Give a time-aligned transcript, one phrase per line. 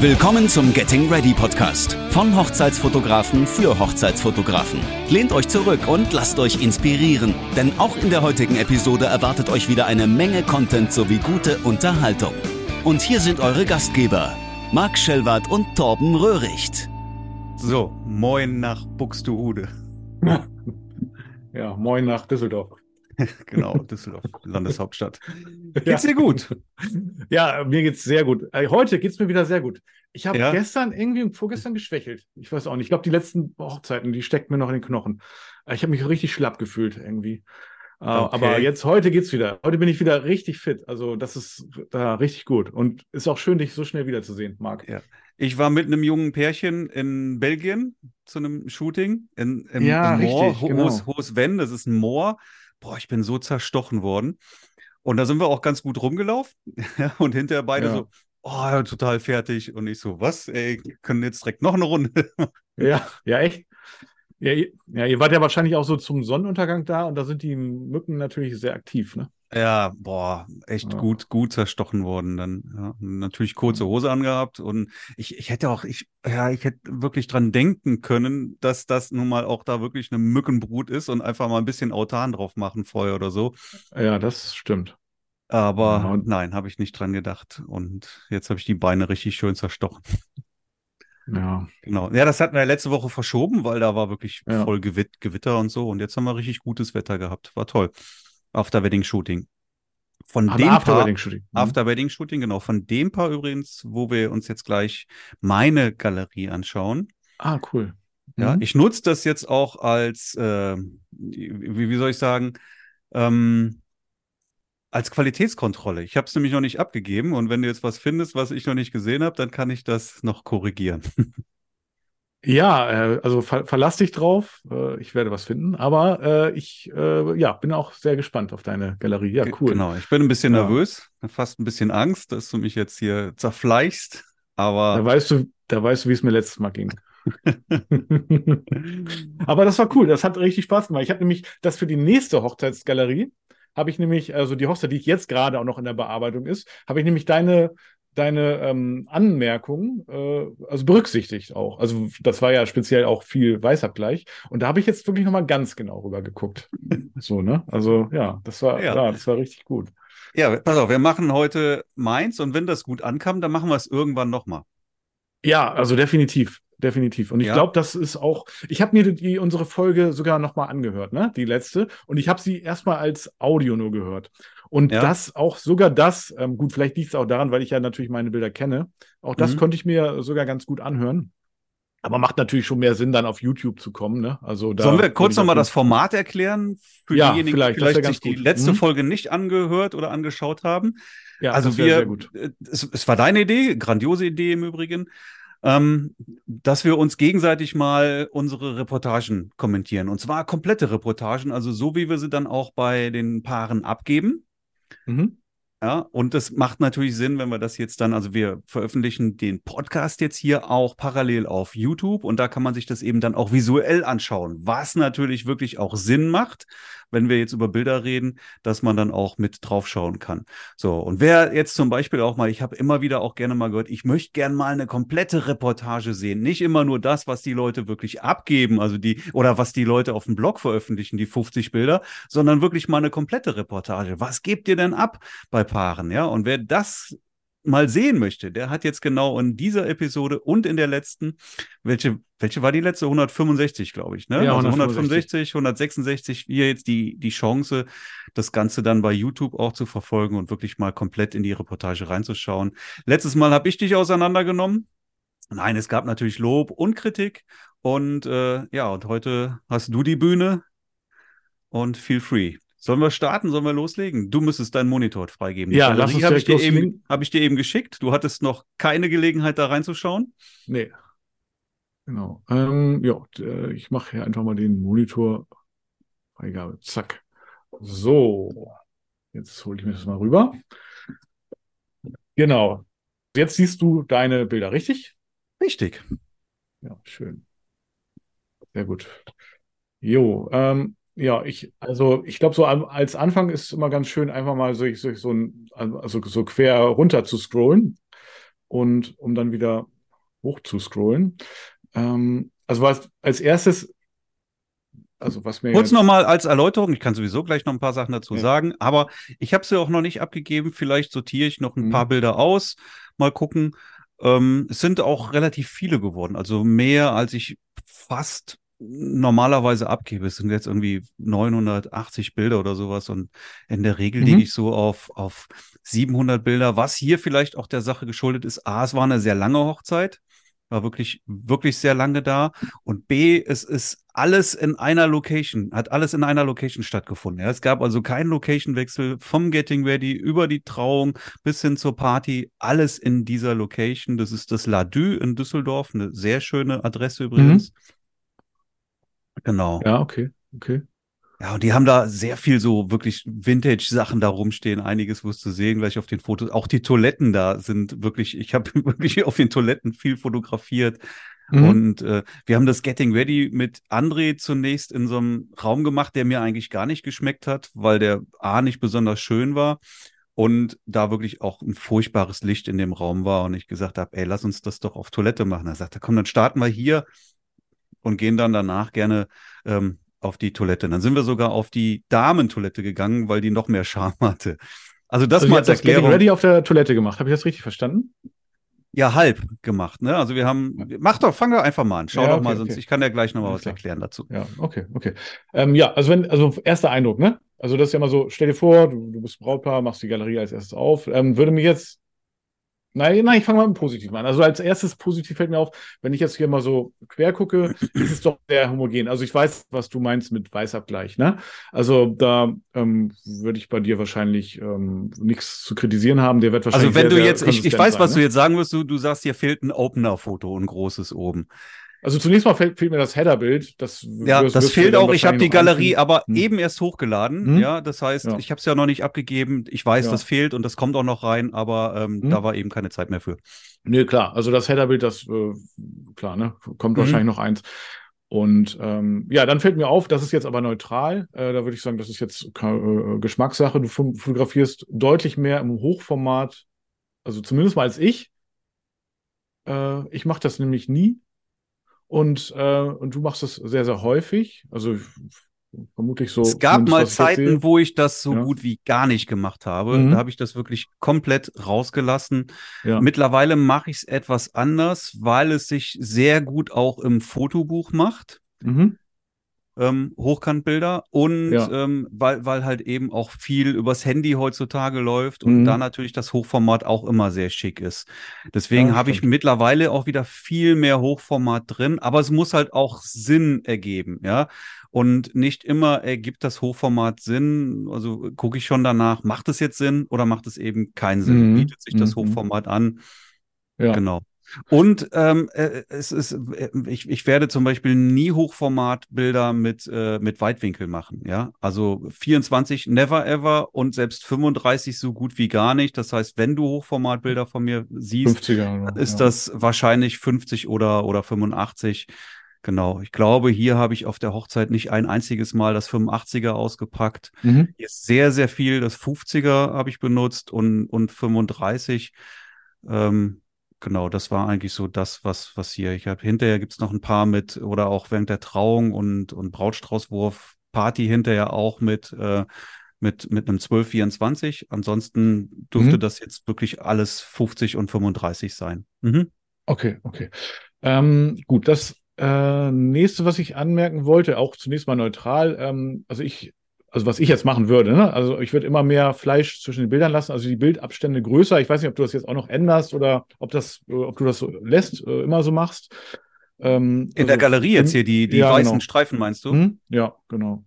[0.00, 4.78] Willkommen zum Getting Ready Podcast von Hochzeitsfotografen für Hochzeitsfotografen.
[5.08, 9.70] Lehnt euch zurück und lasst euch inspirieren, denn auch in der heutigen Episode erwartet euch
[9.70, 12.34] wieder eine Menge Content sowie gute Unterhaltung.
[12.84, 14.36] Und hier sind eure Gastgeber,
[14.70, 16.90] Marc Schellwart und Torben Röhricht.
[17.56, 19.68] So, moin nach Buxtehude.
[21.54, 22.68] Ja, moin nach Düsseldorf.
[23.46, 25.20] genau, Düsseldorf, Landeshauptstadt.
[25.84, 26.48] Geht's dir gut?
[27.30, 28.44] Ja, mir geht's sehr gut.
[28.52, 29.80] Äh, Heute geht's mir wieder sehr gut.
[30.12, 30.50] Ich habe Ja?
[30.52, 32.24] gestern irgendwie und vorgestern geschwächelt.
[32.36, 32.86] Ich weiß auch nicht.
[32.86, 35.20] Ich glaube, die letzten Hochzeiten, die stecken mir noch in den Knochen.
[35.66, 37.42] Äh, Ich habe mich richtig schlapp gefühlt irgendwie.
[38.00, 38.28] Äh, Okay.
[38.34, 39.58] Aber jetzt, heute geht's wieder.
[39.64, 40.86] Heute bin ich wieder richtig fit.
[40.86, 42.70] Also, das ist da richtig gut.
[42.70, 44.86] Und ist auch schön, dich so schnell wiederzusehen, Marc.
[44.88, 45.00] Ja.
[45.38, 47.94] Ich war mit einem jungen Pärchen in Belgien
[48.24, 50.84] zu einem Shooting in, im, Ja, im Moor, richtig, Ho- genau.
[50.84, 52.38] Hohes, Hohes Wenn, das ist ein Moor.
[52.80, 54.38] Boah, ich bin so zerstochen worden.
[55.02, 56.54] Und da sind wir auch ganz gut rumgelaufen.
[57.18, 57.92] Und hinterher beide Ja.
[57.92, 58.08] so,
[58.42, 59.74] oh, total fertig.
[59.74, 60.48] Und ich so, was?
[60.48, 62.10] Ey, können jetzt direkt noch eine Runde?
[62.76, 63.66] Ja, ja, echt.
[64.38, 67.42] Ja, ihr, ja, ihr wart ja wahrscheinlich auch so zum Sonnenuntergang da und da sind
[67.42, 69.30] die Mücken natürlich sehr aktiv, ne?
[69.52, 70.98] Ja, boah, echt Ja.
[70.98, 72.62] gut, gut zerstochen worden dann.
[72.76, 77.28] Ja, natürlich kurze Hose angehabt und ich, ich hätte auch, ich, ja, ich hätte wirklich
[77.28, 81.48] dran denken können, dass das nun mal auch da wirklich eine Mückenbrut ist und einfach
[81.48, 83.54] mal ein bisschen Autan drauf machen vorher oder so.
[83.94, 84.96] Ja, das stimmt.
[85.48, 87.62] Aber Ja, nein, habe ich nicht dran gedacht.
[87.68, 90.02] Und jetzt habe ich die Beine richtig schön zerstochen.
[91.26, 91.66] Ja.
[91.82, 92.10] Genau.
[92.12, 95.68] Ja, das hatten wir letzte Woche verschoben, weil da war wirklich voll Gewit Gewitter und
[95.70, 95.88] so.
[95.88, 97.54] Und jetzt haben wir richtig gutes Wetter gehabt.
[97.54, 97.90] War toll.
[98.56, 99.46] After Wedding Shooting.
[100.28, 101.40] Von Am dem Paar, After-Wedding-Shooting.
[101.40, 101.46] Mhm.
[101.58, 102.58] After Wedding Shooting, genau.
[102.58, 105.06] Von dem Paar übrigens, wo wir uns jetzt gleich
[105.40, 107.12] meine Galerie anschauen.
[107.38, 107.94] Ah, cool.
[108.36, 108.62] Ja, Mhm.
[108.62, 110.76] ich nutze das jetzt auch als, äh,
[111.12, 112.54] wie, wie soll ich sagen,
[113.12, 113.82] ähm,
[114.90, 116.02] als Qualitätskontrolle.
[116.02, 118.66] Ich habe es nämlich noch nicht abgegeben und wenn du jetzt was findest, was ich
[118.66, 121.02] noch nicht gesehen habe, dann kann ich das noch korrigieren.
[122.44, 124.60] Ja, äh, also ver verlass dich drauf.
[124.70, 125.74] Äh, ich werde was finden.
[125.74, 129.32] Aber äh, ich äh, ja, bin auch sehr gespannt auf deine Galerie.
[129.32, 129.72] Ja, cool.
[129.72, 130.62] Genau, ich bin ein bisschen Ja.
[130.62, 134.24] nervös, fast ein bisschen Angst, dass du mich jetzt hier zerfleischst,
[134.56, 136.92] Da aber weißt du, da weißt du, wie es mir letztes Mal ging.
[139.46, 140.06] Aber das war cool.
[140.06, 141.02] Das hat richtig Spaß gemacht.
[141.02, 143.32] Ich habe nämlich das für die nächste Hochzeitsgalerie,
[143.74, 146.46] habe ich nämlich, also die Hochzeit, die ich jetzt gerade auch noch in der Bearbeitung
[146.46, 147.72] ist, habe ich nämlich deine,
[148.18, 151.78] deine ähm, Anmerkungen äh, also berücksichtigt auch.
[151.78, 154.24] Also das war ja speziell auch viel Weißabgleich.
[154.50, 156.68] Und da habe ich jetzt wirklich nochmal ganz genau rüber geguckt.
[157.16, 157.64] So, ne?
[157.68, 158.94] Also ja, das war, Ja.
[158.94, 159.12] ja.
[159.12, 159.88] das war richtig gut.
[160.34, 163.76] ja, pass auf, wir machen heute meins und wenn das gut ankam, dann machen wir
[163.76, 164.62] es irgendwann nochmal.
[165.44, 166.60] Ja, also definitiv.
[166.78, 167.32] Definitiv.
[167.32, 167.54] Und ich Ja.
[167.54, 171.32] glaube, das ist auch, ich habe mir die, die unsere Folge sogar nochmal angehört, ne?
[171.34, 171.88] Die letzte.
[172.06, 174.30] Und ich habe sie erstmal als Audio nur gehört.
[174.68, 175.00] Und Ja.
[175.02, 178.10] das, auch sogar das, ähm, gut, vielleicht liegt es auch daran, weil ich ja natürlich
[178.10, 178.90] meine Bilder kenne.
[179.20, 179.58] Auch das Mhm.
[179.58, 181.32] konnte ich mir sogar ganz gut anhören.
[182.02, 184.38] Aber macht natürlich schon mehr Sinn, dann auf YouTube zu kommen, ne?
[184.42, 188.04] Also da Sollen wir kurz nochmal das Format erklären für Ja, diejenigen, vielleicht, die vielleicht
[188.04, 188.44] sich die gut.
[188.44, 188.76] letzte Mhm.
[188.76, 190.98] Folge nicht angehört oder angeschaut haben?
[191.40, 192.30] Ja, also wir, sehr gut.
[192.34, 195.10] äh, es, es war deine Idee, grandiose Idee im Übrigen,
[195.64, 196.14] ähm,
[196.46, 200.08] dass wir uns gegenseitig mal unsere Reportagen kommentieren.
[200.08, 204.45] Und zwar komplette Reportagen, also so wie wir sie dann auch bei den Paaren abgeben.
[205.06, 205.38] Mhm.
[205.82, 209.62] Ja, und das macht natürlich Sinn, wenn wir das jetzt dann, also wir veröffentlichen den
[209.62, 213.34] Podcast jetzt hier auch parallel auf YouTube und da kann man sich das eben dann
[213.34, 216.66] auch visuell anschauen, was natürlich wirklich auch Sinn macht,
[217.10, 220.44] wenn wir jetzt über Bilder reden, dass man dann auch mit draufschauen kann.
[220.76, 223.70] So, und wer jetzt zum Beispiel auch mal, ich habe immer wieder auch gerne mal
[223.70, 227.52] gehört, ich möchte gerne mal eine komplette Reportage sehen, nicht immer nur das, was die
[227.52, 231.70] Leute wirklich abgeben, also die, oder was die Leute auf dem Blog veröffentlichen, die 50
[231.70, 234.20] Bilder, sondern wirklich mal eine komplette Reportage.
[234.20, 236.24] Was gebt ihr denn ab bei Paaren, ja?
[236.24, 237.16] Und wer das
[237.66, 241.36] mal sehen möchte, der hat jetzt genau in dieser Episode und in der letzten,
[241.82, 243.06] welche, welche war die letzte?
[243.06, 244.44] 165, glaube ich, ne?
[244.44, 245.54] Ja, also 165.
[245.54, 247.86] 165, 166, hier jetzt die, die Chance,
[248.34, 252.08] das Ganze dann bei YouTube auch zu verfolgen und wirklich mal komplett in die Reportage
[252.08, 252.76] reinzuschauen.
[253.04, 254.86] Letztes Mal habe ich dich auseinandergenommen.
[255.50, 257.44] Nein, es gab natürlich Lob und Kritik.
[257.82, 260.64] Und äh, ja, und heute hast du die Bühne
[261.68, 262.56] und feel free.
[262.86, 263.50] Sollen wir starten?
[263.50, 264.30] Sollen wir loslegen?
[264.30, 265.72] Du müsstest deinen Monitor freigeben.
[265.72, 268.00] Die Ja, lass uns habe ich, dir eben- hab ich dir eben geschickt.
[268.00, 270.32] Du hattest noch keine Gelegenheit, da reinzuschauen.
[270.68, 270.92] Nee.
[272.04, 272.44] Genau.
[272.48, 275.48] Ähm, ja, äh, ich mache hier einfach mal den Monitor.
[276.36, 276.78] Freigabe.
[276.78, 277.24] Zack.
[277.80, 278.70] So.
[279.32, 280.52] Jetzt hole ich mir das mal rüber.
[282.36, 282.84] Genau.
[283.34, 285.16] Jetzt siehst du deine Bilder, richtig?
[285.60, 286.04] Richtig.
[286.82, 287.46] Ja, schön.
[288.72, 289.08] Sehr gut.
[290.00, 294.30] Jo, ähm, ja, ich, also ich glaube, so als Anfang ist es immer ganz schön,
[294.30, 297.98] einfach mal so, so, so, ein, also so quer runter zu scrollen.
[298.68, 299.86] und um dann wieder
[300.42, 301.38] hoch zu scrollen.
[301.94, 303.94] Ähm, also was als erstes,
[305.18, 308.12] also was mir Kurz nochmal als Erläuterung, ich kann sowieso gleich noch ein paar Sachen
[308.12, 308.40] dazu Ja.
[308.40, 309.08] sagen, aber
[309.38, 310.72] ich habe sie auch noch nicht abgegeben.
[310.72, 311.92] Vielleicht sortiere ich noch ein Mhm.
[311.92, 312.76] paar Bilder aus.
[313.16, 313.74] Mal gucken.
[314.20, 320.26] Ähm, es sind auch relativ viele geworden, also mehr als ich fast normalerweise abgebe.
[320.26, 323.30] Es sind jetzt irgendwie 980 Bilder oder sowas und
[323.68, 324.26] in der Regel Mhm.
[324.26, 325.46] liege ich so auf, auf
[325.82, 328.66] 700 Bilder, was hier vielleicht auch der Sache geschuldet ist.
[328.66, 330.20] A, es war eine sehr lange Hochzeit,
[330.68, 332.52] war wirklich, wirklich sehr lange da
[332.82, 337.44] und B, es ist alles in einer Location, hat alles in einer Location stattgefunden.
[337.44, 341.94] Ja, es gab also keinen Location-Wechsel vom Getting Ready über die Trauung bis hin zur
[341.96, 344.16] Party, alles in dieser Location.
[344.16, 347.72] Das ist das La Du in Düsseldorf, eine sehr schöne Adresse übrigens.
[349.44, 349.80] Genau.
[349.84, 350.82] Ja, okay, okay.
[351.40, 354.80] Ja, und die haben da sehr viel so wirklich Vintage-Sachen da rumstehen.
[354.80, 356.50] Einiges wirst du sehen gleich auf den Fotos.
[356.50, 360.98] Auch die Toiletten da sind wirklich, ich habe wirklich auf den Toiletten viel fotografiert.
[361.50, 361.68] Mhm.
[361.68, 366.16] Und äh, wir haben das Getting Ready mit André zunächst in so einem Raum gemacht,
[366.16, 369.78] der mir eigentlich gar nicht geschmeckt hat, weil der A nicht besonders schön war
[370.34, 374.16] und da wirklich auch ein furchtbares Licht in dem Raum war und ich gesagt habe,
[374.16, 375.66] ey, lass uns das doch auf Toilette machen.
[375.66, 377.04] Er sagte, komm, dann starten wir hier
[378.06, 379.26] und gehen dann danach gerne
[379.64, 380.88] ähm, auf die Toilette.
[380.88, 384.56] Dann sind wir sogar auf die Damentoilette gegangen, weil die noch mehr Charme hatte.
[385.08, 386.10] Also das also mal als das Erklärung.
[386.10, 387.18] Ready auf der Toilette gemacht.
[387.18, 388.14] Habe ich das richtig verstanden?
[388.92, 390.16] Ja, halb gemacht, ne?
[390.16, 392.08] Also wir haben, mach doch, fang doch einfach mal an.
[392.08, 392.80] Schau Ja, doch okay, mal, sonst okay.
[392.80, 393.74] ich kann ja gleich noch mal Alles was klar.
[393.74, 394.26] erklären dazu.
[394.30, 395.12] Ja, okay, okay.
[395.52, 397.38] Ähm, ja, also wenn, also erster Eindruck, ne?
[397.58, 400.08] Also das ist ja immer so, stell dir vor, du, du bist Brautpaar, machst die
[400.08, 401.08] Galerie als erstes auf.
[401.08, 401.98] Ähm, würde mir jetzt,
[402.96, 404.26] nein, nein, ich fange mal mit dem Positiven an.
[404.26, 407.74] Also als erstes positiv fällt mir auf, wenn ich jetzt hier mal so quer gucke,
[407.94, 409.08] ist es doch sehr homogen.
[409.08, 411.36] Also ich weiß, was du meinst mit Weißabgleich, ne?
[411.72, 416.40] Also da ähm, würde ich bei dir wahrscheinlich ähm, nichts zu kritisieren haben.
[416.40, 418.16] Der wird wahrscheinlich Also wenn sehr, du jetzt, ich, ich weiß, sein, was ne?
[418.16, 421.48] du jetzt sagen wirst, du, du sagst, hier fehlt ein Opener-Foto, ein großes oben.
[422.06, 423.80] Also zunächst mal fällt, fehlt mir das Headerbild.
[423.82, 425.12] Das Ja, das du fehlt auch.
[425.12, 425.98] Ich habe die Galerie einfügen.
[425.98, 426.36] aber Hm.
[426.36, 427.46] eben erst hochgeladen.
[427.46, 427.58] Hm.
[427.58, 428.38] Ja, das heißt, Ja.
[428.38, 429.64] ich habe es ja noch nicht abgegeben.
[429.68, 430.12] Ich weiß, Ja.
[430.12, 432.30] das fehlt und das kommt auch noch rein, aber ähm, Hm.
[432.30, 433.36] da war eben keine Zeit mehr für.
[433.82, 434.36] Nee, klar.
[434.36, 435.52] Also das Headerbild, das, äh,
[436.14, 436.54] klar, ne?
[436.78, 437.00] Kommt Mhm.
[437.00, 437.62] wahrscheinlich noch eins.
[438.28, 441.26] Und ähm, ja, dann fällt mir auf, das ist jetzt aber neutral.
[441.32, 443.80] Äh, da würde ich sagen, das ist jetzt äh, Geschmackssache.
[443.80, 446.66] Du fo- fotografierst deutlich mehr im Hochformat,
[447.24, 448.30] also zumindest mal als ich.
[449.68, 451.18] Äh, ich mache das nämlich nie.
[452.08, 454.64] Und, äh, und du machst das sehr, sehr häufig.
[454.70, 454.96] Also
[455.94, 456.42] vermutlich so.
[456.42, 457.06] es gab mal.
[457.06, 458.42] Zeiten, wo ich das so Ja.
[458.42, 459.98] gut wie gar nicht gemacht habe.
[459.98, 460.12] Mhm.
[460.12, 462.46] Da habe ich das wirklich komplett rausgelassen.
[462.84, 463.00] Ja.
[463.00, 468.40] Mittlerweile mache ich es etwas anders, weil es sich sehr gut auch im Fotobuch macht.
[468.60, 468.98] Mhm.
[469.78, 471.68] Ähm, Hochkantbilder und Ja.
[471.70, 475.66] ähm, weil, weil halt eben auch viel übers Handy heutzutage läuft und Mhm.
[475.66, 478.08] da natürlich das Hochformat auch immer sehr schick ist.
[478.54, 482.72] Deswegen Ja, habe ich mittlerweile auch wieder viel mehr Hochformat drin, aber es muss halt
[482.72, 484.48] auch Sinn ergeben, ja.
[484.90, 487.86] Und nicht immer ergibt das Hochformat Sinn.
[487.90, 491.52] Also gucke ich schon danach, macht es jetzt Sinn oder macht es eben keinen Sinn?
[491.52, 491.52] Mhm.
[491.52, 492.16] Bietet sich das Mhm.
[492.16, 493.00] Hochformat an?
[493.78, 493.92] Ja.
[493.92, 494.20] Genau.
[494.70, 500.18] Und ähm, äh, es ist, äh, ich, ich werde zum Beispiel nie Hochformatbilder mit, äh,
[500.18, 501.52] mit Weitwinkel machen, ja.
[501.60, 505.96] Also 24 never ever und selbst 35 so gut wie gar nicht.
[505.98, 508.82] Das heißt, wenn du Hochformatbilder von mir siehst, 50er.
[508.82, 509.26] oder- ist ja.
[509.26, 512.06] das wahrscheinlich 50 oder, oder 85.
[512.62, 513.00] Genau.
[513.00, 517.30] Ich glaube, hier habe ich auf der Hochzeit nicht ein einziges Mal das 85er ausgepackt.
[517.42, 517.68] Mhm.
[517.76, 518.80] Hier ist sehr, sehr viel.
[518.80, 522.12] Das 50er habe ich benutzt und, und 35.
[522.88, 523.40] Ähm,
[523.80, 525.92] genau, das war eigentlich so das, was, was hier.
[525.92, 529.32] Ich habe hinterher gibt es noch ein paar mit, oder auch während der Trauung und,
[529.32, 532.44] und Brautstraußwurf, Party hinterher auch mit, äh,
[533.00, 534.66] mit, mit einem 1224.
[534.70, 536.00] Ansonsten dürfte Mhm.
[536.00, 538.86] das jetzt wirklich alles 50 und 35 sein.
[539.00, 539.30] Mhm.
[539.66, 540.30] Okay, okay.
[540.82, 546.22] Ähm, gut, das äh, nächste, was ich anmerken wollte, auch zunächst mal neutral, ähm, also
[546.22, 546.54] ich,
[546.96, 548.10] also was ich jetzt machen würde, ne?
[548.10, 551.60] Also ich würde immer mehr Fleisch zwischen den Bildern lassen, also die Bildabstände größer.
[551.60, 554.16] Ich weiß nicht, ob du das jetzt auch noch änderst oder ob das, äh, ob
[554.16, 555.94] du das so lässt, äh, immer so machst.
[556.58, 558.80] Ähm, In der also Galerie jetzt hier, die, die ja, weißen genau.
[558.80, 559.52] Streifen meinst du?
[559.52, 559.78] Hm?
[559.90, 560.64] Ja, genau.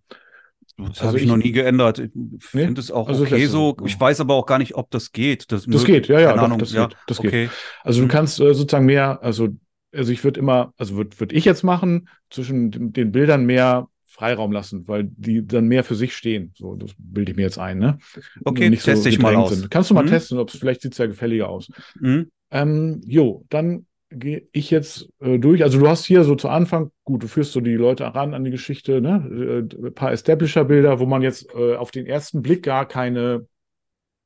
[0.77, 1.97] Das Also habe ich, ich- noch nie geändert.
[1.97, 2.65] Ich Nee?
[2.65, 3.75] finde es auch Also okay so.
[3.79, 3.85] so.
[3.87, 5.51] Ich weiß aber auch gar nicht, ob das geht.
[5.51, 6.59] Das, Das geht, ja, ja, keine doch, Ahnung.
[6.59, 7.27] das ja, geht, das geht.
[7.29, 7.49] okay.
[7.83, 8.11] Also du Mhm.
[8.11, 9.47] kannst äh, sozusagen mehr, also,
[9.91, 13.87] also ich würde immer, also würde würd ich jetzt machen, zwischen den Bildern mehr
[14.19, 16.51] Freiraum lassen, weil die dann mehr für sich stehen.
[16.57, 17.97] So, das bilde ich mir jetzt ein, ne?
[18.43, 19.51] Okay, nicht so teste ich mal aus.
[19.51, 19.71] Sind.
[19.71, 20.09] Kannst du mal Mhm.
[20.09, 21.69] testen, ob es vielleicht sieht es ja gefälliger aus.
[21.99, 22.29] Mhm.
[22.51, 25.63] Ähm, jo, dann gehe ich jetzt äh, durch.
[25.63, 28.43] Also du hast hier so zu Anfang, gut, du führst so die Leute ran an
[28.43, 29.65] die Geschichte, ne?
[29.71, 33.45] Äh, ein paar Establisher-Bilder, wo man jetzt äh, auf den ersten Blick gar keine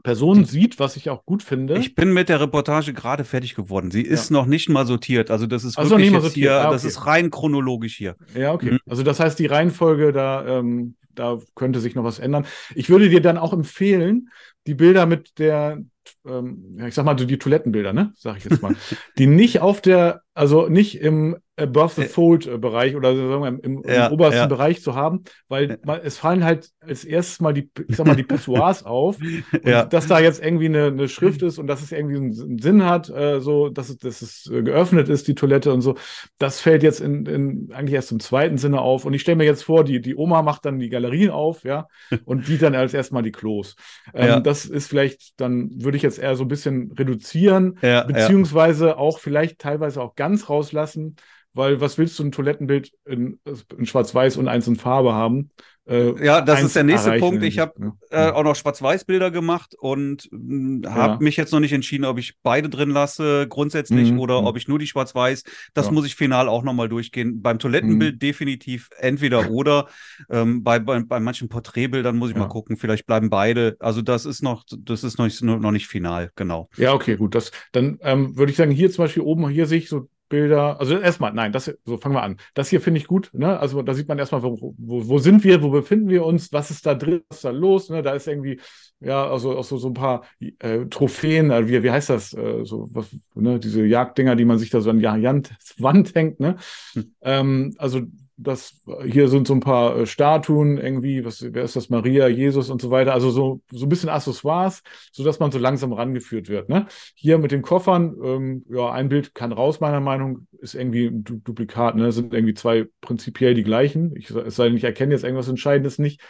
[0.03, 1.77] Person sieht, was ich auch gut finde.
[1.77, 3.89] Ich bin mit der Reportage gerade fertig geworden.
[3.89, 4.33] Sie ist Ja.
[4.38, 5.31] noch nicht mal sortiert.
[5.31, 6.36] Also das ist Ach so, wirklich jetzt sortiert.
[6.36, 6.89] hier, Ah, das okay.
[6.89, 8.15] ist rein chronologisch hier.
[8.36, 8.72] Ja, okay.
[8.72, 8.79] Mhm.
[8.88, 12.45] Also das heißt, die Reihenfolge, da, ähm, da könnte sich noch was ändern.
[12.75, 14.29] Ich würde dir dann auch empfehlen,
[14.67, 15.79] die Bilder mit der,
[16.27, 18.12] ähm, ja, ich sag mal, so die Toilettenbilder, ne?
[18.17, 18.75] Sag ich jetzt mal,
[19.17, 22.08] die nicht auf der, also nicht im Above the Äh.
[22.08, 24.46] Fold äh, Bereich oder sagen wir, im, im, Ja, im obersten ja.
[24.48, 28.16] Bereich zu haben, weil man, es fallen halt als erstes mal die, ich sag mal,
[28.16, 29.18] die Pissoirs auf.
[29.20, 29.86] Und Ja.
[29.86, 33.08] dass da jetzt irgendwie eine, eine Schrift ist und dass es irgendwie einen, Sinn hat,
[33.10, 35.94] äh, so, dass es, dass es äh, geöffnet ist, die Toilette und so,
[36.40, 39.06] das fällt jetzt in, in eigentlich erst im zweiten Sinne auf.
[39.06, 41.88] Und ich stelle mir jetzt vor, die, die Oma macht dann die Galerien auf, ja,
[42.25, 43.75] und sieht dann als erstmal die Klos.
[44.16, 44.42] Ähm.
[44.44, 49.60] Das ist vielleicht, dann würde ich jetzt eher so ein bisschen reduzieren, beziehungsweise auch vielleicht
[49.60, 51.15] teilweise auch ganz rauslassen,
[51.53, 53.39] weil was willst du ein Toilettenbild in,
[53.77, 55.50] in Schwarz-Weiß und eins in Farbe haben?
[55.86, 57.44] Äh, Ja, das ist der nächste erreichen Punkt.
[57.44, 61.18] Ich habe irgendwie, äh, auch noch Schwarz-Weiß-Bilder gemacht und habe Ja.
[61.20, 64.48] mich jetzt noch nicht entschieden, ob ich beide drin lasse, grundsätzlich, Mhm, oder mhm.
[64.48, 65.44] ob ich nur die Schwarz-Weiß.
[65.74, 65.92] Das Ja.
[65.92, 67.42] muss ich final auch nochmal durchgehen.
[67.42, 69.88] Beim Toilettenbild definitiv entweder oder.
[70.30, 72.42] Ähm, bei, bei, bei manchen Porträtbildern muss ich Ja.
[72.44, 73.75] mal gucken, vielleicht bleiben beide.
[73.80, 76.70] Also das ist noch, das ist noch nicht, noch nicht final, genau.
[76.77, 77.36] Ja, okay, gut.
[77.36, 80.80] Das, dann ähm, würde ich sagen, hier zum Beispiel oben, hier sehe ich so Bilder.
[80.80, 82.38] Also erstmal, nein, das so fangen wir an.
[82.56, 83.30] Das hier finde ich gut.
[83.34, 83.60] Ne?
[83.60, 86.72] Also da sieht man erstmal, wo, wo, wo sind wir, wo befinden wir uns, was
[86.72, 87.92] ist da drin, was ist da los?
[87.92, 88.02] Ne?
[88.02, 88.60] Da ist irgendwie,
[89.00, 90.24] ja, also auch so, so ein paar
[90.58, 92.34] äh, Trophäen, äh, wie, wie heißt das?
[92.34, 93.60] Äh, so was, ne?
[93.60, 96.40] Diese Jagddinger, die man sich da so an die Wand, hängt.
[96.40, 96.56] Ne?
[96.94, 97.16] Hm.
[97.22, 98.02] Ähm, also
[98.44, 101.90] das hier sind so ein paar äh, Statuen irgendwie, was, wer ist das?
[101.90, 103.14] Maria, Jesus und so weiter.
[103.14, 106.70] Also so, so ein bisschen Accessoires, sodass man so langsam rangeführt wird.
[106.70, 106.88] Ne?
[107.16, 111.24] Hier mit den Koffern, ähm, ja, ein Bild kann raus, meiner Meinung, ist irgendwie ein
[111.24, 112.12] du Duplikat, ne?
[112.12, 114.16] Sind irgendwie zwei prinzipiell die gleichen.
[114.16, 116.22] Ich, es sei denn, ich erkenne jetzt irgendwas Entscheidendes nicht.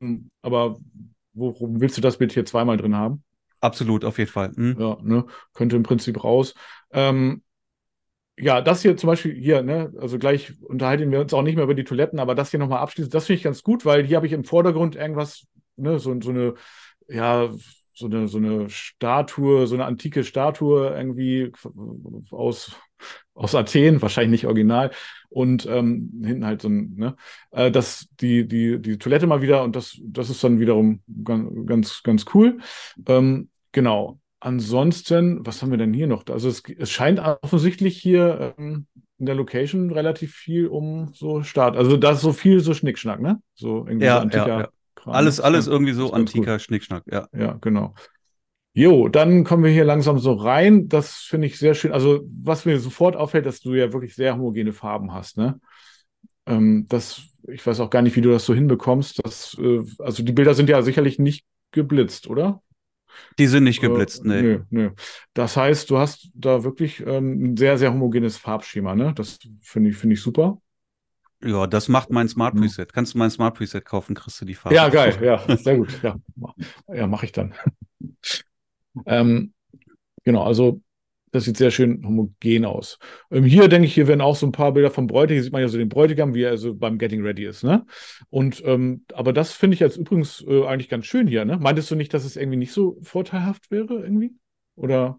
[0.00, 0.78] Hm, Aber
[1.32, 3.22] worum willst du das Bild hier zweimal drin haben?
[3.60, 4.52] Absolut, auf jeden Fall.
[4.54, 4.76] Hm.
[4.78, 5.24] Ja, ne?
[5.54, 6.54] Könnte im Prinzip raus.
[6.92, 7.42] Ähm,
[8.36, 11.64] ja, das hier zum Beispiel hier, ne, also gleich unterhalten wir uns auch nicht mehr
[11.64, 14.16] über die Toiletten, aber das hier nochmal abschließend, das finde ich ganz gut, weil hier
[14.16, 16.54] habe ich im Vordergrund irgendwas, ne, so, so eine,
[17.08, 17.50] ja,
[17.96, 21.52] so eine, so eine Statue, so eine antike Statue irgendwie
[22.32, 22.72] aus,
[23.34, 24.90] aus Athen, wahrscheinlich nicht original.
[25.28, 27.16] Und ähm, hinten halt so ein, ne,
[27.52, 31.50] äh, das, die, die, die Toilette mal wieder und das, das ist dann wiederum ganz,
[31.66, 32.58] ganz, ganz cool.
[33.06, 34.18] Ähm, genau.
[34.44, 36.26] Ansonsten, was haben wir denn hier noch?
[36.28, 38.86] Also es, es scheint offensichtlich hier ähm,
[39.18, 41.78] in der Location relativ viel um so Start.
[41.78, 43.40] Also da ist so viel so Schnickschnack, ne?
[43.54, 44.68] So irgendwie Ja, so antiker ja, ja.
[44.96, 45.14] Kram.
[45.14, 47.26] Alles, alles irgendwie so antiker Schnickschnack, ja.
[47.32, 47.94] ja, genau.
[48.74, 50.90] Jo, dann kommen wir hier langsam so rein.
[50.90, 51.92] Das finde ich sehr schön.
[51.92, 55.58] Also, was mir sofort auffällt, dass du ja wirklich sehr homogene Farben hast, ne?
[56.44, 59.24] Ähm, das, ich weiß auch gar nicht, wie du das so hinbekommst.
[59.24, 62.60] Das, äh, also die Bilder sind ja sicherlich nicht geblitzt, oder?
[63.38, 64.42] Die sind nicht geblitzt, Äh, ne.
[64.42, 64.90] Nö, nö.
[65.34, 69.12] Das heißt, du hast da wirklich ähm, ein sehr, sehr homogenes Farbschema, ne?
[69.14, 70.58] Das finde ich, finde ich super.
[71.42, 72.62] Ja, das macht mein Smart Hm.
[72.62, 72.92] Preset.
[72.92, 74.76] Kannst du mein Smart Preset kaufen, kriegst du die Farbe.
[74.76, 76.00] Ja, geil, ja, sehr gut.
[76.02, 76.16] Ja,
[76.88, 77.54] ja mache ich dann.
[79.06, 79.52] ähm,
[80.24, 80.80] genau, also
[81.34, 82.96] das sieht sehr schön homogen aus.
[83.32, 85.34] Ähm, hier denke ich, hier werden auch so ein paar Bilder vom Bräutigam.
[85.34, 87.84] Hier sieht man ja so den Bräutigam, wie er also beim Getting Ready ist, ne?
[88.30, 91.58] Und ähm, aber das finde ich jetzt übrigens äh, eigentlich ganz schön hier, ne?
[91.58, 94.32] Meintest du nicht, dass es irgendwie nicht so vorteilhaft wäre, irgendwie?
[94.76, 95.18] Oder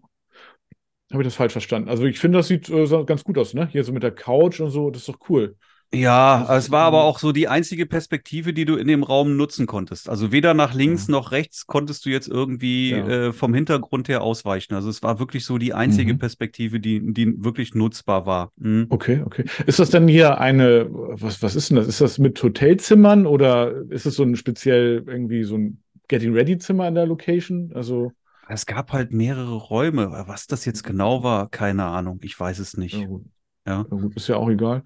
[1.12, 1.90] habe ich das falsch verstanden?
[1.90, 3.68] Also ich finde, das sieht äh, so ganz gut aus, ne?
[3.70, 5.56] Hier so mit der Couch und so, das ist doch cool.
[5.94, 9.66] Ja, es war aber auch so die einzige Perspektive, die du in dem Raum nutzen
[9.66, 10.08] konntest.
[10.08, 11.12] Also weder nach links Ja.
[11.12, 13.06] noch rechts konntest du jetzt irgendwie Ja.
[13.28, 14.74] äh, vom Hintergrund her ausweichen.
[14.74, 16.18] Also es war wirklich so die einzige Mhm.
[16.18, 18.52] Perspektive, die, die wirklich nutzbar war.
[18.56, 18.86] Mhm.
[18.90, 19.44] Okay, okay.
[19.66, 21.86] Ist das denn hier eine, was, was ist denn das?
[21.86, 26.58] Ist das mit Hotelzimmern oder ist es so ein speziell irgendwie so ein Getting Ready
[26.58, 27.70] Zimmer in der Location?
[27.74, 28.12] Also,
[28.48, 30.24] Es gab halt mehrere Räume.
[30.26, 32.18] Was das jetzt genau war, keine Ahnung.
[32.22, 32.96] Ich weiß es nicht.
[32.96, 33.24] ja gut.
[33.66, 33.78] Ja.
[33.78, 34.82] Ja, gut, ist ja auch egal.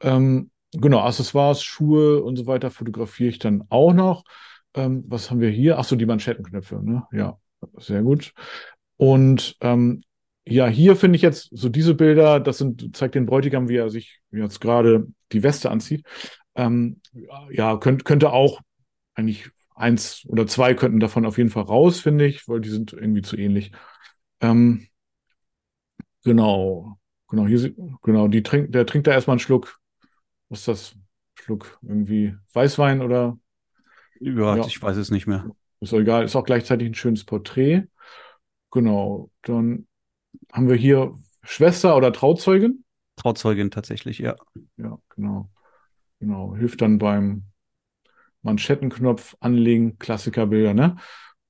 [0.00, 4.24] Ähm, genau, Accessoires, Schuhe und so weiter fotografiere ich dann auch noch.
[4.74, 5.78] Ähm, was haben wir hier?
[5.78, 7.04] Ach so, die Manschettenknöpfe, ne?
[7.12, 7.38] Ja,
[7.78, 8.32] sehr gut.
[8.96, 10.02] Und ähm,
[10.46, 13.90] ja, hier finde ich jetzt so diese Bilder, das sind, zeigt den Bräutigam, wie er
[13.90, 16.04] sich jetzt gerade die Weste anzieht.
[16.54, 17.00] Ähm,
[17.50, 18.60] ja, könnt, könnte auch
[19.14, 22.92] eigentlich eins oder zwei könnten davon auf jeden Fall raus, finde ich, weil die sind
[22.92, 23.72] irgendwie zu ähnlich.
[24.40, 24.86] Ähm,
[26.24, 29.79] genau, genau, hier genau, die trinkt, der trinkt da erstmal einen Schluck.
[30.50, 30.96] Was ist das?
[31.36, 33.38] Schluck irgendwie Weißwein oder
[34.20, 34.66] Ja, Ja.
[34.66, 35.50] ich weiß es nicht mehr.
[35.80, 37.84] ist auch egal, ist auch gleichzeitig ein schönes Porträt.
[38.70, 39.86] Genau, dann
[40.52, 42.84] haben wir hier Schwester oder Trauzeugin.
[43.16, 44.36] Trauzeugin tatsächlich, ja.
[44.76, 45.50] Ja, genau.
[46.20, 47.44] Genau, hilft dann beim
[48.42, 50.96] Manschettenknopf anlegen, Klassikerbilder, ne?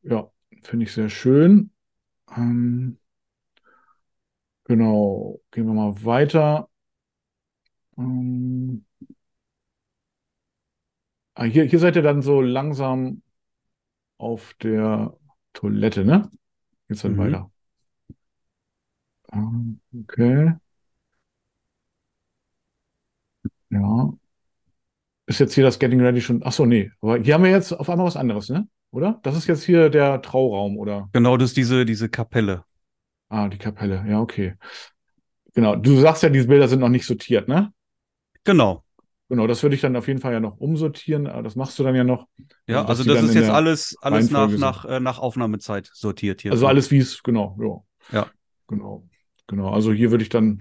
[0.03, 0.31] Ja,
[0.63, 1.73] Finde ich sehr schön.
[2.37, 2.99] Ähm,
[4.65, 6.69] genau, gehen wir mal weiter.
[8.01, 8.85] Ähm,
[11.35, 13.23] ah, hier, hier seid ihr dann so langsam
[14.19, 15.17] auf der
[15.55, 16.31] Toilette, ne?
[16.89, 17.19] Geht's dann Mhm.
[17.19, 17.53] weiter.
[19.33, 20.55] Ähm, okay.
[23.71, 24.11] Ja.
[25.27, 26.41] Ist jetzt hier das Getting Ready schon.
[26.45, 26.91] Ach so, nee.
[27.01, 28.67] Aber hier haben wir jetzt auf einmal was anderes, ne?
[28.91, 29.21] Oder?
[29.23, 31.09] Das ist jetzt hier der Trauraum, oder?
[31.13, 32.65] Genau, das ist diese, diese Kapelle.
[33.29, 34.05] Ah, die Kapelle.
[34.09, 34.55] Ja, okay.
[35.55, 35.77] Genau.
[35.77, 37.73] Du sagst ja, diese Bilder sind noch nicht sortiert, ne?
[38.45, 38.85] Genau.
[39.29, 41.29] Genau, das würde ich dann auf jeden Fall ja noch umsortieren.
[41.29, 42.27] aber Das machst du dann ja noch.
[42.67, 46.51] Ja, also das ist jetzt alles, alles nach, nach, äh, nach Aufnahmezeit sortiert hier.
[46.51, 47.57] Also alles wie es, genau,
[48.11, 48.19] ja.
[48.19, 48.31] Ja.
[48.67, 49.09] Genau.
[49.47, 49.71] Genau.
[49.73, 50.59] Also hier würde ich dann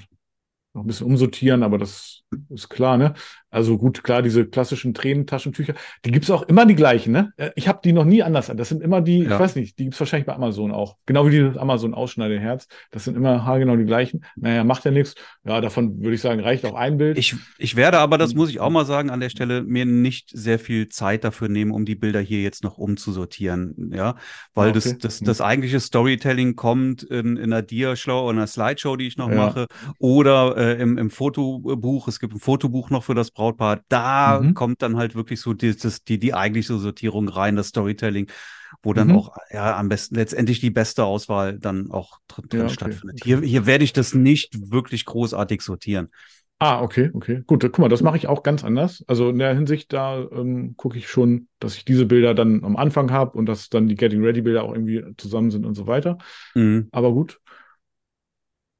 [0.79, 3.13] noch ein bisschen umsortieren, aber das ist klar, ne?
[3.51, 5.73] Also gut, klar, diese klassischen Tränentaschentücher,
[6.05, 7.33] die gibt's auch immer die gleichen, ne?
[7.37, 8.51] Äh, Ich habe die noch nie anders.
[8.55, 9.39] Das sind immer die, ich Ja.
[9.39, 10.95] weiß nicht, die gibt's wahrscheinlich bei Amazon auch.
[11.07, 12.67] Genau wie dieses Amazon Ausschneideherz.
[12.91, 14.23] Das sind immer haargenau die gleichen.
[14.35, 15.15] Naja, macht ja nichts.
[15.43, 17.17] Ja, davon würde ich sagen, reicht auch ein Bild.
[17.17, 20.29] Ich, ich werde aber, das muss ich auch mal sagen, an der Stelle mir nicht
[20.31, 23.91] sehr viel Zeit dafür nehmen, um die Bilder hier jetzt noch umzusortieren.
[23.93, 24.15] Ja,
[24.53, 24.97] weil Ah, das, okay.
[25.01, 25.25] das, Mhm.
[25.25, 29.35] das eigentliche Storytelling kommt in, in einer Diashow oder einer Slideshow, die ich noch Ja.
[29.35, 29.65] mache,
[29.97, 32.07] oder äh, im, im Fotobuch.
[32.07, 33.81] Es gibt ein Fotobuch noch für das Brautpaar.
[33.89, 34.53] Da Mhm.
[34.53, 38.29] kommt dann halt wirklich so die, das, die, die eigentliche Sortierung rein, das Storytelling,
[38.83, 39.11] wo dann Mhm.
[39.11, 43.19] auch ja am besten letztendlich die beste Auswahl dann auch drin, drin Ja, okay, stattfindet.
[43.23, 46.09] Hier, hier werde ich das nicht wirklich großartig sortieren.
[46.61, 47.41] Ah, okay, okay.
[47.47, 49.01] Gut, guck mal, das mache ich auch ganz anders.
[49.07, 52.75] Also in der Hinsicht, da ähm, gucke ich schon, dass ich diese Bilder dann am
[52.75, 55.87] Anfang habe und dass dann die Getting Ready Bilder auch irgendwie zusammen sind und so
[55.87, 56.17] weiter.
[56.55, 56.89] Mhm.
[56.91, 57.39] Aber gut.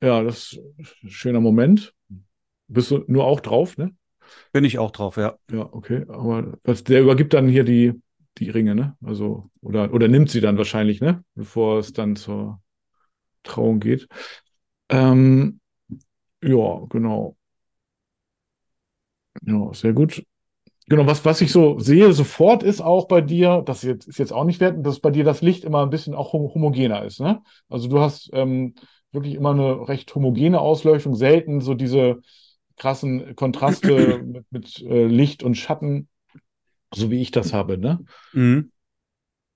[0.01, 1.93] Ja, das ist ein schöner Moment.
[2.67, 3.95] Bist du nur auch drauf, ne?
[4.53, 5.37] Bin ich auch drauf, ja.
[5.51, 6.05] Ja, okay.
[6.09, 7.93] Aber was, der übergibt dann hier die,
[8.39, 8.97] die Ringe, ne?
[9.03, 11.23] Also, oder, oder nimmt sie dann wahrscheinlich, ne?
[11.35, 12.61] Bevor es dann zur
[13.43, 14.07] Trauung geht.
[14.89, 15.61] Ähm,
[16.43, 17.37] ja, genau.
[19.43, 20.23] Ja, sehr gut.
[20.87, 24.33] Genau, was, was ich so sehe sofort ist auch bei dir, das jetzt, ist jetzt
[24.33, 27.21] auch nicht wertend, dass bei dir das Licht immer ein bisschen auch hom homogener ist,
[27.21, 27.43] ne?
[27.69, 28.75] Also du hast ähm,
[29.11, 32.21] wirklich immer eine recht homogene Ausleuchtung, selten so diese
[32.77, 36.07] krassen Kontraste mit, mit äh, Licht und Schatten,
[36.93, 38.03] so wie ich das habe, ne?
[38.33, 38.71] Mhm.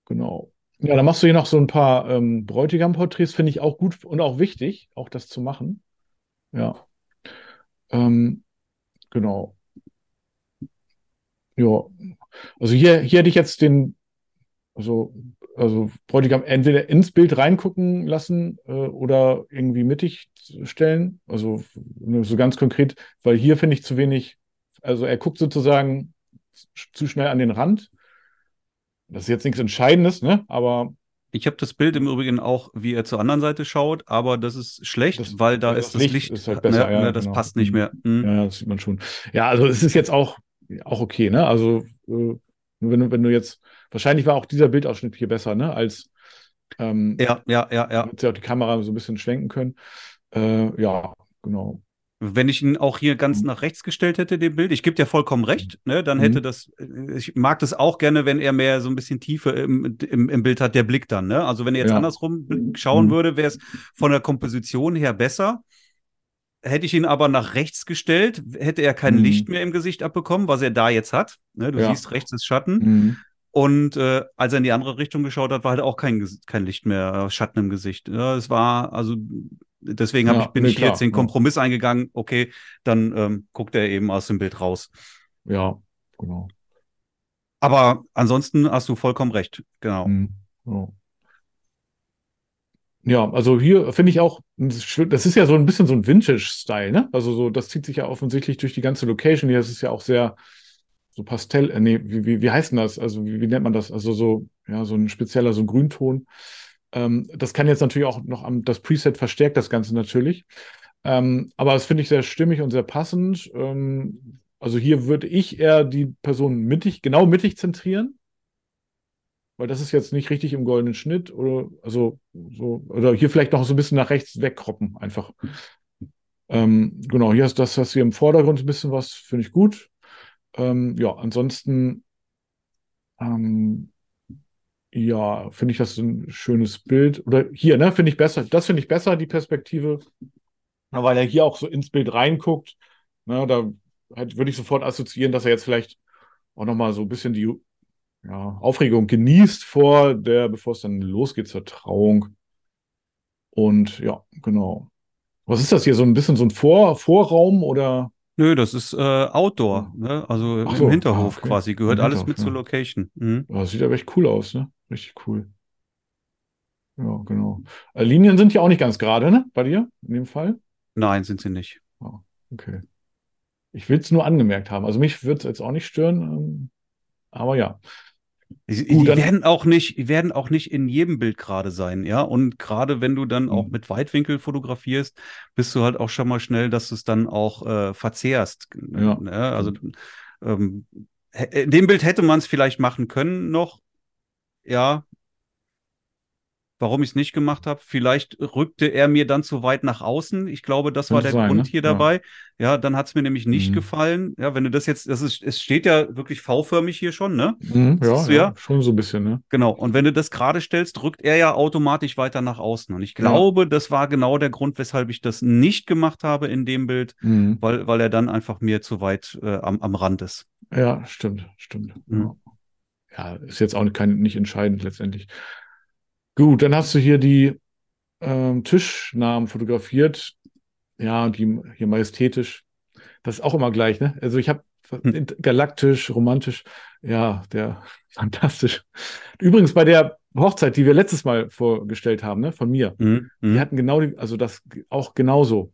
[0.06, 0.52] Genau.
[0.80, 4.04] Ja, dann machst du hier noch so ein paar ähm, Bräutigam-Porträts, finde ich auch gut
[4.04, 5.82] und auch wichtig, auch das zu machen.
[6.52, 6.86] Ja.
[7.90, 8.44] Ähm,
[9.10, 9.56] genau.
[11.56, 11.84] Ja.
[12.60, 13.96] Also hier, hier hätte ich jetzt den,
[14.76, 15.14] also,
[15.56, 20.30] also Bräutigam entweder ins Bild reingucken lassen äh, oder irgendwie mittig
[20.64, 21.20] stellen.
[21.28, 21.64] Also
[22.22, 24.38] so ganz konkret, weil hier finde ich zu wenig,
[24.82, 26.14] also er guckt sozusagen
[26.94, 27.90] zu schnell an den Rand.
[29.08, 30.44] Das ist jetzt nichts Entscheidendes, ne?
[30.48, 30.94] Aber
[31.32, 34.56] Ich habe das Bild im Übrigen auch, wie er zur anderen Seite schaut, aber das
[34.56, 36.94] ist schlecht, Das- weil da weil ist das das Licht Licht, ist halt besser, ne,
[36.94, 37.36] ja, ne, das genau.
[37.36, 37.92] passt nicht mehr.
[38.04, 38.24] Mhm.
[38.24, 39.00] Ja, das sieht man schon.
[39.34, 40.38] Ja, also es ist jetzt auch,
[40.86, 41.46] auch okay, ne?
[41.46, 42.36] Also, äh,
[42.80, 43.62] wenn, wenn du jetzt,
[43.94, 45.74] wahrscheinlich war auch dieser Bildausschnitt hier besser, ne?
[45.74, 46.10] Als
[46.80, 48.08] ähm, Ja, ja, ja, ja.
[48.08, 49.76] hätte ja auch die Kamera so ein bisschen schwenken können.
[50.32, 51.82] Äh, ja, genau.
[52.26, 53.48] Wenn ich ihn auch hier ganz Mhm.
[53.48, 56.22] nach rechts gestellt hätte, dem Bild, ich gebe dir vollkommen recht, ne, dann Mhm.
[56.22, 59.50] hätte das, äh, ich mag das auch gerne, wenn er mehr so ein bisschen Tiefe
[59.52, 61.44] im, im, im Bild hat, der Blick dann, ne?
[61.44, 61.98] Also wenn er jetzt Ja.
[61.98, 63.12] andersrum schauen Mhm.
[63.12, 63.58] würde, wäre es
[63.94, 65.64] von der Komposition her besser.
[66.66, 69.24] Hätte ich ihn aber nach rechts gestellt, hätte er kein Mhm.
[69.24, 71.36] Licht mehr im Gesicht abbekommen, was er da jetzt hat.
[71.54, 71.74] Ne?
[71.74, 71.90] Du Ja.
[71.90, 73.18] siehst, rechts ist Schatten.
[73.56, 76.66] Und äh, als er in die andere Richtung geschaut hat, war halt auch kein, kein
[76.66, 78.10] Licht mehr, äh, Schatten im Gesicht.
[78.10, 79.16] Ja, es war, also
[79.80, 81.16] deswegen Ja, ich, bin nee, ich klar, jetzt den ja.
[81.16, 82.52] Kompromiss eingegangen, okay,
[82.84, 84.90] dann ähm, guckt er eben aus dem Bild raus.
[85.46, 85.80] Ja,
[86.18, 86.48] genau.
[87.60, 90.08] Aber ansonsten hast du vollkommen recht, genau.
[90.08, 90.30] Mhm.
[90.66, 90.88] Ja.
[93.06, 96.92] Ja, also hier finde ich auch, das ist ja so ein bisschen so ein Vintage-Style,
[96.92, 97.10] ne?
[97.12, 99.60] Also so, das zieht sich ja offensichtlich durch die ganze Location hier.
[99.60, 100.38] Ist ja auch sehr
[101.16, 102.98] so Pastell, äh, nee, wie, wie, wie heißt denn das?
[103.00, 103.92] Also wie, wie nennt man das?
[103.92, 106.28] Also so, ja, so ein spezieller, so ein Grünton.
[106.92, 110.46] Ähm, das kann jetzt natürlich auch noch am, das Preset verstärkt das Ganze natürlich.
[111.04, 113.52] Ähm, aber das finde ich sehr stimmig und sehr passend.
[113.54, 118.18] Ähm, also hier würde ich eher die Person mittig, genau mittig zentrieren.
[119.58, 123.52] Weil das ist jetzt nicht richtig im goldenen Schnitt oder also so, oder hier vielleicht
[123.52, 125.32] noch so ein bisschen nach rechts wegkroppen, einfach.
[126.50, 129.90] Ähm, genau, hier ist das, was hier im Vordergrund ein bisschen was, finde ich gut.
[130.56, 132.04] Ähm, ja, ansonsten,
[133.20, 133.92] ähm,
[134.94, 137.26] ja, finde ich das ein schönes Bild.
[137.26, 138.44] Oder hier, ne, finde ich besser.
[138.44, 140.00] Das finde ich besser, die Perspektive.
[140.92, 142.78] Weil er hier auch so ins Bild reinguckt.
[143.26, 143.72] Ne, da
[144.16, 145.98] halt, würde ich sofort assoziieren, dass er jetzt vielleicht
[146.56, 147.52] auch nochmal so ein bisschen die
[148.24, 152.36] ja, Aufregung genießt vor der, bevor es dann losgeht zur Trauung.
[153.52, 154.90] Und ja, genau.
[155.46, 155.96] Was ist das hier?
[155.96, 158.12] So ein bisschen so ein Vor Vorraum oder?
[158.36, 160.28] Nö, das ist äh, Outdoor, ne?
[160.28, 161.48] Also Ach so, im Hinterhof ah, okay.
[161.48, 161.76] quasi.
[161.76, 162.54] Gehört Im alles Hinterhof, mit zur ja.
[162.54, 163.12] Location.
[163.16, 163.46] Mhm.
[163.48, 164.72] Oh, Das sieht aber echt cool aus, ne?
[164.90, 165.50] Richtig cool.
[166.98, 167.62] Ja, genau.
[167.94, 169.46] Äh, Linien sind ja auch nicht ganz gerade, ne?
[169.54, 170.60] Bei dir in dem Fall?
[170.96, 171.82] Nein, sind sie nicht.
[172.52, 172.82] Okay.
[173.72, 174.86] Ich will es nur angemerkt haben.
[174.86, 176.22] Also mich würde es jetzt auch nicht stören.
[176.22, 176.70] Ähm,
[177.32, 177.80] aber ja.
[178.68, 182.22] Die, Gut, die werden auch nicht, werden auch nicht in jedem Bild gerade sein, ja.
[182.22, 183.72] Und gerade wenn du dann auch Mhm.
[183.72, 185.18] mit Weitwinkel fotografierst,
[185.56, 188.68] bist du halt auch schon mal schnell, dass du es dann auch äh, verzehrst.
[188.76, 189.32] Ja, Ne?
[189.34, 189.72] Also
[190.42, 190.86] ähm,
[191.34, 193.80] hä- in dem Bild hätte man es vielleicht machen können noch,
[194.64, 195.06] ja.
[196.84, 200.50] Warum ich es nicht gemacht habe, vielleicht rückte er mir dann zu weit nach außen.
[200.50, 201.70] Ich glaube, das war Könnte der sein, Grund ne?
[201.72, 201.94] hier Ja.
[201.94, 202.22] dabei.
[202.60, 203.74] Ja, dann hat es mir nämlich nicht Mhm.
[203.76, 204.36] gefallen.
[204.38, 207.56] Ja, wenn du das jetzt, das ist, es steht ja wirklich V-förmig hier schon, ne?
[207.62, 208.54] Mhm, ja, du ja, ja?
[208.58, 209.42] schon so ein bisschen, ne?
[209.48, 209.72] Genau.
[209.72, 212.94] Und wenn du das gerade stellst, rückt er ja automatisch weiter nach außen.
[212.94, 216.66] Und ich glaube, das war genau der Grund, weshalb ich das nicht gemacht habe in
[216.66, 217.60] dem Bild, Mhm.
[217.62, 220.46] weil, weil er dann einfach mir zu weit äh, am, am Rand ist.
[220.70, 221.94] Ja, stimmt, stimmt.
[222.08, 222.36] Mhm.
[223.18, 223.36] Ja.
[223.36, 225.28] ja, ist jetzt auch kein, nicht entscheidend letztendlich.
[226.36, 227.60] Gut, dann hast du hier die
[228.22, 230.34] ähm, Tischnamen fotografiert.
[231.00, 232.64] Ja, und die hier majestätisch.
[233.24, 234.18] Das ist auch immer gleich, ne?
[234.22, 235.26] Also ich habe Hm.
[235.42, 236.64] galaktisch, romantisch.
[237.02, 238.84] Ja, der fantastisch.
[239.40, 243.32] Übrigens bei der Hochzeit, die wir letztes Mal vorgestellt haben, ne, von mir, Mhm.
[243.42, 243.60] die Mhm.
[243.60, 245.73] hatten genau die, also das auch genauso.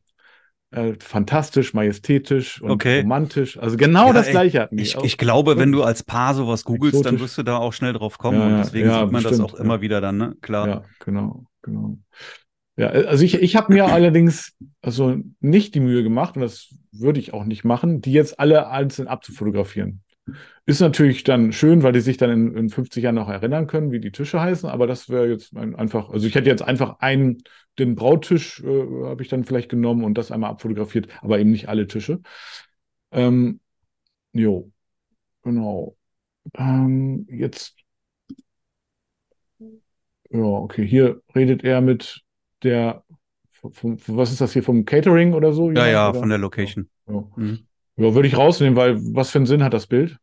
[0.72, 3.02] Äh, fantastisch, majestätisch und Okay.
[3.02, 3.58] romantisch.
[3.58, 4.78] Also genau Ja, das ey, gleiche hatten.
[4.78, 7.22] Ich, ich glaube, wenn du als Paar sowas googelst, dann Exotisch.
[7.22, 8.40] wirst du da auch schnell drauf kommen.
[8.40, 10.36] Ja, und deswegen ja, sieht man das bestimmt, auch immer wieder dann, ne?
[10.42, 10.68] Klar.
[10.68, 11.98] Ja, genau, genau.
[12.78, 17.20] Ja, also ich, ich habe mir allerdings also nicht die Mühe gemacht, und das würde
[17.20, 20.02] ich auch nicht machen, die jetzt alle einzeln abzufotografieren.
[20.66, 23.92] Ist natürlich dann schön, weil die sich dann in, in 50 Jahren noch erinnern können,
[23.92, 27.00] wie die Tische heißen, aber das wäre jetzt ein, einfach, also ich hätte jetzt einfach
[27.00, 27.44] einen,
[27.78, 31.70] den Brautisch äh, habe ich dann vielleicht genommen und das einmal abfotografiert, aber eben nicht
[31.70, 32.22] alle Tische.
[33.12, 33.60] Ähm,
[34.34, 34.72] jo,
[35.44, 35.98] genau.
[36.56, 37.76] Ähm, jetzt
[40.30, 40.86] ja, okay.
[40.86, 42.22] Hier redet er mit
[42.64, 43.04] der,
[43.50, 45.72] vom, was ist das hier, vom Catering oder so?
[45.72, 46.20] Ja, ja, oder?
[46.20, 46.90] von der Location.
[47.08, 47.66] Ja, Mhm.
[48.00, 50.18] Ja würde ich rausnehmen, weil was für einen Sinn hat das Bild?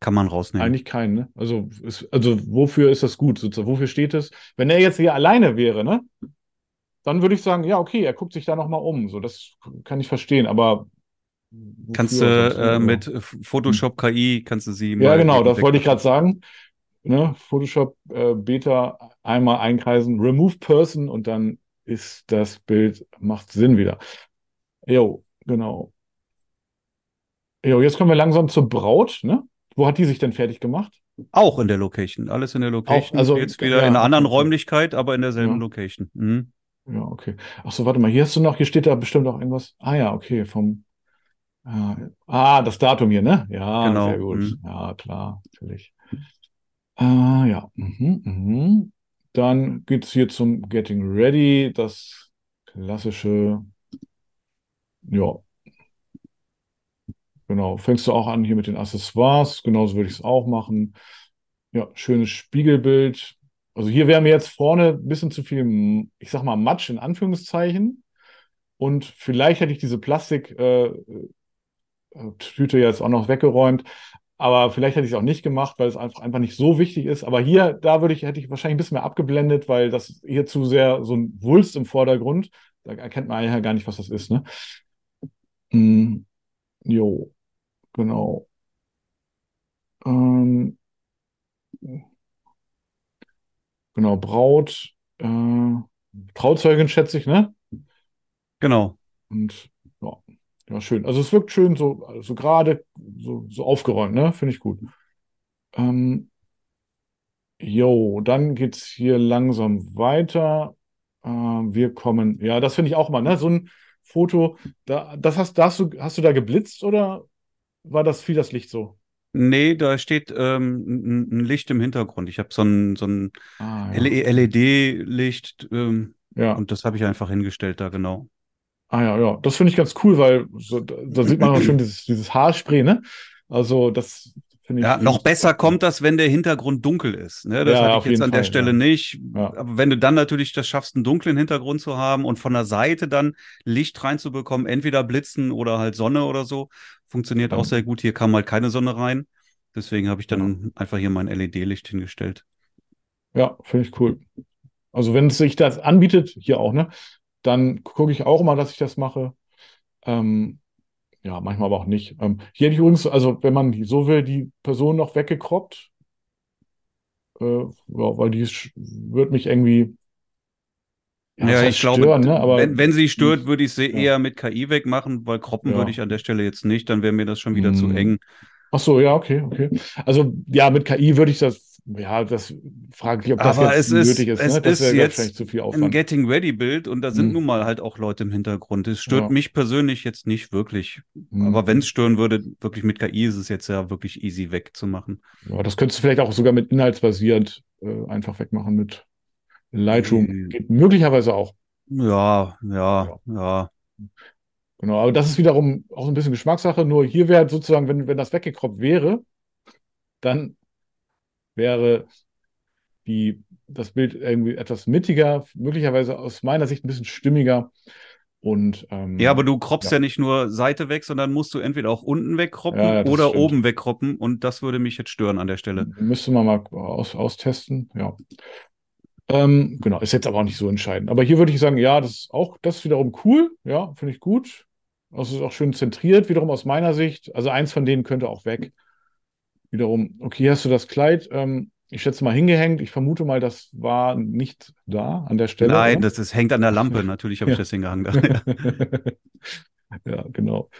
[0.00, 0.66] Kann man rausnehmen.
[0.66, 1.28] Eigentlich keinen, ne?
[1.36, 3.38] Also, ist, also wofür ist das gut?
[3.38, 3.68] Sozusagen?
[3.68, 4.30] Wofür steht es?
[4.56, 6.00] Wenn er jetzt hier alleine wäre, ne?
[7.04, 9.08] Dann würde ich sagen, ja, okay, er guckt sich da nochmal um.
[9.08, 9.52] So, das
[9.84, 10.86] kann ich verstehen, aber
[11.92, 13.10] Kannst du äh, mit
[13.42, 16.40] Photoshop KI, kannst du sie Ja, genau, das wollte ich gerade sagen.
[17.02, 23.76] Ne, Photoshop äh, Beta einmal einkreisen, Remove Person und dann ist das Bild, macht Sinn
[23.76, 23.98] wieder.
[24.86, 25.92] Jo, genau.
[27.64, 29.42] Jo, jetzt kommen wir langsam zur Braut, ne?
[29.76, 30.92] Wo hat die sich denn fertig gemacht?
[31.30, 32.28] Auch in der Location.
[32.28, 33.18] Alles in der Location.
[33.18, 34.34] also, Jetzt wieder ja, in einer anderen okay.
[34.34, 35.58] Räumlichkeit, aber in derselben Ja.
[35.58, 36.10] Location.
[36.14, 36.52] Mhm.
[36.86, 37.36] Ja, okay.
[37.62, 39.74] Ach so, warte mal, hier hast du noch, hier steht da bestimmt auch irgendwas.
[39.78, 40.84] Ah ja, okay, vom
[41.64, 41.96] ah,
[42.26, 43.46] ah, das Datum hier, ne?
[43.50, 44.38] Ja, Genau, sehr gut.
[44.38, 44.60] mhm.
[44.64, 45.92] Ja, klar, natürlich.
[46.96, 47.70] Ah, ja.
[47.74, 48.92] Mhm, mhm.
[49.32, 52.30] Dann geht's hier zum Getting Ready, das
[52.66, 53.60] klassische,
[55.08, 55.34] ja.
[57.52, 60.94] Genau, fängst du auch an hier mit den Accessoires, genauso würde ich es auch machen.
[61.72, 63.36] Ja, schönes Spiegelbild.
[63.74, 66.98] Also hier wäre mir jetzt vorne ein bisschen zu viel, ich sag mal, Matsch in
[66.98, 68.04] Anführungszeichen.
[68.78, 71.04] Und vielleicht hätte ich diese Plastiktüte
[72.14, 73.84] äh, Tüte jetzt auch noch weggeräumt.
[74.38, 77.04] Aber vielleicht hätte ich es auch nicht gemacht, weil es einfach, einfach nicht so wichtig
[77.04, 77.22] ist.
[77.22, 80.46] Aber hier, da würde ich, hätte ich wahrscheinlich ein bisschen mehr abgeblendet, weil das hier
[80.46, 82.50] zu sehr so ein Wulst im Vordergrund.
[82.84, 84.42] Da erkennt man ja gar nicht, was das ist, ne?
[85.72, 86.24] Mm,
[86.84, 87.32] jo,
[87.94, 88.46] genau.
[90.06, 90.76] Ähm,
[93.94, 95.26] genau, Braut, äh,
[96.34, 97.54] Trauzeugin schätze ich, ne?
[98.60, 98.98] Genau.
[99.28, 100.16] Und ja,
[100.68, 101.06] ja, schön.
[101.06, 102.84] Also es wirkt schön so, so gerade,
[103.16, 104.32] so, so aufgeräumt, ne?
[104.32, 104.78] Finde ich gut.
[105.74, 106.30] Ähm,
[107.60, 110.76] jo, dann geht's hier langsam weiter.
[111.22, 113.36] Äh, wir kommen, ja, das finde ich auch mal, ne?
[113.36, 113.70] So ein
[114.02, 117.24] Foto, da, das hast, da hast du, hast du da geblitzt oder
[117.84, 118.98] war das viel das Licht so?
[119.34, 122.28] Nee, da steht ähm, ein, Licht im Hintergrund.
[122.28, 124.18] Ich habe so ein, so ein Ah, ja.
[124.28, 126.52] LED-Licht ähm, Ja.
[126.56, 128.28] und das habe ich einfach hingestellt da, genau.
[128.88, 131.62] Ah ja, ja, das finde ich ganz cool, weil so, da, da sieht man auch
[131.62, 133.02] schon dieses, dieses Haarspray, ne?
[133.48, 134.34] Also das.
[134.68, 137.44] Ja, noch besser kommt das, wenn der Hintergrund dunkel ist.
[137.46, 137.64] Ne?
[137.64, 138.72] Das Ja, hatte ich jetzt an der Fall, Stelle ja.
[138.72, 139.20] nicht.
[139.34, 139.54] Ja.
[139.54, 142.64] Aber wenn du dann natürlich das schaffst, einen dunklen Hintergrund zu haben und von der
[142.64, 146.68] Seite dann Licht reinzubekommen, entweder Blitzen oder halt Sonne oder so,
[147.08, 148.00] funktioniert auch sehr gut.
[148.00, 149.26] Hier kam halt keine Sonne rein.
[149.74, 152.44] Deswegen habe ich dann einfach hier mein LED-Licht hingestellt.
[153.34, 154.20] Ja, finde ich cool.
[154.92, 156.90] Also wenn es sich das anbietet, hier auch, ne,
[157.42, 159.34] dann gucke ich auch mal, dass ich das mache.
[160.04, 160.60] Ähm,
[161.24, 162.16] ja, manchmal aber auch nicht.
[162.20, 165.90] Ähm, hier hätte ich übrigens, also wenn man so will, die Person noch weggekroppt,
[167.40, 169.96] äh, ja, weil die wird mich irgendwie
[171.36, 172.38] ja, Ja, ich glaube, stören, ne?
[172.40, 174.04] Aber wenn, wenn sie stört, würde ich sie Ja.
[174.04, 177.12] eher mit KI wegmachen, weil kroppen würde ich an der Stelle jetzt nicht, dann wäre
[177.12, 177.90] mir das schon wieder zu Mm.
[177.90, 178.18] eng.
[178.70, 179.70] ach so, ja, okay, okay.
[180.06, 182.54] Also ja, mit KI würde ich das, ja, das
[182.92, 184.40] frage ich, ob das Aber jetzt es ist- nötig ist.
[184.40, 184.60] es ne?
[184.62, 185.90] Das ist jetzt zu viel Ein.
[185.90, 187.32] Getting Ready Bild und da sind Mm.
[187.32, 188.86] nun mal halt auch Leute im Hintergrund.
[188.88, 189.28] Es stört Ja.
[189.28, 191.02] mich persönlich jetzt nicht wirklich.
[191.30, 191.48] Mm.
[191.48, 195.22] Aber wenn es stören würde, wirklich mit KI ist es jetzt ja wirklich easy wegzumachen.
[195.48, 199.04] Ja, das könntest du vielleicht auch sogar mit inhaltsbasierend äh, einfach wegmachen mit
[199.72, 200.24] Lightroom.
[200.26, 200.48] Mm.
[200.50, 201.52] Geht möglicherweise auch.
[201.88, 203.70] Ja, ja, ja.
[204.78, 206.84] Genau, aber das ist wiederum auch so ein bisschen Geschmackssache.
[206.84, 209.24] Nur hier wäre sozusagen, wenn, wenn das weggekroppt wäre,
[210.20, 210.56] dann
[211.54, 212.06] wäre
[213.06, 217.70] die, das Bild irgendwie etwas mittiger, möglicherweise aus meiner Sicht ein bisschen stimmiger.
[218.40, 219.96] Und ähm, Ja, aber du kroppst Ja.
[219.96, 220.00] ja.
[220.00, 223.36] nicht nur Seite weg, sondern musst du entweder auch unten wegkroppen Ja, oder stimmt.
[223.44, 225.88] oben wegkroppen und das würde mich jetzt stören an der Stelle.
[226.00, 227.88] müsste man mal aus, austesten.
[227.94, 228.16] Ja.
[229.28, 231.10] Ähm, genau, ist jetzt aber auch nicht so entscheidend.
[231.10, 233.50] Aber hier würde ich sagen, ja, das ist auch, das ist wiederum cool.
[233.64, 234.66] Ja, finde ich gut.
[235.10, 237.34] Das ist auch schön zentriert, wiederum aus meiner Sicht.
[237.34, 238.72] Also eins von denen könnte auch weg.
[239.72, 242.80] Wiederum, okay, hast du das Kleid, ähm, ich schätze mal hingehängt.
[242.80, 245.74] Ich vermute mal, das war nicht da an der Stelle.
[245.74, 246.08] Nein, oder?
[246.08, 247.02] das ist, hängt an der Lampe.
[247.04, 248.06] Natürlich habe ich das hingehangen.
[250.06, 250.70] ja, genau.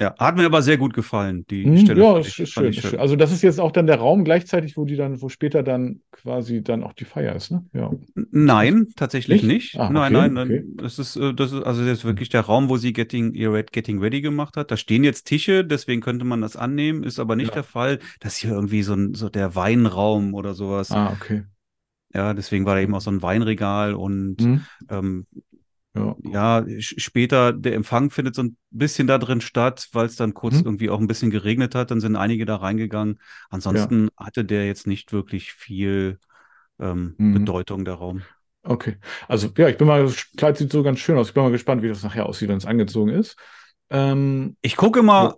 [0.00, 2.02] Ja, hat mir aber sehr gut gefallen, die Hm, Stelle.
[2.02, 2.98] ja, ich- ist schön, schön.
[3.00, 6.02] Also das ist jetzt auch dann der Raum gleichzeitig, wo die dann, wo später dann
[6.12, 7.64] quasi dann auch die Feier ist, ne?
[7.72, 7.90] Ja.
[8.14, 9.48] Nein, tatsächlich Nicht?
[9.48, 9.80] nicht.
[9.80, 10.48] Ah, nein, okay, nein, nein.
[10.48, 10.64] okay.
[10.76, 13.52] Das ist, äh, das ist also das ist wirklich der Raum, wo sie Getting, ihr
[13.52, 14.70] Red Getting Ready gemacht hat.
[14.70, 17.56] Da stehen jetzt Tische, deswegen könnte man das annehmen, ist aber nicht Ja.
[17.56, 17.98] der Fall.
[18.20, 20.90] Das ist hier irgendwie so ein, so der Weinraum oder sowas.
[20.90, 21.44] Ah, okay.
[22.14, 24.56] Ja, deswegen war da eben auch so ein Weinregal und Hm,
[24.88, 25.26] ähm,
[25.98, 26.16] ja.
[26.22, 30.56] ja, später der Empfang findet so ein bisschen da drin statt, weil es dann kurz
[30.56, 30.66] Mhm.
[30.66, 31.90] irgendwie auch ein bisschen geregnet hat.
[31.90, 33.18] Dann sind einige da reingegangen.
[33.50, 36.18] Ansonsten hatte der jetzt nicht wirklich viel
[36.80, 37.34] ähm, Mhm.
[37.34, 38.22] Bedeutung, der Raum.
[38.62, 38.96] Okay.
[39.28, 41.28] Also, ja, ich bin mal, das Kleid sieht so ganz schön aus.
[41.28, 43.36] Ich bin mal gespannt, wie das nachher aussieht, wenn es angezogen ist.
[43.90, 45.34] Ähm, Ich gucke mal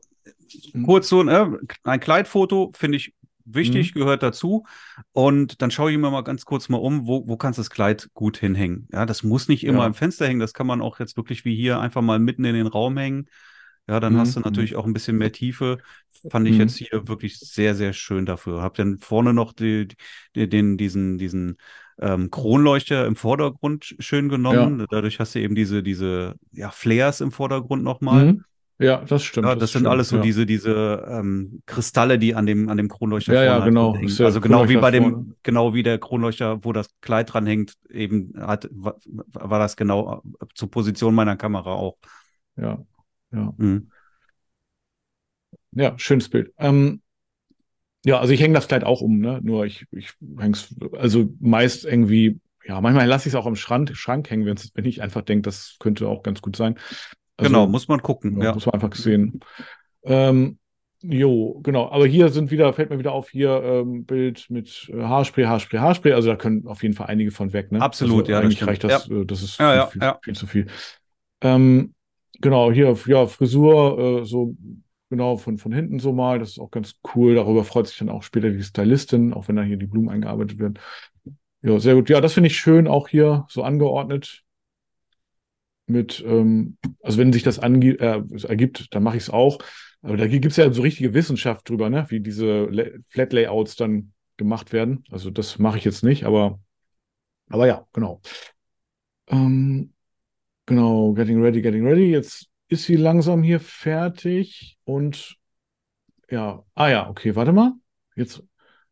[0.74, 0.84] Mhm.
[0.84, 3.14] kurz so, ne, ein Kleidfoto finde ich
[3.54, 4.64] wichtig, gehört dazu.
[5.12, 7.70] Und dann schaue ich mir mal ganz kurz mal um, wo, wo kannst du das
[7.70, 8.88] Kleid gut hinhängen.
[8.92, 9.86] Ja, das muss nicht immer Ja.
[9.86, 12.54] im Fenster hängen, das kann man auch jetzt wirklich wie hier einfach mal mitten in
[12.54, 13.28] den Raum hängen.
[13.88, 14.18] Ja, dann Mhm.
[14.18, 15.78] hast du natürlich auch ein bisschen mehr Tiefe.
[16.30, 16.60] Fand ich Mhm.
[16.60, 18.62] jetzt hier wirklich sehr, sehr schön dafür.
[18.62, 19.88] Hab dann vorne noch die,
[20.36, 21.56] die, den, diesen, diesen
[22.02, 24.86] ähm, Kronleuchter im Vordergrund sch- schön genommen.
[24.90, 28.26] Dadurch hast du eben diese, diese ja, Flares im Vordergrund nochmal.
[28.26, 28.44] mhm.
[28.80, 29.46] Ja, das stimmt.
[29.46, 30.22] Ja, das sind stimmt, alles so ja.
[30.22, 33.92] diese, diese ähm, Kristalle, die an dem, an dem Kronleuchter Ja, ja, halt genau.
[33.92, 35.34] der Also genau wie bei dem, vorne.
[35.42, 38.96] genau wie der Kronleuchter, wo das Kleid dran hängt, eben hat, war,
[39.32, 41.98] war das genau äh, zur Position meiner Kamera auch.
[42.56, 42.78] Ja,
[43.32, 43.52] ja.
[43.58, 43.90] Mhm.
[45.72, 46.52] Ja, schönes Bild.
[46.58, 47.02] Ähm,
[48.04, 49.40] ja, also ich hänge das Kleid auch um, ne?
[49.42, 53.94] Nur ich, ich häng's, also meist irgendwie, ja, manchmal lasse ich es auch am Schrank,
[53.94, 56.78] Schrank hängen, wenn ich einfach denke, das könnte auch ganz gut sein.
[57.40, 58.38] Also, genau, muss man gucken.
[58.38, 58.54] Ja, Ja.
[58.54, 59.40] muss man einfach sehen.
[60.04, 60.58] Ähm,
[61.02, 61.90] jo, genau.
[61.90, 65.78] Aber hier sind wieder, fällt mir wieder auf, hier ähm, Bild mit äh, Haarspray, Haarspray,
[65.78, 66.12] Haarspray.
[66.12, 67.80] Also da können auf jeden Fall einige von weg, ne?
[67.80, 68.70] Absolut, also ja, das Eigentlich stimmt.
[68.70, 70.18] reicht das, äh, das ist Ja, ja, viel, ja.
[70.22, 70.66] viel zu viel.
[71.42, 71.94] Ähm,
[72.40, 74.54] genau, hier, ja, Frisur, äh, so
[75.08, 76.38] genau von, von hinten so mal.
[76.38, 77.34] Das ist auch ganz cool.
[77.34, 80.58] Darüber freut sich dann auch später die Stylistin, auch wenn da hier die Blumen eingearbeitet
[80.58, 80.78] werden.
[81.62, 82.08] Ja, sehr gut.
[82.08, 84.44] Ja, das finde ich schön, auch hier so angeordnet
[85.90, 89.58] mit, ähm, also wenn sich das ange äh, ergibt, dann mache ich es auch.
[90.02, 92.06] Aber da gibt es ja so richtige Wissenschaft drüber, ne?
[92.08, 95.04] wie diese La- Flat Layouts dann gemacht werden.
[95.10, 96.60] Also das mache ich jetzt nicht, aber,
[97.50, 98.20] aber ja, genau.
[99.28, 99.92] Ähm,
[100.66, 102.10] genau, getting ready, getting ready.
[102.12, 105.36] Jetzt ist sie langsam hier fertig und
[106.30, 107.72] ja, ah ja, okay, warte mal.
[108.16, 108.42] Jetzt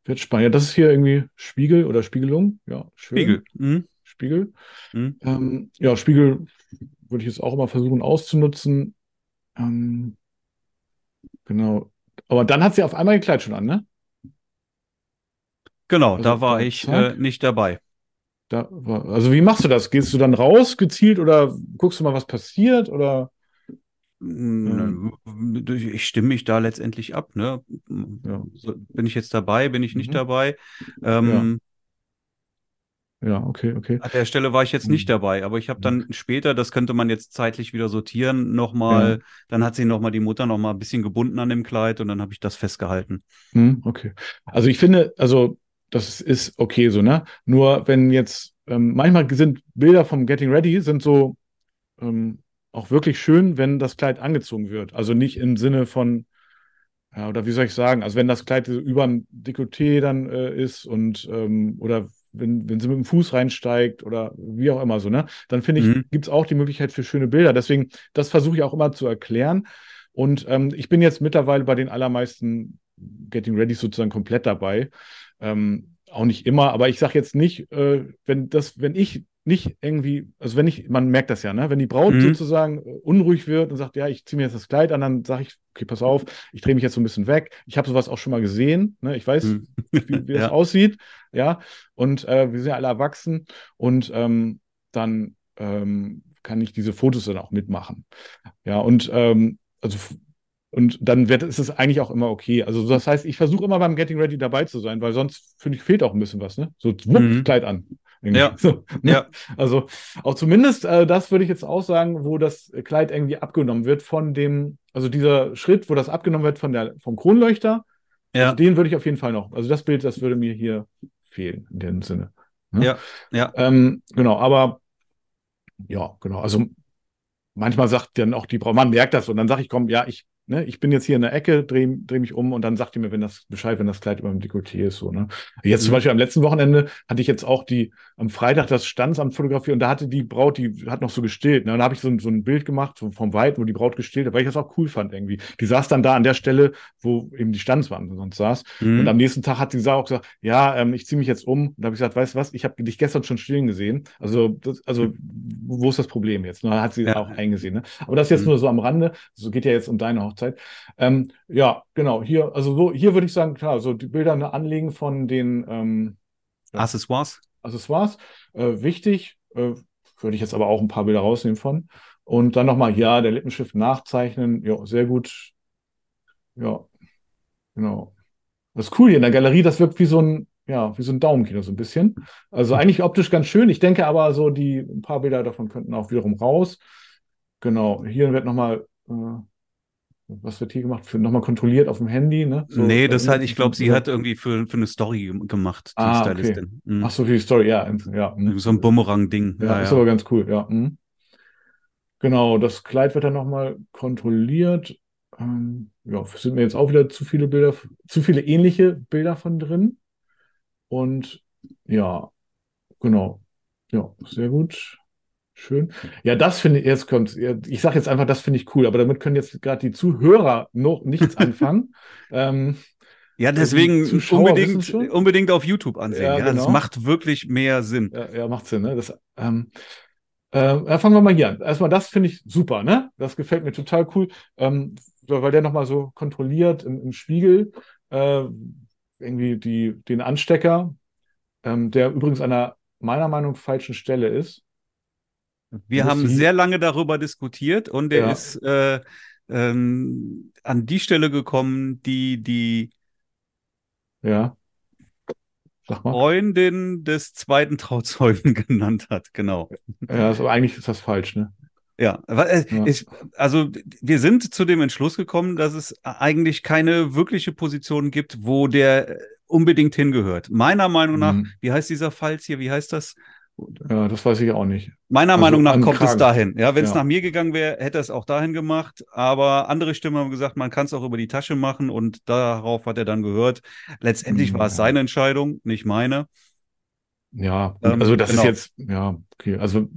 [0.05, 0.45] wird spannend.
[0.45, 2.61] Ja, das ist hier irgendwie Spiegel oder Spiegelung.
[2.67, 3.19] Ja, schön.
[3.19, 3.45] Spiegel.
[3.55, 3.89] Mhm.
[4.09, 4.53] Spiegel.
[4.93, 5.19] Mhm.
[5.23, 6.47] Ähm, ja, Spiegel
[7.09, 8.95] würde ich jetzt auch immer versuchen auszunutzen.
[9.57, 10.17] Ähm,
[11.45, 11.91] genau.
[12.29, 13.87] Aber dann hat sie auf einmal ihr Kleid schon an, ne?
[15.89, 17.81] Genau, Also da war ich äh, nicht dabei.
[18.49, 19.91] Da war, also wie machst du das?
[19.91, 22.89] Gehst du dann raus gezielt oder guckst du mal, was passiert?
[22.89, 23.31] Oder
[24.21, 25.11] Mm,
[25.95, 27.37] Ich stimme mich da letztendlich ab.
[27.37, 27.63] Ne?
[28.25, 28.43] Ja.
[28.95, 30.15] Bin ich jetzt dabei, bin ich nicht Mhm.
[30.15, 30.57] dabei?
[31.03, 31.61] Ähm,
[33.21, 33.99] Ja, okay, okay.
[34.01, 35.13] An der Stelle war ich jetzt nicht Mhm.
[35.13, 39.25] dabei, aber ich habe dann später, das könnte man jetzt zeitlich wieder sortieren, nochmal, Ja.
[39.49, 42.21] dann hat sie nochmal die Mutter nochmal ein bisschen gebunden an dem Kleid und dann
[42.21, 43.25] habe ich das festgehalten.
[43.55, 44.13] Hm, okay.
[44.45, 45.59] Also ich finde, also
[45.91, 47.25] das ist okay so, ne?
[47.45, 51.37] Nur wenn jetzt, ähm, manchmal sind Bilder vom Getting Ready sind so
[52.01, 54.95] ähm, auch wirklich schön, wenn das Kleid angezogen wird.
[54.95, 56.27] Also nicht im Sinne von,
[57.17, 60.31] ja, oder wie soll ich sagen, also wenn das Kleid so über dem Dekolleté dann
[60.31, 64.83] äh, ist und ähm, oder wenn, wenn sie mit dem Fuß reinsteigt oder wie auch
[64.83, 65.27] immer so, ne?
[65.49, 66.05] Dann finde ich, Mhm.
[66.11, 67.53] gibt es auch die Möglichkeit für schöne Bilder.
[67.53, 69.67] Deswegen, das versuche ich auch immer zu erklären.
[70.13, 72.79] Und ähm, ich bin jetzt mittlerweile bei den allermeisten
[73.31, 74.91] Getting Ready sozusagen komplett dabei.
[75.41, 79.77] Ähm, auch nicht immer, aber ich sage jetzt nicht, äh, wenn das, wenn ich nicht
[79.81, 81.71] irgendwie, also wenn ich, man merkt das ja, ne?
[81.71, 82.21] Wenn die Braut Mhm.
[82.21, 85.25] sozusagen äh, unruhig wird und sagt, ja, ich ziehe mir jetzt das Kleid an, dann
[85.25, 87.51] sage ich, okay, pass auf, ich drehe mich jetzt so ein bisschen weg.
[87.67, 89.17] Ich habe sowas auch schon mal gesehen, ne?
[89.17, 89.67] Ich weiß, Mhm.
[90.07, 90.51] wie, wie das Ja.
[90.51, 90.99] aussieht,
[91.33, 91.61] ja.
[91.95, 94.61] Und äh, wir sind ja alle erwachsen und ähm,
[94.93, 98.05] dann ähm, kann ich diese Fotos dann auch mitmachen.
[98.65, 99.99] Ja, und ähm, also
[100.71, 102.63] und dann wird ist es eigentlich auch immer okay.
[102.63, 105.77] Also das heißt, ich versuche immer beim Getting Ready dabei zu sein, weil sonst finde
[105.79, 106.73] ich fehlt auch ein bisschen was, ne?
[106.79, 107.45] So wupp, Mhm.
[107.45, 107.87] Kleid an.
[108.23, 108.41] Irgendwie.
[108.41, 108.55] Ja.
[108.59, 109.13] So, ne?
[109.13, 109.27] Ja.
[109.57, 109.87] Also
[110.23, 114.03] auch zumindest äh, das würde ich jetzt auch sagen, wo das Kleid irgendwie abgenommen wird
[114.03, 117.85] von dem, also dieser Schritt, wo das abgenommen wird von der vom Kronleuchter,
[118.35, 119.53] Ja, also den würde ich auf jeden Fall noch.
[119.53, 120.87] Also das Bild, das würde mir hier
[121.31, 122.33] fehlen in dem Sinne.
[122.71, 122.85] ne?
[122.85, 122.99] Ja,
[123.31, 123.53] ja.
[123.57, 124.81] Ähm, genau, aber
[125.89, 126.41] ja, genau.
[126.41, 126.67] Also
[127.55, 130.07] manchmal sagt dann auch die Braut, man merkt das und dann sage ich, komm, ja,
[130.07, 132.77] ich, ne, ich bin jetzt hier in der Ecke, drehe dreh mich um und dann
[132.77, 135.29] sagt die mir, wenn das Bescheid, wenn das Kleid über dem Dekolleté ist, so, ne.
[135.63, 135.95] Jetzt zum Mhm.
[135.97, 139.81] Beispiel am letzten Wochenende hatte ich jetzt auch die, am Freitag das Standesamt fotografiert und
[139.81, 142.09] da hatte die Braut, die hat noch so gestillt, ne, und da habe ich so,
[142.09, 144.49] ein- so ein Bild gemacht, so vom Weiten, wo die Braut gestillt hat, weil ich
[144.49, 145.39] das auch cool fand irgendwie.
[145.61, 149.01] Die saß dann da an der Stelle, wo eben die Standesbeamte sonst saß Mhm.
[149.01, 151.69] und am nächsten Tag hat sie auch gesagt, ja, ähm, ich ziehe mich jetzt um.
[151.69, 154.05] Und da habe ich gesagt, weißt du was, ich habe dich gestern schon stillen gesehen.
[154.19, 155.13] Also, das, also
[155.67, 156.65] wo ist das Problem jetzt?
[156.65, 157.17] Und dann hat sie Ja.
[157.17, 157.75] auch eingesehen.
[157.75, 157.83] Ne?
[158.01, 158.47] Aber das jetzt Mhm.
[158.49, 159.13] nur so am Rande.
[159.35, 160.38] So geht ja jetzt um deine Hochzeit.
[160.97, 162.23] Ähm, ja, genau.
[162.23, 165.65] Hier, also so, hier würde ich sagen, klar, so die Bilder ne, anlegen von den
[165.69, 166.17] ähm,
[166.73, 167.41] Accessoires.
[167.63, 168.19] Accessoires.
[168.53, 169.73] Äh, wichtig, äh,
[170.21, 171.89] würde ich jetzt aber auch ein paar Bilder rausnehmen von.
[172.25, 174.63] Und dann nochmal, ja, der Lippenstift nachzeichnen.
[174.63, 175.53] Ja, sehr gut.
[176.57, 176.85] Ja,
[177.75, 178.15] genau.
[178.75, 181.11] Das ist cool hier in der Galerie, das wirkt wie so ein, ja, wie so
[181.13, 182.15] ein Daumenkino so ein bisschen.
[182.51, 183.69] Also eigentlich optisch ganz schön.
[183.71, 186.79] Ich denke aber so, die ein paar Bilder davon könnten auch wiederum raus.
[187.61, 189.13] Genau, hier wird nochmal, äh,
[190.29, 191.07] was wird hier gemacht?
[191.07, 192.67] Für, nochmal kontrolliert auf dem Handy, ne?
[192.69, 195.95] So, nee, das hat, ich glaube, sie hat irgendwie für, für eine Story gem- gemacht,
[195.99, 196.35] die Ah, okay.
[196.35, 196.81] Stylistin.
[196.85, 197.05] Mhm.
[197.05, 197.91] Ach so, für die Story, ja.
[198.13, 198.59] Ja, hm.
[198.59, 199.59] So ein Bumerang-Ding.
[199.61, 200.67] Ja, ist aber ganz cool, ja.
[200.69, 200.99] Mhm.
[202.21, 204.99] Genau, das Kleid wird dann nochmal kontrolliert.
[205.39, 207.75] Ähm, ja, sind mir jetzt auch wieder zu viele Bilder,
[208.09, 209.99] zu viele ähnliche Bilder von drin.
[210.89, 211.45] Und
[211.87, 212.31] ja,
[213.01, 213.43] genau.
[213.93, 214.99] Ja, sehr gut.
[215.61, 215.93] Schön.
[216.23, 218.99] Ja, das finde ich, jetzt kommt, ich sage jetzt einfach, das finde ich cool, aber
[218.99, 221.95] damit können jetzt gerade die Zuhörer noch nichts anfangen.
[222.31, 222.77] ähm,
[223.39, 226.23] Ja, die deswegen unbedingt, unbedingt auf YouTube ansehen.
[226.25, 226.71] Ja, Ja, das genau.
[226.71, 228.11] macht wirklich mehr Sinn.
[228.15, 228.95] Ja, ja, macht Sinn, ne?
[228.95, 229.73] Das, ähm,
[230.53, 231.61] äh, fangen wir mal hier an.
[231.61, 233.11] Erstmal, das finde ich super, ne?
[233.19, 234.95] Das gefällt mir total cool, ähm,
[235.27, 237.73] weil der nochmal so kontrolliert im, im Spiegel
[238.11, 238.45] äh,
[239.19, 240.95] irgendwie die, den Anstecker,
[241.65, 244.63] ähm, der übrigens an einer meiner Meinung nach falschen Stelle ist.
[245.87, 248.33] Wir Das haben sehr lange darüber diskutiert und der Ja.
[248.33, 249.01] ist äh,
[249.51, 252.91] ähm, an die Stelle gekommen, die die
[254.23, 254.57] Ja.
[255.89, 256.13] Sag mal.
[256.13, 259.33] Freundin des zweiten Trauzeugen genannt hat.
[259.33, 259.71] Genau.
[260.09, 261.53] Ja, also eigentlich ist das falsch, ne?
[261.99, 262.87] Ja, äh, Ja.
[262.87, 263.71] Ich, also
[264.03, 269.09] wir sind zu dem Entschluss gekommen, dass es eigentlich keine wirkliche Position gibt, wo der
[269.09, 270.51] äh, unbedingt hingehört.
[270.51, 271.47] Meiner Meinung nach, Mhm.
[271.61, 272.59] wie heißt dieser Falz hier?
[272.59, 273.15] Wie heißt das?
[273.89, 274.93] Ja, das weiß ich auch nicht.
[275.09, 276.19] Meiner Also Meinung nach kommt es Kragen.
[276.21, 276.55] dahin.
[276.59, 276.97] Ja, wenn es Ja.
[276.97, 279.05] nach mir gegangen wäre, hätte es auch dahin gemacht.
[279.11, 282.87] Aber andere Stimmen haben gesagt, man kann es auch über die Tasche machen und darauf
[282.87, 283.63] hat er dann gehört.
[284.01, 284.77] Letztendlich war es Ja.
[284.77, 286.27] seine Entscheidung, nicht meine.
[287.33, 288.43] Ja, Ähm, also das genau.
[288.43, 289.89] ist jetzt, ja, okay, also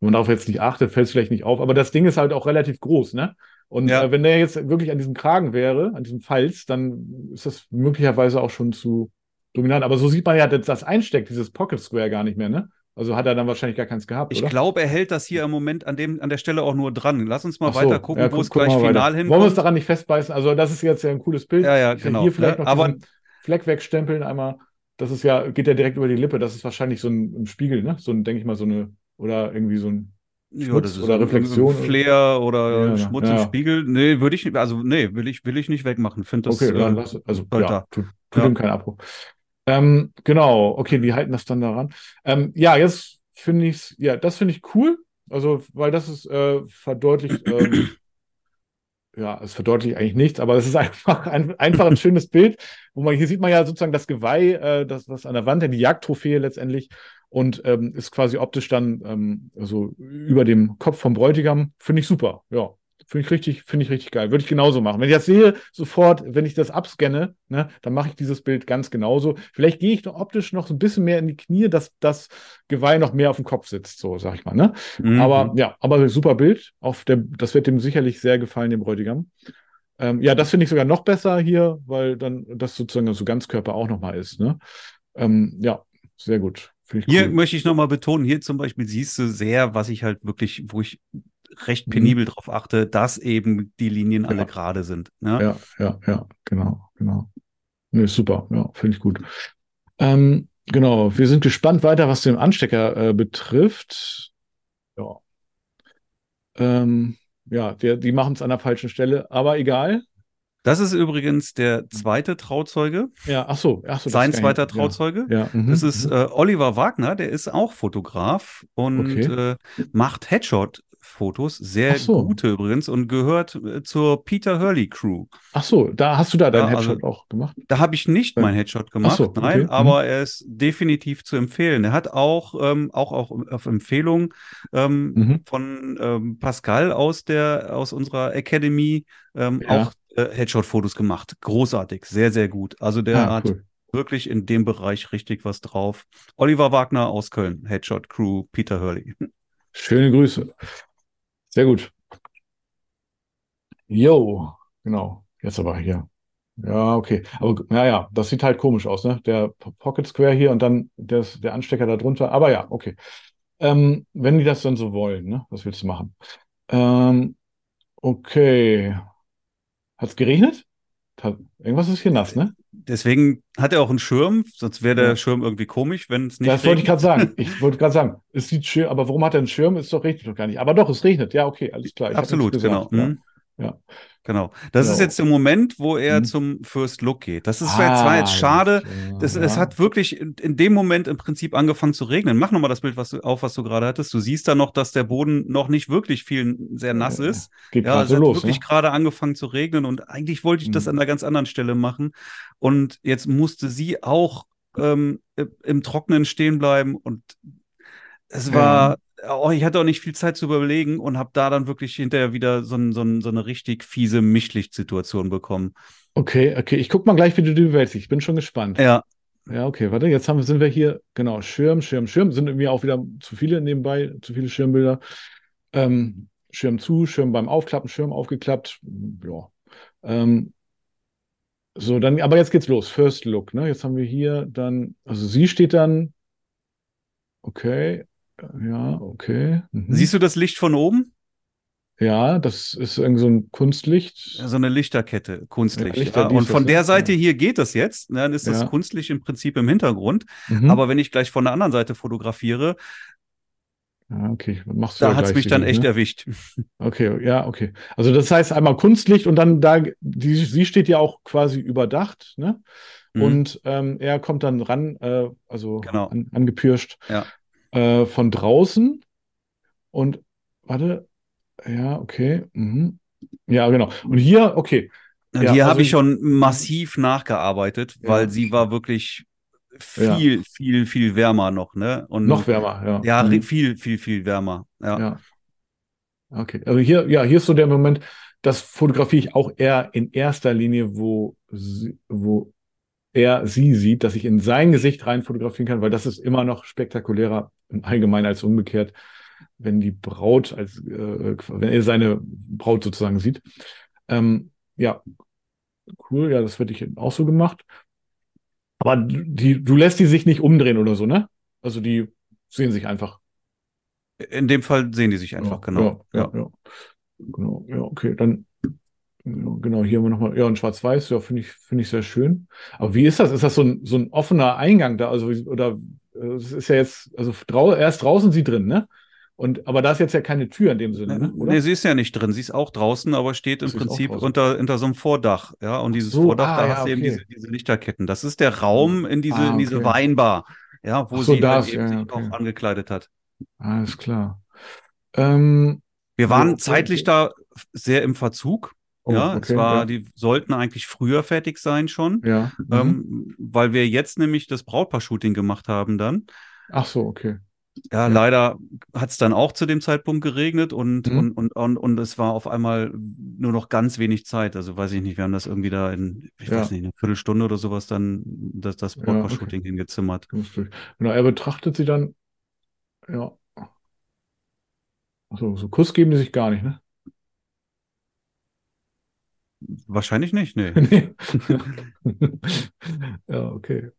[0.00, 2.16] wenn man darauf jetzt nicht achtet, fällt es vielleicht nicht auf, aber das Ding ist
[2.18, 3.34] halt auch relativ groß, ne?
[3.68, 4.04] Und Ja.
[4.04, 7.66] äh, wenn der jetzt wirklich an diesem Kragen wäre, an diesem Falz, dann ist das
[7.70, 9.10] möglicherweise auch schon zu
[9.56, 9.84] dominant.
[9.84, 12.68] Aber so sieht man ja das, das Einsteck, dieses Pocket Square gar nicht mehr, ne?
[12.94, 15.50] Also hat er dann wahrscheinlich gar keins gehabt, Ich glaube, er hält das hier im
[15.50, 17.26] Moment an, dem, an der Stelle auch nur dran.
[17.26, 19.38] Lass uns mal so, weiter gucken, ja, wo guck- es guck gleich final Wollen wir
[19.46, 20.34] uns daran nicht festbeißen?
[20.34, 21.64] Also das ist jetzt ja ein cooles Bild.
[21.66, 22.64] Ja, ja, genau, Hier vielleicht ne?
[22.64, 22.94] noch Aber-
[23.42, 24.56] Fleck wegstempeln einmal.
[24.96, 26.38] Das ist ja, geht ja direkt über die Lippe.
[26.38, 27.96] Das ist wahrscheinlich so ein, Spiegel, ne?
[27.98, 30.14] So ein, denke ich mal, so eine, oder irgendwie so ein
[30.50, 33.36] Ja, Schmutz das ist oder ein- Reflexion Flair oder Ja, Schmutz ja.
[33.36, 33.84] im Spiegel.
[33.84, 36.24] Nee, würde ich nicht, also nee, will ich, will ich nicht wegmachen.
[36.24, 38.48] Finde das Okay, dann äh, lass, also ja, tut, tut Ja.
[38.48, 38.96] ihm keinen Abbruch.
[39.66, 41.92] Ähm, genau, okay, die halten das dann daran.
[42.24, 44.98] Ähm, ja, jetzt finde ich es, ja, das finde ich cool.
[45.28, 47.90] Also, weil das ist äh, verdeutlicht, ähm,
[49.16, 52.62] ja, es verdeutlicht eigentlich nichts, aber es ist einfach ein, einfach ein schönes Bild,
[52.94, 55.62] wo man hier sieht man ja sozusagen das Geweih, äh, das was an der Wand,
[55.62, 56.90] die Jagdtrophäe letztendlich
[57.28, 61.72] und ähm, ist quasi optisch dann ähm, also über dem Kopf vom Bräutigam.
[61.78, 62.70] Finde ich super, ja.
[63.08, 64.32] Finde ich richtig, finde ich richtig geil.
[64.32, 65.00] Würde ich genauso machen.
[65.00, 68.66] Wenn ich das sehe, sofort, wenn ich das abscanne, ne, dann mache ich dieses Bild
[68.66, 69.36] ganz genauso.
[69.52, 72.28] Vielleicht gehe ich noch optisch noch so ein bisschen mehr in die Knie, dass das
[72.66, 74.56] Geweih noch mehr auf dem Kopf sitzt, so sag ich mal.
[74.56, 74.72] Ne?
[74.98, 75.20] Mhm.
[75.20, 76.72] Aber ja, aber super Bild.
[76.80, 79.30] Auf der, das wird dem sicherlich sehr gefallen, dem Bräutigam.
[79.98, 83.74] Ähm, ja, das finde ich sogar noch besser hier, weil dann das sozusagen so Ganzkörper
[83.74, 84.40] auch nochmal ist.
[84.40, 84.58] Ne?
[85.14, 85.82] Ähm, ja,
[86.16, 86.72] sehr gut.
[87.06, 87.28] Hier cool.
[87.30, 90.80] möchte ich nochmal betonen, hier zum Beispiel siehst du sehr, was ich halt wirklich, wo
[90.80, 91.00] ich
[91.66, 91.92] recht mhm.
[91.92, 92.28] penibel mhm.
[92.28, 94.30] darauf achte, dass eben die Linien ja.
[94.30, 95.10] alle gerade sind.
[95.20, 95.38] Ne?
[95.40, 97.30] Ja, ja, ja, genau, genau.
[97.90, 99.20] Nee, super, ja, finde ich gut.
[99.98, 104.32] Ähm, genau, wir sind gespannt weiter, was den Anstecker äh, betrifft.
[104.96, 105.16] Ja.
[106.56, 107.16] Ähm,
[107.46, 110.02] ja, der, die machen es an der falschen Stelle, aber egal.
[110.66, 113.06] Das ist übrigens der zweite Trauzeuge.
[113.24, 115.24] Ja, ach so, ach so Sein zweiter Trauzeuge.
[115.30, 116.12] Ja, ja mh, das ist mhm.
[116.12, 119.52] äh, Oliver Wagner, der ist auch Fotograf und okay.
[119.52, 119.56] äh,
[119.92, 122.24] macht Headshot Fotos, sehr so.
[122.24, 125.26] gute übrigens und gehört äh, zur Peter Hurley Crew.
[125.52, 127.56] Ach so, da hast du da deinen ja, also Headshot also, auch gemacht?
[127.68, 128.42] Da habe ich nicht ja.
[128.42, 129.40] mein Headshot gemacht, so, okay.
[129.40, 129.70] nein, mhm.
[129.70, 131.84] aber er ist definitiv zu empfehlen.
[131.84, 134.34] Er hat auch, ähm, auch, auch auf Empfehlung
[134.72, 135.40] ähm, mhm.
[135.46, 139.04] von ähm, Pascal aus der aus unserer Academy
[139.34, 139.82] ähm, ja.
[139.82, 141.34] auch äh, Headshot-Fotos gemacht.
[141.40, 142.80] Großartig, sehr, sehr gut.
[142.80, 143.64] Also der ah, hat cool.
[143.92, 146.04] wirklich in dem Bereich richtig was drauf.
[146.36, 149.14] Oliver Wagner aus Köln, Headshot Crew, Peter Hurley.
[149.72, 150.54] Schöne Grüße.
[151.56, 151.90] Sehr gut.
[153.88, 154.54] Jo,
[154.84, 155.24] genau.
[155.42, 156.08] Jetzt aber hier.
[156.56, 157.24] Ja, okay.
[157.40, 159.20] Aber naja, das sieht halt komisch aus, ne?
[159.26, 159.48] Der
[159.78, 162.32] Pocket Square hier und dann das, der Anstecker da drunter.
[162.32, 162.96] Aber ja, okay.
[163.60, 165.46] Ähm, wenn die das dann so wollen, ne?
[165.50, 166.14] Was willst du machen?
[166.70, 167.36] Ähm,
[167.96, 168.96] okay.
[169.98, 170.64] Hat es geregnet?
[171.58, 172.54] Irgendwas ist hier nass, ne?
[172.88, 175.16] Deswegen hat er auch einen Schirm, sonst wäre der ja.
[175.16, 176.50] Schirm irgendwie komisch, wenn es nicht.
[176.50, 176.66] Das regnet.
[176.66, 177.32] wollte ich gerade sagen.
[177.36, 179.76] Ich wollte gerade sagen, es sieht schön, aber warum hat er einen Schirm?
[179.76, 180.60] Es doch regnet doch gar nicht.
[180.60, 181.34] Aber doch, es regnet.
[181.34, 182.10] Ja, okay, alles klar.
[182.10, 182.88] Ich Absolut, genau.
[182.92, 183.06] Ja.
[183.08, 183.18] Mhm.
[183.58, 183.78] Ja.
[184.26, 184.50] Genau.
[184.72, 184.94] Das genau.
[184.94, 186.24] ist jetzt der Moment, wo er hm.
[186.24, 187.46] zum First Look geht.
[187.46, 188.82] Das ist ah, jetzt, war jetzt schade.
[188.84, 189.42] Ja, das, ja.
[189.42, 192.36] Es hat wirklich in, in, dem Moment im Prinzip angefangen zu regnen.
[192.36, 194.12] Mach nochmal das Bild was du, auf, was du gerade hattest.
[194.12, 197.50] Du siehst da noch, dass der Boden noch nicht wirklich viel sehr nass ist.
[197.70, 198.66] Geht ja, es so hat los, wirklich ne?
[198.66, 200.72] gerade angefangen zu regnen und eigentlich wollte ich hm.
[200.72, 202.10] das an einer ganz anderen Stelle machen.
[202.58, 204.46] Und jetzt musste sie auch
[204.76, 205.20] ähm,
[205.62, 207.22] im Trockenen stehen bleiben und
[208.28, 208.96] es war,
[209.28, 212.32] oh, ich hatte auch nicht viel Zeit zu überlegen und habe da dann wirklich hinterher
[212.32, 215.74] wieder so, ein, so, ein, so eine richtig fiese Mischlichtsituation bekommen.
[216.14, 216.76] Okay, okay.
[216.76, 217.96] Ich guck mal gleich, wie du die bewältigst.
[217.96, 218.78] Ich bin schon gespannt.
[218.78, 219.02] Ja.
[219.48, 222.82] Ja, okay, warte, jetzt haben, sind wir hier, genau, Schirm, Schirm, Schirm, sind irgendwie auch
[222.82, 224.98] wieder zu viele nebenbei, zu viele Schirmbilder.
[225.72, 228.80] Ähm, Schirm zu, Schirm beim Aufklappen, Schirm aufgeklappt.
[229.24, 229.48] Ja.
[230.02, 230.52] Ähm,
[231.76, 232.88] so, dann, aber jetzt geht's los.
[232.88, 233.68] First Look, ne?
[233.68, 236.12] Jetzt haben wir hier dann, also sie steht dann,
[237.42, 238.04] okay,
[238.62, 239.62] ja, okay.
[239.72, 239.86] Mhm.
[239.88, 241.12] Siehst du das Licht von oben?
[241.98, 244.18] Ja, das ist irgendwie so ein Kunstlicht.
[244.44, 245.96] So eine Lichterkette, Kunstlicht.
[245.96, 246.28] Ja, Lichter, ja.
[246.28, 247.18] Und von der Seite ja.
[247.18, 248.10] hier geht das jetzt.
[248.10, 250.26] Ne, dann ist das Kunstlicht im Prinzip im Hintergrund.
[250.48, 250.70] Mhm.
[250.70, 252.76] Aber wenn ich gleich von der anderen Seite fotografiere,
[254.08, 254.62] ja, okay.
[254.66, 255.88] Machst du da hat es mich dann echt ne?
[255.88, 256.28] erwischt.
[256.78, 257.72] Okay, ja, okay.
[257.96, 262.34] Also das heißt einmal Kunstlicht und dann da, die, sie steht ja auch quasi überdacht,
[262.36, 262.60] ne?
[263.14, 263.22] Mhm.
[263.22, 266.06] Und ähm, er kommt dann ran, äh, also genau.
[266.06, 266.98] an, angepirscht.
[267.08, 267.26] Ja
[267.70, 269.02] äh, von draußen.
[269.90, 270.20] Und
[270.62, 271.08] warte,
[271.66, 272.44] ja, okay.
[272.52, 272.98] Mhm.
[273.46, 273.90] Ja, genau.
[274.04, 274.90] Und hier, okay.
[275.34, 278.08] Ja, hier also, habe ich schon massiv nachgearbeitet, ja.
[278.08, 279.24] weil sie war wirklich
[279.78, 280.42] viel, ja.
[280.50, 282.06] viel, viel wärmer noch, ne?
[282.08, 283.00] Und noch wärmer, ja.
[283.04, 283.42] Ja, mhm.
[283.42, 284.66] viel, viel, viel wärmer.
[284.80, 284.98] Ja.
[284.98, 285.20] ja.
[286.30, 286.62] Okay.
[286.64, 288.00] Also hier, ja, hier ist so der Moment,
[288.42, 292.52] das fotografiere ich auch eher in erster Linie, wo, sie, wo
[293.12, 296.44] er sie sieht, dass ich in sein Gesicht rein fotografieren kann, weil das ist immer
[296.44, 298.92] noch spektakulärer im Allgemeinen als umgekehrt,
[299.58, 303.42] wenn die Braut als, äh, wenn er seine Braut sozusagen sieht.
[304.08, 305.02] Ähm, ja,
[306.10, 307.64] cool, ja, das wird ich auch so gemacht.
[308.78, 311.28] Aber die, du lässt die sich nicht umdrehen oder so, ne?
[311.62, 312.08] Also die
[312.48, 313.18] sehen sich einfach.
[314.18, 316.06] In dem Fall sehen die sich einfach, ja, genau.
[316.12, 316.50] Ja, ja, ja.
[317.18, 318.46] Genau, ja, okay, dann
[319.26, 322.46] Genau, hier haben wir nochmal, ja, ein Schwarz-Weiß, ja, finde ich, finde ich sehr schön.
[322.78, 323.32] Aber wie ist das?
[323.32, 325.10] Ist das so ein, so ein offener Eingang da?
[325.10, 325.76] Also, oder,
[326.36, 328.88] es ist ja jetzt, also drau erst draußen, sie drin, ne?
[329.38, 331.32] Und, aber da ist jetzt ja keine Tür in dem Sinne, ne?
[331.34, 332.32] Nee, sie ist ja nicht drin.
[332.32, 335.52] Sie ist auch draußen, aber steht im Sie Prinzip unter, unter so einem Vordach.
[335.60, 337.10] Ja, und dieses so, Vordach, ah, da ja, hast du eben okay.
[337.10, 338.06] diese, diese Lichterketten.
[338.06, 339.84] Das ist der Raum in diese, Ah, in diese okay.
[339.84, 340.46] Weinbar,
[340.82, 342.28] ja, wo so, sie das, halt eben ja, sich okay.
[342.28, 343.10] auch angekleidet hat.
[343.58, 344.40] Alles klar.
[345.12, 345.82] Ähm,
[346.16, 347.32] Wir waren zeitlich da
[347.74, 348.72] sehr im Verzug.
[349.06, 349.84] Oh, ja, okay, es war, ja.
[349.86, 352.52] die sollten eigentlich früher fertig sein schon, Ja.
[352.58, 352.66] mhm.
[352.72, 356.26] ähm, weil wir jetzt nämlich das Brautpaar-Shooting gemacht haben dann.
[356.70, 357.38] Ach so, okay.
[357.92, 358.08] Ja, Ja.
[358.08, 358.58] leider
[358.94, 361.18] hat es dann auch zu dem Zeitpunkt geregnet und, Mhm.
[361.18, 364.56] und, und, und, und es war auf einmal nur noch ganz wenig Zeit.
[364.56, 366.60] Also weiß ich nicht, wir haben das irgendwie da in, ich Ja.
[366.60, 370.26] weiß nicht, eine Viertelstunde oder sowas dann das, das Brautpaar-Shooting hingezimmert.
[370.32, 370.70] Lustig.
[370.98, 372.14] Er betrachtet sie dann,
[373.08, 373.32] ja.
[375.30, 376.80] So, so Kuss geben die sich gar nicht, ne?
[379.86, 380.72] Wahrscheinlich nicht, nee.
[380.74, 381.14] Nee.
[383.28, 383.90] Ja, okay.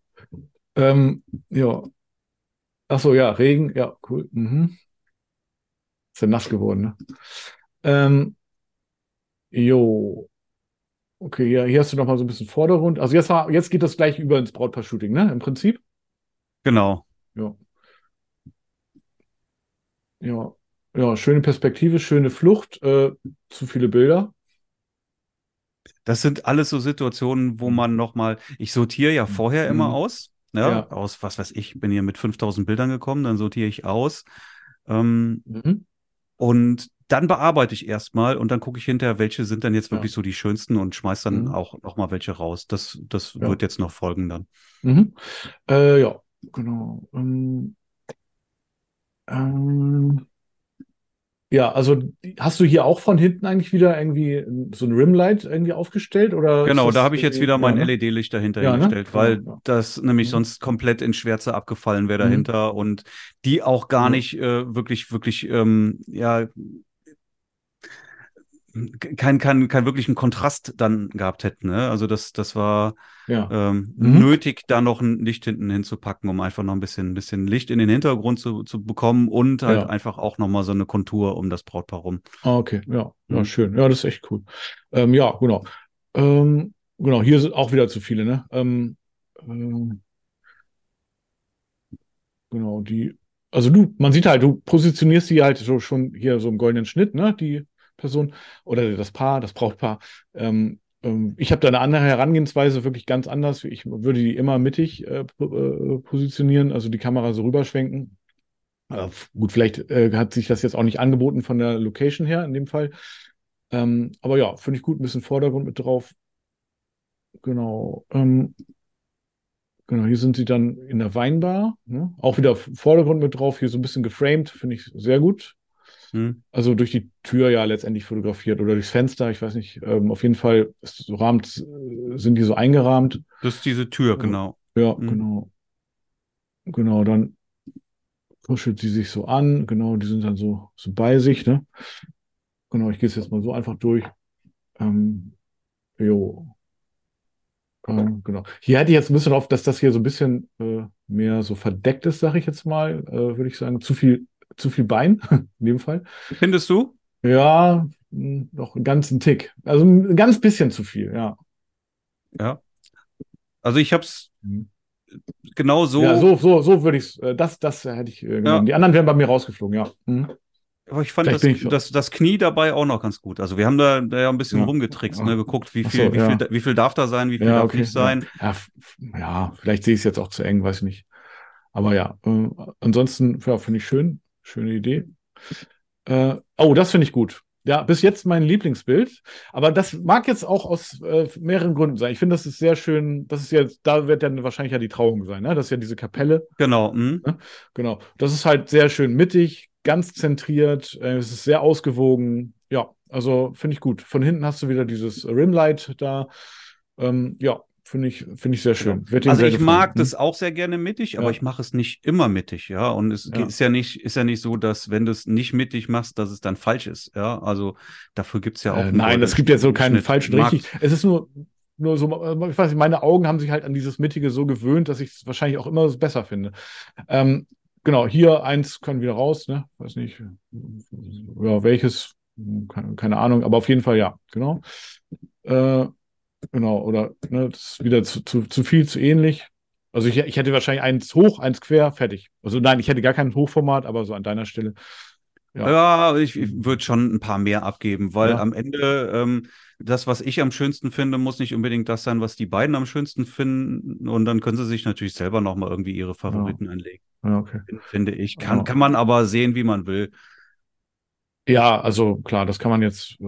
[0.76, 1.84] Ähm, ja.
[2.90, 4.28] Ach so, ja, Regen, ja, cool.
[4.32, 4.78] Mhm.
[6.14, 6.98] Ist ja nass geworden, ne?
[7.84, 8.36] Ähm,
[9.52, 10.30] jo.
[11.20, 13.00] Okay, ja, hier hast du noch mal so ein bisschen Vordergrund.
[13.00, 15.32] Also jetzt, war- jetzt geht das gleich über ins Brautpaar-Shooting, ne?
[15.32, 15.82] Im Prinzip.
[16.64, 17.08] Genau.
[17.36, 17.56] Ja.
[20.20, 20.54] Ja.
[20.96, 23.12] Ja, schöne Perspektive, schöne Flucht, äh,
[23.50, 24.34] zu viele Bilder.
[26.08, 29.94] Das sind alles so Situationen, wo man nochmal, ich sortiere ja vorher immer Mhm.
[29.94, 30.88] aus, ja, Ja.
[30.88, 34.24] aus, was weiß ich, bin hier mit 5000 Bildern gekommen, dann sortiere ich aus.
[34.88, 35.86] Ähm, Mhm.
[36.38, 39.98] Und dann bearbeite ich erstmal und dann gucke ich hinterher, welche sind dann jetzt Ja.
[39.98, 41.54] wirklich so die schönsten und schmeiß dann Mhm.
[41.54, 42.68] auch nochmal welche raus.
[42.68, 43.42] Das, das Ja.
[43.42, 44.48] wird jetzt noch folgen dann.
[44.84, 45.14] Mhm.
[45.70, 46.22] Äh, ja,
[46.54, 47.10] genau.
[47.14, 47.76] Ähm,
[49.28, 50.28] ähm,
[51.50, 52.02] ja, also
[52.40, 54.46] hast du hier auch von hinten eigentlich wieder irgendwie
[54.76, 57.86] so ein Rimlight irgendwie aufgestellt oder Genau, da habe ich jetzt wieder mein ja, ne?
[57.86, 58.84] LED-Licht dahinter Ja, ne?
[58.84, 59.62] hingestellt, weil Genau, ja.
[59.64, 60.32] das nämlich Mhm.
[60.32, 62.24] sonst komplett in Schwärze abgefallen wäre Mhm.
[62.24, 63.04] dahinter und
[63.46, 66.48] die auch gar nicht äh, wirklich, wirklich, ähm, ja,
[69.18, 71.68] kein, kein, kein wirklichen Kontrast dann gehabt hätten.
[71.70, 71.90] Ne?
[71.90, 72.96] Also das, das war
[73.28, 73.48] Ja.
[73.52, 74.20] ähm, Mhm.
[74.20, 77.80] nötig, da noch ein Licht hinten hinzupacken, um einfach noch ein bisschen, bisschen Licht in
[77.80, 79.88] den Hintergrund zu, zu bekommen und halt Ja.
[79.88, 82.22] einfach auch nochmal so eine Kontur um das Brautpaar rum.
[82.44, 83.46] Ah, okay, ja, ja, Mhm.
[83.46, 83.78] schön.
[83.78, 84.44] Ja, das ist echt cool.
[84.92, 85.64] Ähm, ja, genau.
[86.14, 88.46] Ähm, genau, hier sind auch wieder zu viele, ne?
[88.52, 88.98] Ähm,
[89.48, 90.02] ähm,
[92.50, 93.18] genau, die,
[93.52, 96.86] also du, man sieht halt, du positionierst die halt so schon hier so im goldenen
[96.86, 97.36] Schnitt, ne?
[97.36, 97.66] Die
[97.98, 98.34] Person
[98.64, 100.00] oder das Paar, das Brautpaar.
[100.34, 103.64] Ähm, ähm, ich habe da eine andere Herangehensweise, wirklich ganz anders.
[103.64, 108.18] Ich würde die immer mittig äh, äh, positionieren, also die Kamera so rüberschwenken.
[108.90, 112.44] Äh, gut, vielleicht äh, hat sich das jetzt auch nicht angeboten von der Location her
[112.46, 112.92] in dem Fall.
[113.72, 116.14] Ähm, aber ja, finde ich gut, ein bisschen Vordergrund mit drauf.
[117.42, 118.06] Genau.
[118.12, 118.56] Ähm,
[119.88, 121.78] genau, hier sind sie dann in der Weinbar.
[121.86, 122.14] Ne?
[122.20, 125.56] Auch wieder Vordergrund mit drauf, hier so ein bisschen geframed, finde ich sehr gut.
[126.12, 126.44] Hm?
[126.52, 129.80] Also durch die Tür ja letztendlich fotografiert oder durchs Fenster, ich weiß nicht.
[129.84, 133.22] Ähm, auf jeden Fall so rahmt, äh, sind die so eingerahmt.
[133.42, 134.16] Das ist diese Tür, Ja.
[134.16, 134.58] genau.
[134.76, 135.08] Ja, Mhm.
[135.08, 135.52] genau.
[136.66, 137.36] Genau, dann
[138.46, 139.68] kuschelt sie sich so an.
[139.68, 141.66] Genau, die sind dann so, so bei sich, ne?
[142.70, 144.04] Genau, ich gehe es jetzt mal so einfach durch.
[144.80, 145.34] Ähm,
[145.98, 146.48] jo.
[147.88, 148.44] Ähm, genau.
[148.62, 151.42] Hier hätte ich jetzt ein bisschen auf, dass das hier so ein bisschen äh, mehr
[151.44, 153.80] so verdeckt ist, sage ich jetzt mal, äh, würde ich sagen.
[153.80, 155.22] Zu viel, zu viel Bein
[155.60, 156.04] in dem Fall.
[156.40, 156.96] Findest du?
[157.24, 159.54] Ja, noch einen ganzen Tick.
[159.66, 161.38] Also ein ganz bisschen zu viel, ja.
[162.40, 162.62] Ja.
[163.62, 164.70] Also ich habe es Mhm.
[165.56, 168.28] genau so, Ja, so, so, so würde ich es, äh, das, das hätte ich äh,
[168.28, 168.66] genommen.
[168.66, 169.92] Die anderen wären bei mir rausgeflogen, ja.
[170.06, 170.32] Mhm.
[170.90, 173.40] aber ich fand das, ich das, das Knie dabei auch noch ganz gut.
[173.40, 174.66] Also wir haben da, da ja ein bisschen Ja.
[174.66, 175.26] rumgetrickst, Ja.
[175.26, 176.38] ne, geguckt, wie viel, so, wie ja.
[176.38, 177.78] viel, wie viel darf da sein, wie viel Ja, darf okay.
[177.80, 178.26] nicht sein.
[178.40, 178.56] Ja,
[179.18, 181.06] ja, vielleicht sehe ich es jetzt auch zu eng, weiß ich nicht.
[181.74, 182.48] Aber ja, äh,
[182.80, 184.22] ansonsten ja, finde ich schön.
[184.48, 185.04] Schöne Idee.
[186.06, 187.42] Äh, oh, das finde ich gut.
[187.66, 189.22] Ja, bis jetzt mein Lieblingsbild.
[189.52, 192.14] Aber das mag jetzt auch aus äh, mehreren Gründen sein.
[192.14, 193.28] Ich finde, das ist sehr schön.
[193.28, 195.54] Das ist jetzt, da wird dann wahrscheinlich ja die Trauung sein, ne?
[195.54, 196.48] Das ist ja diese Kapelle.
[196.58, 196.94] Genau.
[196.94, 197.22] Hm?
[197.74, 198.00] Genau.
[198.18, 200.98] Das ist halt sehr schön mittig, ganz zentriert.
[201.02, 202.54] Äh, es ist sehr ausgewogen.
[202.70, 204.02] Ja, also finde ich gut.
[204.02, 206.28] Von hinten hast du wieder dieses Rimlight da.
[206.98, 209.10] Ähm, ja, finde ich, finde ich sehr schön.
[209.10, 210.02] Wird Ihnen Also sehr ich mag Hm?
[210.02, 211.32] das auch sehr gerne mittig, aber Ja.
[211.32, 212.90] ich mache es nicht immer mittig, ja.
[212.90, 213.46] Und es Ja.
[213.46, 216.30] ist ja nicht, ist ja nicht so, dass wenn du es nicht mittig machst, dass
[216.30, 217.40] es dann falsch ist, ja.
[217.42, 217.76] Also
[218.14, 218.86] dafür gibt es ja auch.
[218.86, 220.70] Äh, nein, es gibt jetzt so keinen falschen Mag- richtig.
[220.82, 221.30] Es ist nur,
[221.78, 224.46] nur so, äh, ich weiß nicht, meine Augen haben sich halt an dieses Mittige so
[224.46, 226.52] gewöhnt, dass ich es wahrscheinlich auch immer besser finde.
[227.08, 227.48] Ähm,
[227.84, 229.66] genau, hier eins können wir raus, ne?
[229.78, 230.20] Weiß nicht,
[230.52, 232.14] ja, welches,
[232.70, 234.62] keine, keine Ahnung, aber auf jeden Fall ja, genau.
[235.44, 235.86] Äh,
[236.52, 239.48] genau, oder ne, das ist wieder zu, zu, zu viel, zu ähnlich.
[239.92, 242.30] Also ich, ich hätte wahrscheinlich eins hoch, eins quer, fertig.
[242.44, 244.74] Also nein, ich hätte gar kein Hochformat, aber so an deiner Stelle.
[245.54, 248.38] Ja, ja ich, ich würde schon ein paar mehr abgeben, weil ja.
[248.40, 249.48] am Ende ähm,
[249.80, 252.86] das, was ich am schönsten finde, muss nicht unbedingt das sein, was die beiden am
[252.86, 254.08] schönsten finden.
[254.08, 256.72] Und dann können sie sich natürlich selber nochmal irgendwie ihre Favoriten ja.
[256.72, 257.04] anlegen.
[257.24, 257.62] Ja, okay.
[257.82, 258.38] Finde ich.
[258.38, 260.12] Kann, kann man aber sehen, wie man will.
[261.48, 263.26] Ja, also klar, das kann man jetzt äh,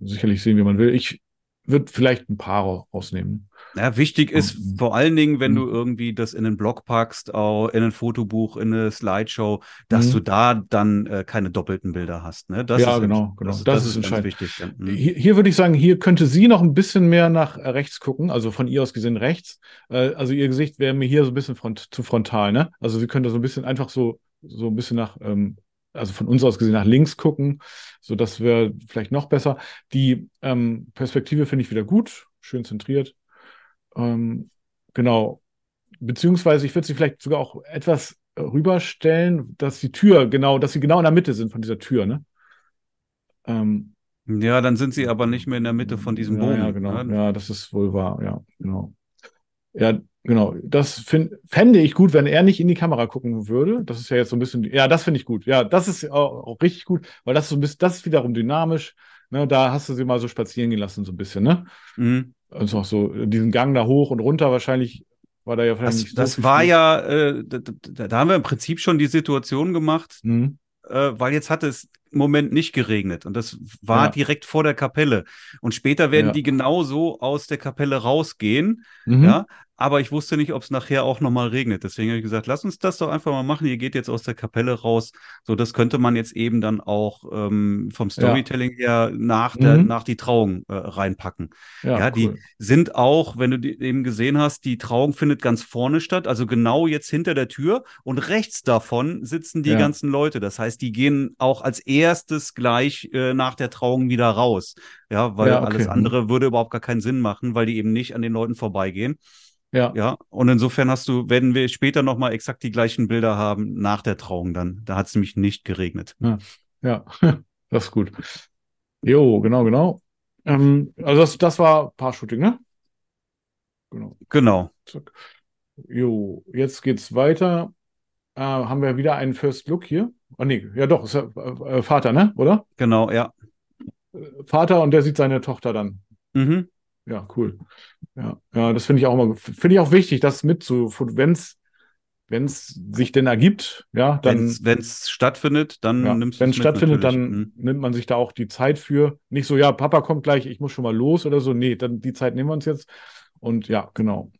[0.00, 0.94] sicherlich sehen, wie man will.
[0.94, 1.20] Ich
[1.68, 3.48] würde vielleicht ein paar rausnehmen.
[3.76, 4.76] Ja, wichtig ist mhm.
[4.78, 5.56] vor allen Dingen, wenn mhm.
[5.56, 10.08] du irgendwie das in einen Blog packst, auch in ein Fotobuch, in eine Slideshow, dass
[10.08, 10.12] mhm.
[10.12, 12.50] du da dann äh, keine doppelten Bilder hast.
[12.50, 12.64] Ne?
[12.64, 13.50] Das ja, ist genau, genau.
[13.50, 14.26] Das, das, das ist entscheidend.
[14.26, 14.64] wichtig.
[14.78, 14.86] Mhm.
[14.88, 18.30] Hier, hier würde ich sagen, hier könnte sie noch ein bisschen mehr nach rechts gucken,
[18.30, 19.60] also von ihr aus gesehen rechts.
[19.90, 22.70] Äh, also ihr Gesicht wäre mir hier so ein bisschen front, zu frontal, ne?
[22.80, 25.56] Also sie könnte so ein bisschen einfach so, so ein bisschen nach ähm,
[25.98, 27.60] also von uns aus gesehen nach links gucken,
[28.00, 29.58] so dass wir vielleicht noch besser.
[29.92, 33.14] Die ähm, Perspektive finde ich wieder gut, schön zentriert.
[33.96, 34.50] Ähm,
[34.94, 35.42] genau.
[36.00, 40.80] Beziehungsweise ich würde sie vielleicht sogar auch etwas rüberstellen, dass die Tür genau, dass sie
[40.80, 42.24] genau in der Mitte sind von dieser Tür, ne?
[43.46, 43.94] Ähm,
[44.26, 46.58] ja, dann sind sie aber nicht mehr in der Mitte von diesem ja, Bogen.
[46.58, 47.02] Ja, genau.
[47.02, 47.14] Ne?
[47.14, 48.20] Ja, das ist wohl wahr.
[48.22, 48.92] Ja, genau.
[49.78, 49.98] Ja,
[50.28, 53.82] Genau, das find, fände ich gut, wenn er nicht in die Kamera gucken würde.
[53.84, 55.46] Das ist ja jetzt so ein bisschen, ja, das finde ich gut.
[55.46, 58.04] Ja, das ist auch, auch, richtig gut, weil das ist so ein bisschen, das ist
[58.04, 58.94] wiederum dynamisch.
[59.30, 61.64] Ne, da hast du sie mal so spazieren gelassen, so ein bisschen, ne?
[61.96, 62.34] Mhm.
[62.50, 65.06] Und auch so diesen Gang da hoch und runter wahrscheinlich
[65.44, 67.58] war da ja vielleicht das, so Das war ja, äh, da,
[68.06, 70.58] da, haben wir im Prinzip schon die Situation gemacht, mhm.
[70.88, 74.10] äh, weil jetzt hat es Moment nicht geregnet und das war ja.
[74.10, 75.24] direkt vor der Kapelle.
[75.60, 76.32] Und später werden ja.
[76.32, 78.84] die genauso aus der Kapelle rausgehen.
[79.06, 79.24] Mhm.
[79.24, 79.46] Ja,
[79.80, 81.84] aber ich wusste nicht, ob es nachher auch nochmal regnet.
[81.84, 83.68] Deswegen habe ich gesagt, lass uns das doch einfach mal machen.
[83.68, 85.12] Ihr geht jetzt aus der Kapelle raus.
[85.44, 89.06] So, das könnte man jetzt eben dann auch ähm, vom Storytelling ja.
[89.06, 89.86] her nach, der, mhm.
[89.86, 91.50] nach die Trauung äh, reinpacken.
[91.84, 92.38] Ja, ja die cool.
[92.58, 96.44] sind auch, wenn du die eben gesehen hast, die Trauung findet ganz vorne statt, also
[96.44, 100.40] genau jetzt hinter der Tür und rechts davon sitzen die ganzen Leute.
[100.40, 104.74] Das heißt, die gehen auch als erstes gleich äh, nach der Trauung wieder raus.
[105.10, 105.64] Ja, weil okay.
[105.64, 108.54] alles andere würde überhaupt gar keinen Sinn machen, weil die eben nicht an den Leuten
[108.54, 109.18] vorbeigehen.
[109.72, 109.92] Ja.
[109.94, 110.16] Ja.
[110.30, 114.16] Und insofern hast du, werden wir später nochmal exakt die gleichen Bilder haben nach der
[114.16, 114.82] Trauung dann.
[114.84, 116.16] Da hat es nämlich nicht geregnet.
[116.20, 116.38] Ja.
[116.82, 117.04] ja,
[117.68, 118.12] das ist gut.
[119.02, 120.00] Jo, genau, genau.
[120.44, 122.58] Ähm, also das, das war Paar-Shooting, ne?
[123.90, 124.16] Genau.
[124.28, 124.70] Genau.
[125.88, 127.72] Jo, jetzt geht's weiter.
[128.38, 130.12] Äh, haben wir wieder einen First Look hier?
[130.38, 132.32] Oh nee, ja doch, ist ja äh, Vater, ne?
[132.36, 132.66] Oder?
[132.76, 133.32] Genau, ja.
[134.46, 135.98] Vater und der sieht seine Tochter dann.
[136.34, 136.68] Mhm.
[137.04, 137.58] Ja, cool.
[138.14, 141.32] Ja, ja das finde ich auch immer, finde ich auch wichtig, das mit zu, wenn
[141.32, 141.56] es
[142.28, 144.54] wenn es sich denn ergibt, ja, dann.
[144.60, 147.52] Wenn es stattfindet, dann ja, nimmst du Wenn es stattfindet, dann mhm.
[147.56, 149.18] nimmt man sich da auch die Zeit für.
[149.30, 151.54] Nicht so, ja, Papa kommt gleich, ich muss schon mal los oder so.
[151.54, 152.88] Nee, dann die Zeit nehmen wir uns jetzt.
[153.40, 154.30] Und ja, genau.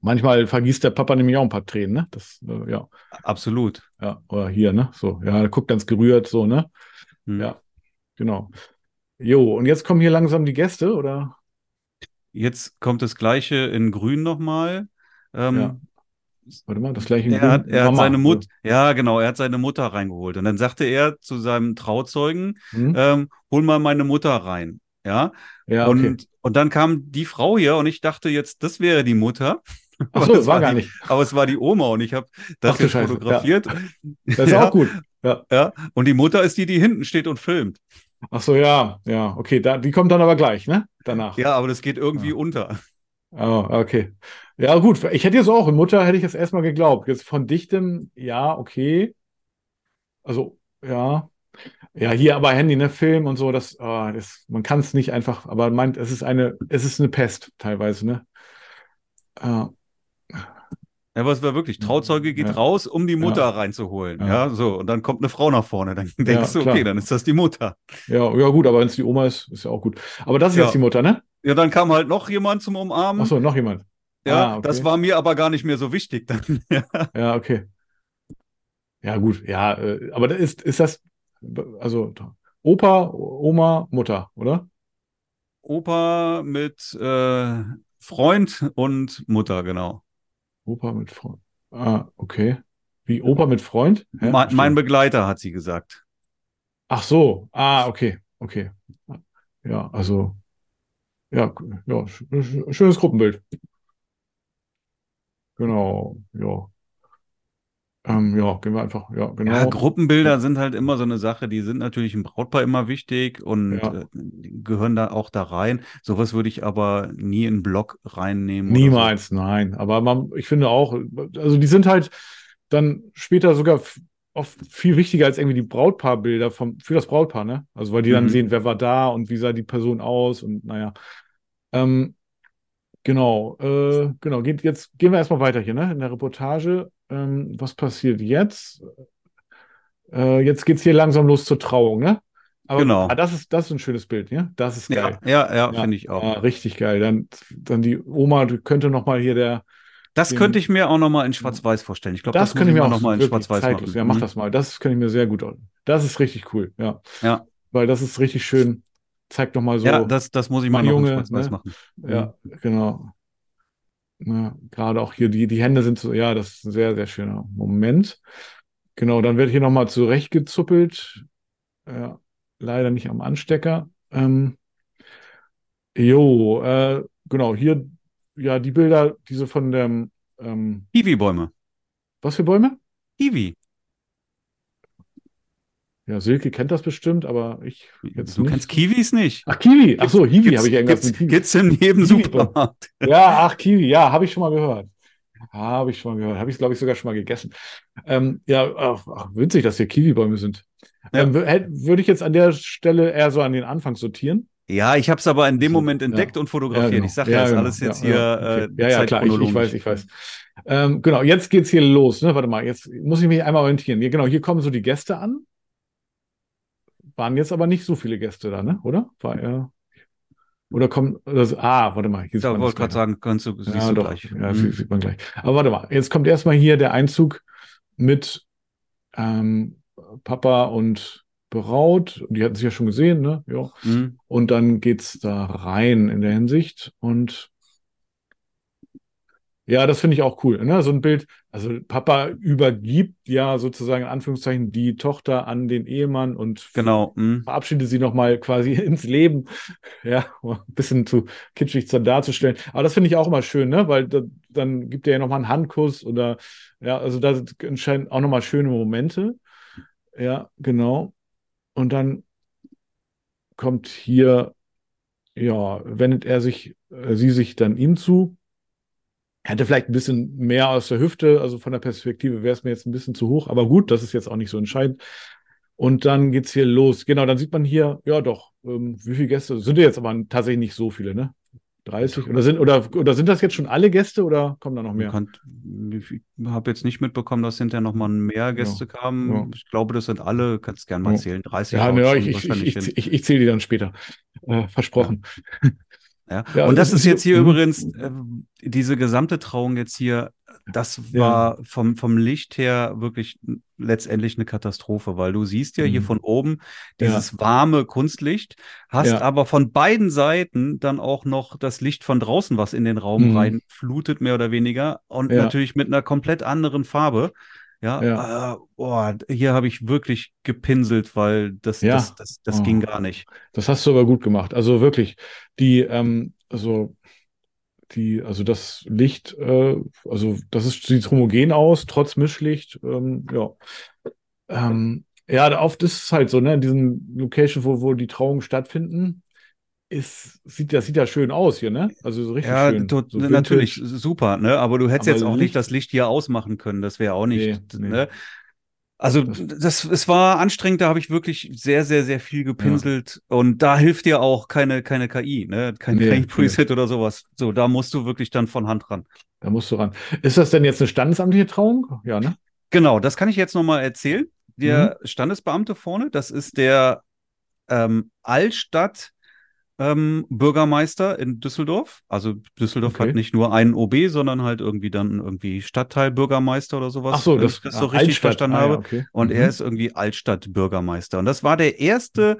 [0.00, 2.08] Manchmal vergießt der Papa nämlich auch ein paar Tränen, ne?
[2.12, 2.88] Das, äh, ja.
[3.22, 3.82] Absolut.
[4.00, 4.90] Ja, oder hier, ne?
[4.92, 6.70] So, ja, guckt ganz gerührt, so, ne?
[7.24, 7.40] Mhm.
[7.40, 7.60] Ja,
[8.16, 8.50] genau.
[9.18, 11.36] Jo, und jetzt kommen hier langsam die Gäste, oder?
[12.32, 14.86] Jetzt kommt das gleiche in Grün nochmal.
[15.34, 15.76] Ähm, ja.
[16.66, 17.50] Warte mal, das gleiche in er Grün.
[17.50, 20.36] Hat, er hat seine Mutter, ja genau, er hat seine Mutter reingeholt.
[20.36, 22.94] Und dann sagte er zu seinem Trauzeugen, hm?
[22.96, 24.80] ähm, hol mal meine Mutter rein.
[25.04, 25.32] Ja.
[25.66, 26.06] ja okay.
[26.08, 29.62] und, und dann kam die Frau hier und ich dachte jetzt, das wäre die Mutter.
[30.12, 30.90] Ach so, das war, gar die, nicht.
[31.08, 32.26] Aber es war die Oma und ich habe
[32.60, 33.66] das Ach, jetzt fotografiert.
[33.66, 33.74] Ja.
[34.24, 34.66] Das ist ja.
[34.66, 34.88] auch gut.
[35.22, 35.44] Ja.
[35.50, 35.72] ja.
[35.94, 37.78] Und die Mutter ist die, die hinten steht und filmt.
[38.30, 40.86] Ach so, ja, ja, okay, da, die kommt dann aber gleich, ne?
[41.04, 41.38] Danach.
[41.38, 42.34] Ja, aber das geht irgendwie ja.
[42.34, 42.78] unter.
[43.30, 44.12] Oh, okay.
[44.56, 47.06] Ja, gut, ich hätte jetzt auch, Mutter hätte ich es erstmal geglaubt.
[47.06, 49.14] Jetzt von Dichtem, ja, okay.
[50.24, 51.30] Also, ja.
[51.94, 55.12] Ja, hier aber Handy, ne, Film und so, das, oh, das man kann es nicht
[55.12, 58.26] einfach, aber meint, es ist eine, es ist eine Pest teilweise, ne?
[59.42, 59.68] Uh,
[61.18, 61.80] ja, was war wirklich?
[61.80, 62.52] Trauzeuge geht ja.
[62.52, 63.50] raus, um die Mutter ja.
[63.50, 64.20] reinzuholen.
[64.24, 64.50] Ja.
[64.50, 64.78] so.
[64.78, 65.96] Und dann kommt eine Frau nach vorne.
[65.96, 67.76] Dann denkst du, okay, dann ist das die Mutter.
[68.06, 70.00] Ja, ja, gut, aber wenn es die Oma ist, ist ja auch gut.
[70.24, 71.20] Aber das ist jetzt die Mutter, ne?
[71.42, 73.22] Ja, dann kam halt noch jemand zum Umarmen.
[73.22, 73.82] Achso, noch jemand.
[74.24, 74.68] Ja, ah, okay.
[74.68, 76.62] das war mir aber gar nicht mehr so wichtig dann.
[77.16, 77.66] ja, okay.
[79.02, 81.02] Ja, gut, ja, äh, aber ist, ist das,
[81.80, 82.14] also
[82.62, 84.68] Opa, Oma, Mutter, oder?
[85.62, 87.64] Opa mit äh,
[87.98, 90.04] Freund und Mutter, genau.
[90.68, 91.40] Opa mit Freund.
[91.70, 92.58] Ah, okay.
[93.04, 94.06] Wie Opa mit Freund?
[94.20, 94.30] Hä?
[94.30, 96.04] Ma mein Begleiter, hat sie gesagt.
[96.88, 97.48] Ach so.
[97.52, 98.18] Ah, okay.
[98.38, 98.70] Okay.
[99.64, 100.36] Ja, also.
[101.30, 101.52] Ja,
[101.86, 102.06] ja,
[102.70, 103.42] schönes Gruppenbild.
[105.56, 106.70] Genau, ja.
[108.08, 109.52] Ähm, ja, gehen wir einfach, ja, genau.
[109.52, 113.42] Ja, Gruppenbilder sind halt immer so eine Sache, die sind natürlich im Brautpaar immer wichtig
[113.42, 113.94] und ja.
[113.94, 114.06] äh,
[114.64, 115.82] gehören da auch da rein.
[116.02, 118.72] Sowas würde ich aber nie in einen Blog reinnehmen.
[118.72, 119.34] Niemals, so.
[119.34, 119.74] nein.
[119.74, 120.98] Aber man, ich finde auch,
[121.36, 122.10] also die sind halt
[122.70, 123.80] dann später sogar
[124.34, 127.66] oft viel wichtiger als irgendwie die Brautpaarbilder vom, für das Brautpaar, ne?
[127.74, 128.28] Also weil die dann Mhm.
[128.28, 130.94] sehen, wer war da und wie sah die Person aus und naja.
[131.72, 132.14] Ähm,
[133.02, 134.42] genau, äh, genau.
[134.42, 135.90] Geht, jetzt gehen wir erstmal weiter hier, ne?
[135.92, 136.90] In der Reportage.
[137.10, 138.82] Ähm, was passiert jetzt?
[140.12, 142.20] Äh, jetzt geht's hier langsam los zur Trauung, ne?
[142.66, 143.08] Aber Genau.
[143.08, 144.52] ah, das ist, das ist ein schönes Bild, ne?
[144.56, 145.18] Das ist geil.
[145.24, 146.22] Ja, ja, ja, Ja, finde ich auch.
[146.22, 147.00] Ja, richtig geil.
[147.00, 149.64] Dann, dann die Oma könnte noch mal hier der.
[150.12, 152.14] Das den- könnte ich mir auch nochmal in Schwarz-Weiß vorstellen.
[152.14, 153.92] Ich glaube, Das, das, könnte ich mir auch noch mal in Schwarz-Weiß machen.
[153.94, 154.20] Ja, mach Mhm.
[154.20, 154.50] das mal.
[154.50, 155.44] Das kann ich mir sehr gut.
[155.84, 156.72] Das ist richtig cool.
[156.76, 157.00] Ja.
[157.22, 157.46] Ja.
[157.70, 158.82] Weil das ist richtig schön.
[159.30, 159.86] Zeigt noch mal so.
[159.86, 161.50] Ja, das, das muss ich mal noch in Junge, Schwarz-Weiß ne?
[161.52, 161.74] machen.
[161.98, 163.12] Ja, genau.
[164.20, 167.06] Ja, gerade auch hier, die, die Hände sind so, ja, das ist ein sehr, sehr
[167.06, 168.20] schöner Moment.
[168.96, 171.24] Genau, dann wird hier nochmal zurechtgezuppelt.
[171.86, 172.20] Ja,
[172.58, 173.88] leider nicht am Anstecker.
[174.10, 174.58] Ähm,
[175.96, 177.88] jo, äh, genau, hier,
[178.36, 181.52] ja, die Bilder, diese von dem, ähm, Kiwi-Bäume.
[182.22, 182.78] was für Bäume?
[183.18, 183.57] Kiwi.
[186.08, 188.50] Ja, Silke kennt das bestimmt, aber ich jetzt du nicht.
[188.50, 189.42] kennst Kiwis nicht?
[189.44, 189.98] Ach, Kiwi.
[190.00, 191.28] Ach so, Hiwi habe ich irgendwas gibt's, mit Kiwi.
[191.28, 192.06] gibt's in jedem.
[192.06, 192.90] Supermarkt.
[193.06, 194.88] Ja, ach, Kiwi, ja, habe ich schon mal gehört.
[195.52, 196.38] Habe ich schon mal gehört.
[196.38, 197.52] Habe ich, glaube ich, sogar schon mal gegessen.
[198.06, 199.04] Ähm, ja, ach,
[199.34, 200.64] witzig, dass hier Kiwi-Bäume sind.
[201.12, 201.24] Ja.
[201.24, 204.48] Ähm, Würde ich jetzt an der Stelle eher so an den Anfang sortieren?
[204.66, 206.40] Ja, ich habe es aber in dem Moment entdeckt ja.
[206.40, 206.90] und fotografiert.
[206.92, 207.06] genau.
[207.06, 207.62] Ich sage ja, ist genau.
[207.62, 208.64] alles jetzt ja, hier ja, okay.
[208.64, 210.06] äh, ja, ja, klar, ich, ich weiß, ich weiß.
[210.66, 212.22] Ähm, genau, jetzt geht's hier los.
[212.22, 212.34] Ne?
[212.34, 214.00] Warte mal, jetzt muss ich mich einmal orientieren.
[214.00, 215.40] Hier, genau, hier kommen so die Gäste an.
[217.18, 218.78] Waren jetzt aber nicht so viele Gäste da, ne?
[218.84, 219.10] Oder?
[219.20, 219.72] War er.
[220.70, 221.16] Oder kommen.
[221.26, 222.24] Oder, so- ah, warte mal.
[222.30, 224.04] Hier Ja, wollte gerade sagen, kannst du, siehst Ja, du doch.
[224.04, 224.24] gleich.
[224.24, 224.54] Ja, Mhm.
[224.54, 225.16] sieht, sieht man gleich.
[225.34, 227.42] Aber warte mal, jetzt kommt erstmal hier der Einzug
[227.96, 228.46] mit
[229.16, 229.82] ähm,
[230.22, 232.24] Papa und Braut.
[232.30, 233.42] Die hatten sich ja schon gesehen, ne?
[233.48, 233.70] Ja.
[233.82, 234.18] Mhm.
[234.28, 236.92] Und dann geht's da rein in der Hinsicht.
[237.00, 237.50] Und
[239.68, 240.64] ja, das finde ich auch cool.
[240.64, 240.82] Ne?
[240.82, 246.36] So ein Bild, also Papa übergibt ja sozusagen in Anführungszeichen die Tochter an den Ehemann
[246.36, 247.12] und Genau.
[247.16, 247.42] Mhm.
[247.44, 249.44] verabschiede sie nochmal quasi ins Leben.
[250.02, 252.56] Ja, ein bisschen zu kitschig zu darzustellen.
[252.72, 253.88] Aber das finde ich auch immer schön, ne?
[253.88, 256.38] Weil da, dann gibt er ja nochmal einen Handkuss oder
[256.80, 259.34] ja, also da entscheiden auch nochmal schöne Momente.
[260.18, 261.12] Ja, genau.
[261.74, 262.24] Und dann
[263.56, 264.54] kommt hier,
[265.36, 268.37] ja, wendet er sich, äh, sie sich dann ihm zu.
[269.48, 272.70] Hätte vielleicht ein bisschen mehr aus der Hüfte, also von der Perspektive wäre es mir
[272.70, 275.00] jetzt ein bisschen zu hoch, aber gut, das ist jetzt auch nicht so entscheidend.
[275.76, 277.06] Und dann geht's hier los.
[277.06, 280.14] Genau, dann sieht man hier, ja doch, ähm, wie viele Gäste sind ja jetzt aber
[280.28, 281.32] tatsächlich nicht so viele, ne?
[281.84, 284.92] 30 oder sind oder oder sind das jetzt schon alle Gäste oder kommen da noch
[284.92, 285.06] mehr?
[285.90, 289.32] Ich habe jetzt nicht mitbekommen, dass hinterher nochmal mehr Gäste kamen.
[289.34, 289.46] Ja.
[289.54, 291.18] Ich glaube, das sind alle, kannst gerne mal Ja.
[291.18, 291.40] zählen.
[291.40, 293.94] 30 Ja, haut ne, ich, ich, ich, ich zähle die dann später.
[294.46, 295.22] Äh, versprochen.
[296.30, 296.44] Ja.
[296.54, 297.48] Ja, und das das ist jetzt hier mhm.
[297.48, 298.10] übrigens, äh,
[298.62, 300.30] diese gesamte Trauung jetzt hier,
[300.72, 301.20] das Ja.
[301.20, 303.38] war vom, vom Licht her wirklich
[303.78, 306.04] letztendlich eine Katastrophe, weil du siehst ja hier Mhm.
[306.04, 306.58] von oben
[307.00, 308.56] dieses warme Kunstlicht,
[308.88, 309.20] hast Ja.
[309.20, 313.30] aber von beiden Seiten dann auch noch das Licht von draußen, was in den Raum
[313.30, 313.36] Mhm.
[313.36, 315.42] reinflutet, mehr oder weniger, und Ja.
[315.44, 317.32] natürlich mit einer komplett anderen Farbe.
[317.80, 318.54] Ja, Ja.
[318.54, 321.94] Äh, boah, hier habe ich wirklich gepinselt, weil das, Ja.
[321.98, 322.62] das, das, das Oh.
[322.64, 323.26] ging gar nicht.
[323.52, 324.52] Das hast du aber gut gemacht.
[324.54, 325.16] Also wirklich,
[325.58, 326.96] die, ähm, also
[327.92, 329.76] die, also das Licht, äh,
[330.08, 332.78] also das ist, sieht homogen aus, trotz Mischlicht.
[332.82, 333.50] Ähm, ja.
[334.48, 338.40] Ähm, ja, oft ist es halt so, ne, in diesen Locations, wo, wo die Trauungen
[338.42, 339.22] stattfinden,
[339.90, 341.90] ist, sieht, das sieht ja schön aus hier, ne?
[342.02, 342.88] Also so richtig Ja, schön.
[342.88, 343.96] So natürlich, vintage.
[343.98, 344.58] super, ne?
[344.58, 347.14] Aber du hättest Aber jetzt auch Licht- nicht das Licht hier ausmachen können, das wäre
[347.14, 347.88] auch nicht, Nee, nee.
[347.88, 348.08] ne?
[349.00, 353.62] Also Das- es war anstrengend, da habe ich wirklich sehr, sehr, sehr viel gepinselt und
[353.62, 355.72] da hilft dir auch keine, keine KI, ne?
[355.78, 356.26] Kein, Nee, kein nee.
[356.26, 357.24] Preset oder sowas.
[357.36, 359.06] So, da musst du wirklich dann von Hand ran.
[359.40, 359.92] Da musst du ran.
[360.22, 362.00] Ist das denn jetzt eine standesamtliche Trauung?
[362.04, 362.36] Ja, ne?
[362.70, 364.26] Genau, das kann ich jetzt nochmal erzählen.
[364.56, 365.06] Der Mhm.
[365.06, 367.02] Standesbeamte vorne, das ist der
[367.68, 369.12] ähm, Altstadt
[369.78, 372.00] ähm, Bürgermeister in Düsseldorf.
[372.08, 373.08] Also Düsseldorf Okay.
[373.08, 377.16] hat nicht nur einen OB, sondern halt irgendwie dann irgendwie Stadtteilbürgermeister oder sowas.
[377.18, 378.32] Ach so, das, ich das so ah, richtig Altstadt.
[378.32, 378.78] verstanden Ah, ja, habe.
[378.78, 379.04] okay.
[379.12, 379.36] Und Mhm.
[379.36, 381.18] er ist irgendwie Altstadtbürgermeister.
[381.18, 382.38] Und das war der erste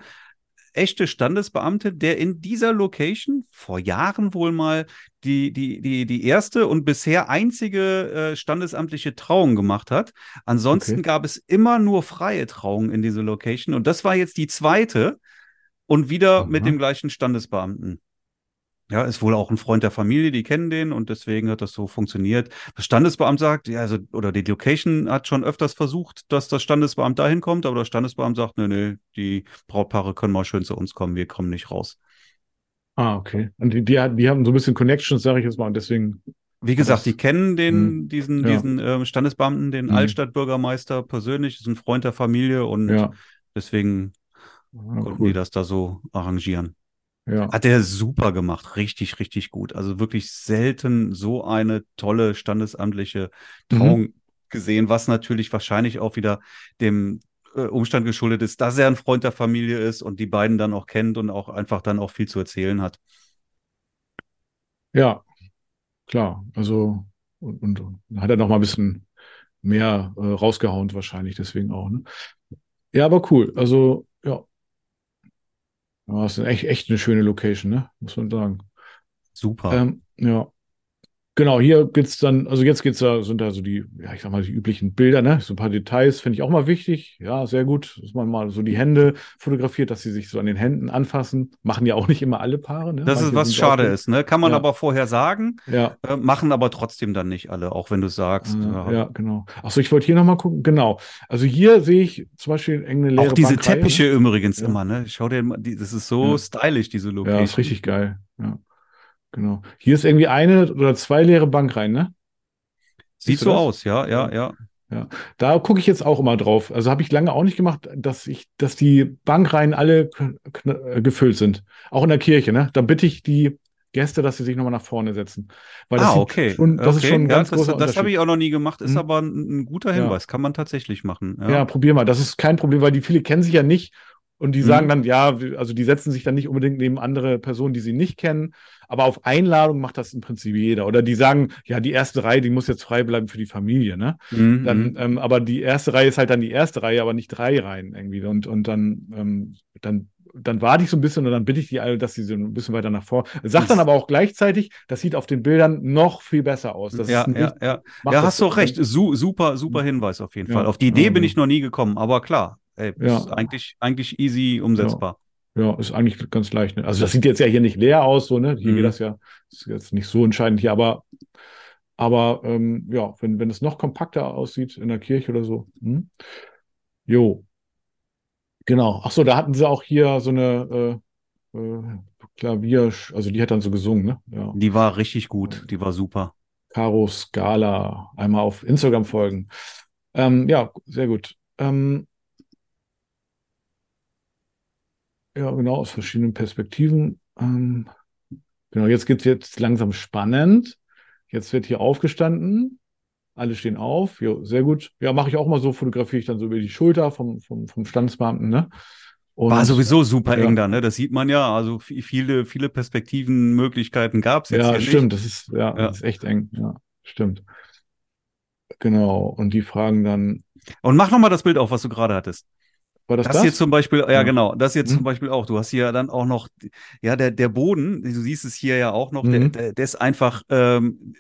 [0.75, 4.87] echte Standesbeamte, der in dieser Location vor Jahren wohl mal
[5.25, 10.13] die, die, die, die erste und bisher einzige äh, standesamtliche Trauung gemacht hat.
[10.45, 11.03] Ansonsten Okay.
[11.03, 13.75] gab es immer nur freie Trauungen in dieser Location.
[13.75, 15.19] Und das war jetzt die zweite
[15.89, 16.47] und wieder Aha.
[16.47, 18.01] mit dem gleichen Standesbeamten.
[18.91, 21.73] Ja, ist wohl auch ein Freund der Familie, die kennen den und deswegen hat das
[21.73, 22.49] so funktioniert.
[22.75, 27.19] Das Standesbeamt sagt, ja, also, oder die Location hat schon öfters versucht, dass das Standesbeamt
[27.19, 30.95] dahin kommt, aber das Standesbeamt sagt, nee, nee, die Brautpaare können mal schön zu uns
[30.95, 31.99] kommen, wir kommen nicht raus.
[32.97, 33.51] Ah, okay.
[33.59, 36.23] Und die, die, die haben so ein bisschen Connections, sage ich jetzt mal, und deswegen
[36.63, 38.09] Wie gesagt, das- die kennen den, Mhm.
[38.09, 38.49] diesen, Ja.
[38.57, 39.93] diesen ähm, Standesbeamten, den Mhm.
[39.93, 43.11] Altstadtbürgermeister persönlich, ist ein Freund der Familie und Ja,
[43.55, 44.13] deswegen
[44.73, 45.33] ja konnten die cool.
[45.33, 46.77] das da so arrangieren.
[47.27, 47.53] Ja.
[47.53, 49.75] Hat er super gemacht, richtig, richtig gut.
[49.75, 53.31] Also wirklich selten so eine tolle standesamtliche
[53.71, 53.79] Mhm.
[53.79, 54.15] Trauung
[54.51, 56.41] gesehen, was natürlich wahrscheinlich auch wieder
[56.81, 57.21] dem
[57.57, 60.75] äh, Umstand geschuldet ist, dass er ein Freund der Familie ist und die beiden dann
[60.75, 62.99] auch kennt und auch einfach dann auch viel zu erzählen hat.
[64.93, 65.25] Ja,
[66.07, 66.45] klar.
[66.57, 67.07] Also,
[67.41, 69.07] und, und, und hat er noch mal ein bisschen
[69.63, 71.91] mehr äh, rausgehauen, wahrscheinlich, deswegen auch.
[71.91, 72.05] Ne?
[72.93, 73.55] Ja, aber cool.
[73.57, 74.45] Also, ja.
[76.09, 77.91] Ja, ist echt, echt eine schöne Location, ne?
[78.01, 78.59] Muss man sagen.
[79.33, 79.73] Super.
[79.75, 80.51] Ähm, ja.
[81.39, 84.33] Genau, hier geht's dann, also jetzt geht's da, sind da so die, ja, ich sag
[84.33, 85.39] mal, die üblichen Bilder, ne?
[85.41, 87.17] So ein paar Details finde ich auch mal wichtig.
[87.21, 90.47] Ja, sehr gut, dass man mal so die Hände fotografiert, dass sie sich so an
[90.47, 91.53] den Händen anfassen.
[91.63, 93.05] Machen ja auch nicht immer alle Paare, ne?
[93.05, 94.25] das ist Manche was sind schade ist, ne?
[94.25, 94.57] Kann man Ja.
[94.57, 98.59] aber vorher sagen, Ja, äh, machen aber trotzdem dann nicht alle, auch wenn du sagst.
[98.59, 99.47] äh, äh, ja, genau.
[99.63, 100.65] Achso, ich wollte hier nochmal gucken.
[100.65, 100.99] Genau.
[101.29, 104.67] Also hier sehe ich zum Beispiel eine leere Auch diese Bankreihe, Teppiche übrigens Ja.
[104.67, 105.05] immer, ne?
[105.07, 106.39] Schau dir mal, die, das ist so Ja.
[106.39, 107.15] stylisch, diese Ne?
[107.15, 107.39] Location.
[107.39, 108.19] Ja, ist richtig geil.
[108.39, 108.59] Ja,
[109.33, 109.63] genau.
[109.79, 112.15] Hier ist irgendwie eine oder zwei leere Bankreihen, ne?
[113.19, 113.59] Sieht so das?
[113.59, 114.55] aus, ja, ja, ja.
[115.37, 116.73] Da gucke ich jetzt auch immer drauf.
[116.73, 120.11] Also habe ich lange auch nicht gemacht, dass ich, dass die Bankreihen alle
[120.65, 121.65] äh, gefüllt sind.
[121.91, 122.71] Auch in der Kirche, ne?
[122.73, 123.59] Da bitte ich die
[123.93, 125.49] Gäste, dass sie sich nochmal nach vorne setzen.
[125.89, 126.51] Weil ah, okay.
[126.51, 127.13] schon, das ist okay.
[127.13, 128.99] schon ein ja, ganz das, großer das habe ich auch noch nie gemacht, ist Mhm.
[128.99, 130.03] aber ein, ein guter Ja.
[130.03, 131.39] Hinweis, kann man tatsächlich machen.
[131.41, 131.51] Ja.
[131.51, 132.05] Ja, probier mal.
[132.05, 133.95] Das ist kein Problem, weil die viele kennen sich ja nicht
[134.39, 134.65] und die Mhm.
[134.65, 137.93] sagen dann, ja, also die setzen sich dann nicht unbedingt neben andere Personen, die sie
[137.93, 138.55] nicht kennen.
[138.87, 140.87] Aber auf Einladung macht das im Prinzip jeder.
[140.87, 143.97] Oder die sagen, ja, die erste Reihe, die muss jetzt frei bleiben für die Familie,
[143.97, 144.17] ne?
[144.31, 144.97] Mhm, Dann, mhm.
[144.97, 147.95] ähm, aber die erste Reihe ist halt dann die erste Reihe, aber nicht drei Reihen
[147.95, 148.23] irgendwie.
[148.25, 151.69] Und, und dann, ähm, dann, dann warte ich so ein bisschen und dann bitte ich
[151.69, 153.25] die alle, dass sie so ein bisschen weiter nach vor.
[153.43, 156.93] Sag dann aber auch gleichzeitig, das sieht auf den Bildern noch viel besser aus.
[156.95, 157.83] Das ja, ja, ja.
[158.05, 158.77] ja, hast du recht.
[158.77, 160.67] Su super, super Hinweis auf jeden Ja, Fall.
[160.67, 161.27] Auf die Idee ja, bin genau.
[161.27, 163.19] ich noch nie gekommen, aber klar, ey, Ja.
[163.19, 165.19] ist eigentlich, eigentlich easy umsetzbar.
[165.55, 166.77] Ja, ist eigentlich ganz leicht.
[166.77, 166.85] Ne?
[166.85, 168.57] Also das sieht jetzt ja hier nicht leer aus, so, ne?
[168.59, 168.77] Hier Mhm.
[168.77, 169.19] geht das ja,
[169.51, 171.05] ist jetzt nicht so entscheidend hier, aber,
[171.97, 175.67] aber ähm, ja, wenn, wenn es noch kompakter aussieht in der Kirche oder so.
[175.83, 176.09] Hm?
[177.07, 177.45] Jo.
[178.67, 179.01] Genau.
[179.03, 181.01] Ach so, da hatten sie auch hier so eine
[181.55, 181.83] äh, äh,
[182.37, 184.21] Klavier, also die hat dann so gesungen, ne?
[184.27, 184.53] Ja.
[184.55, 186.35] Die war richtig gut, die war super.
[186.71, 189.49] Caro Scala, einmal auf Instagram folgen.
[190.15, 191.35] Ähm, ja, sehr gut.
[191.59, 192.08] Ähm,
[195.37, 197.21] ja, genau, aus verschiedenen Perspektiven.
[197.39, 197.89] Ähm,
[198.71, 200.77] genau, jetzt geht's jetzt langsam spannend.
[201.31, 202.79] Jetzt wird hier aufgestanden.
[203.35, 204.21] Alle stehen auf.
[204.21, 204.91] Jo, sehr gut.
[205.01, 207.69] Ja, mache ich auch mal so, fotografiere ich dann so über die Schulter vom, vom,
[207.69, 208.69] vom Standesbeamten, ne?
[209.35, 210.45] Und, War sowieso super ja.
[210.45, 210.81] eng da, ne?
[210.81, 211.55] Das sieht man ja.
[211.55, 215.13] Also vi- viele, viele Perspektiven, Möglichkeiten gab es jetzt Ja, stimmt, nicht.
[215.13, 215.73] das ist, ja, Ja.
[215.75, 216.51] das ist echt eng.
[216.53, 216.75] Ja,
[217.05, 217.45] stimmt.
[218.81, 219.27] Genau.
[219.27, 220.45] Und die fragen dann,
[220.83, 222.47] Und mach nochmal das Bild auf, was du gerade hattest.
[223.09, 223.43] War das Das, das?
[223.43, 224.23] hier zum Beispiel, ja, Ja.
[224.23, 224.89] genau, das hier Mhm.
[224.89, 225.47] zum Beispiel auch.
[225.47, 226.49] Du hast hier dann auch noch,
[227.03, 229.53] ja, der, der Boden, du siehst es hier ja auch noch, der, Mhm.
[229.53, 231.15] der, der ist einfach ähm,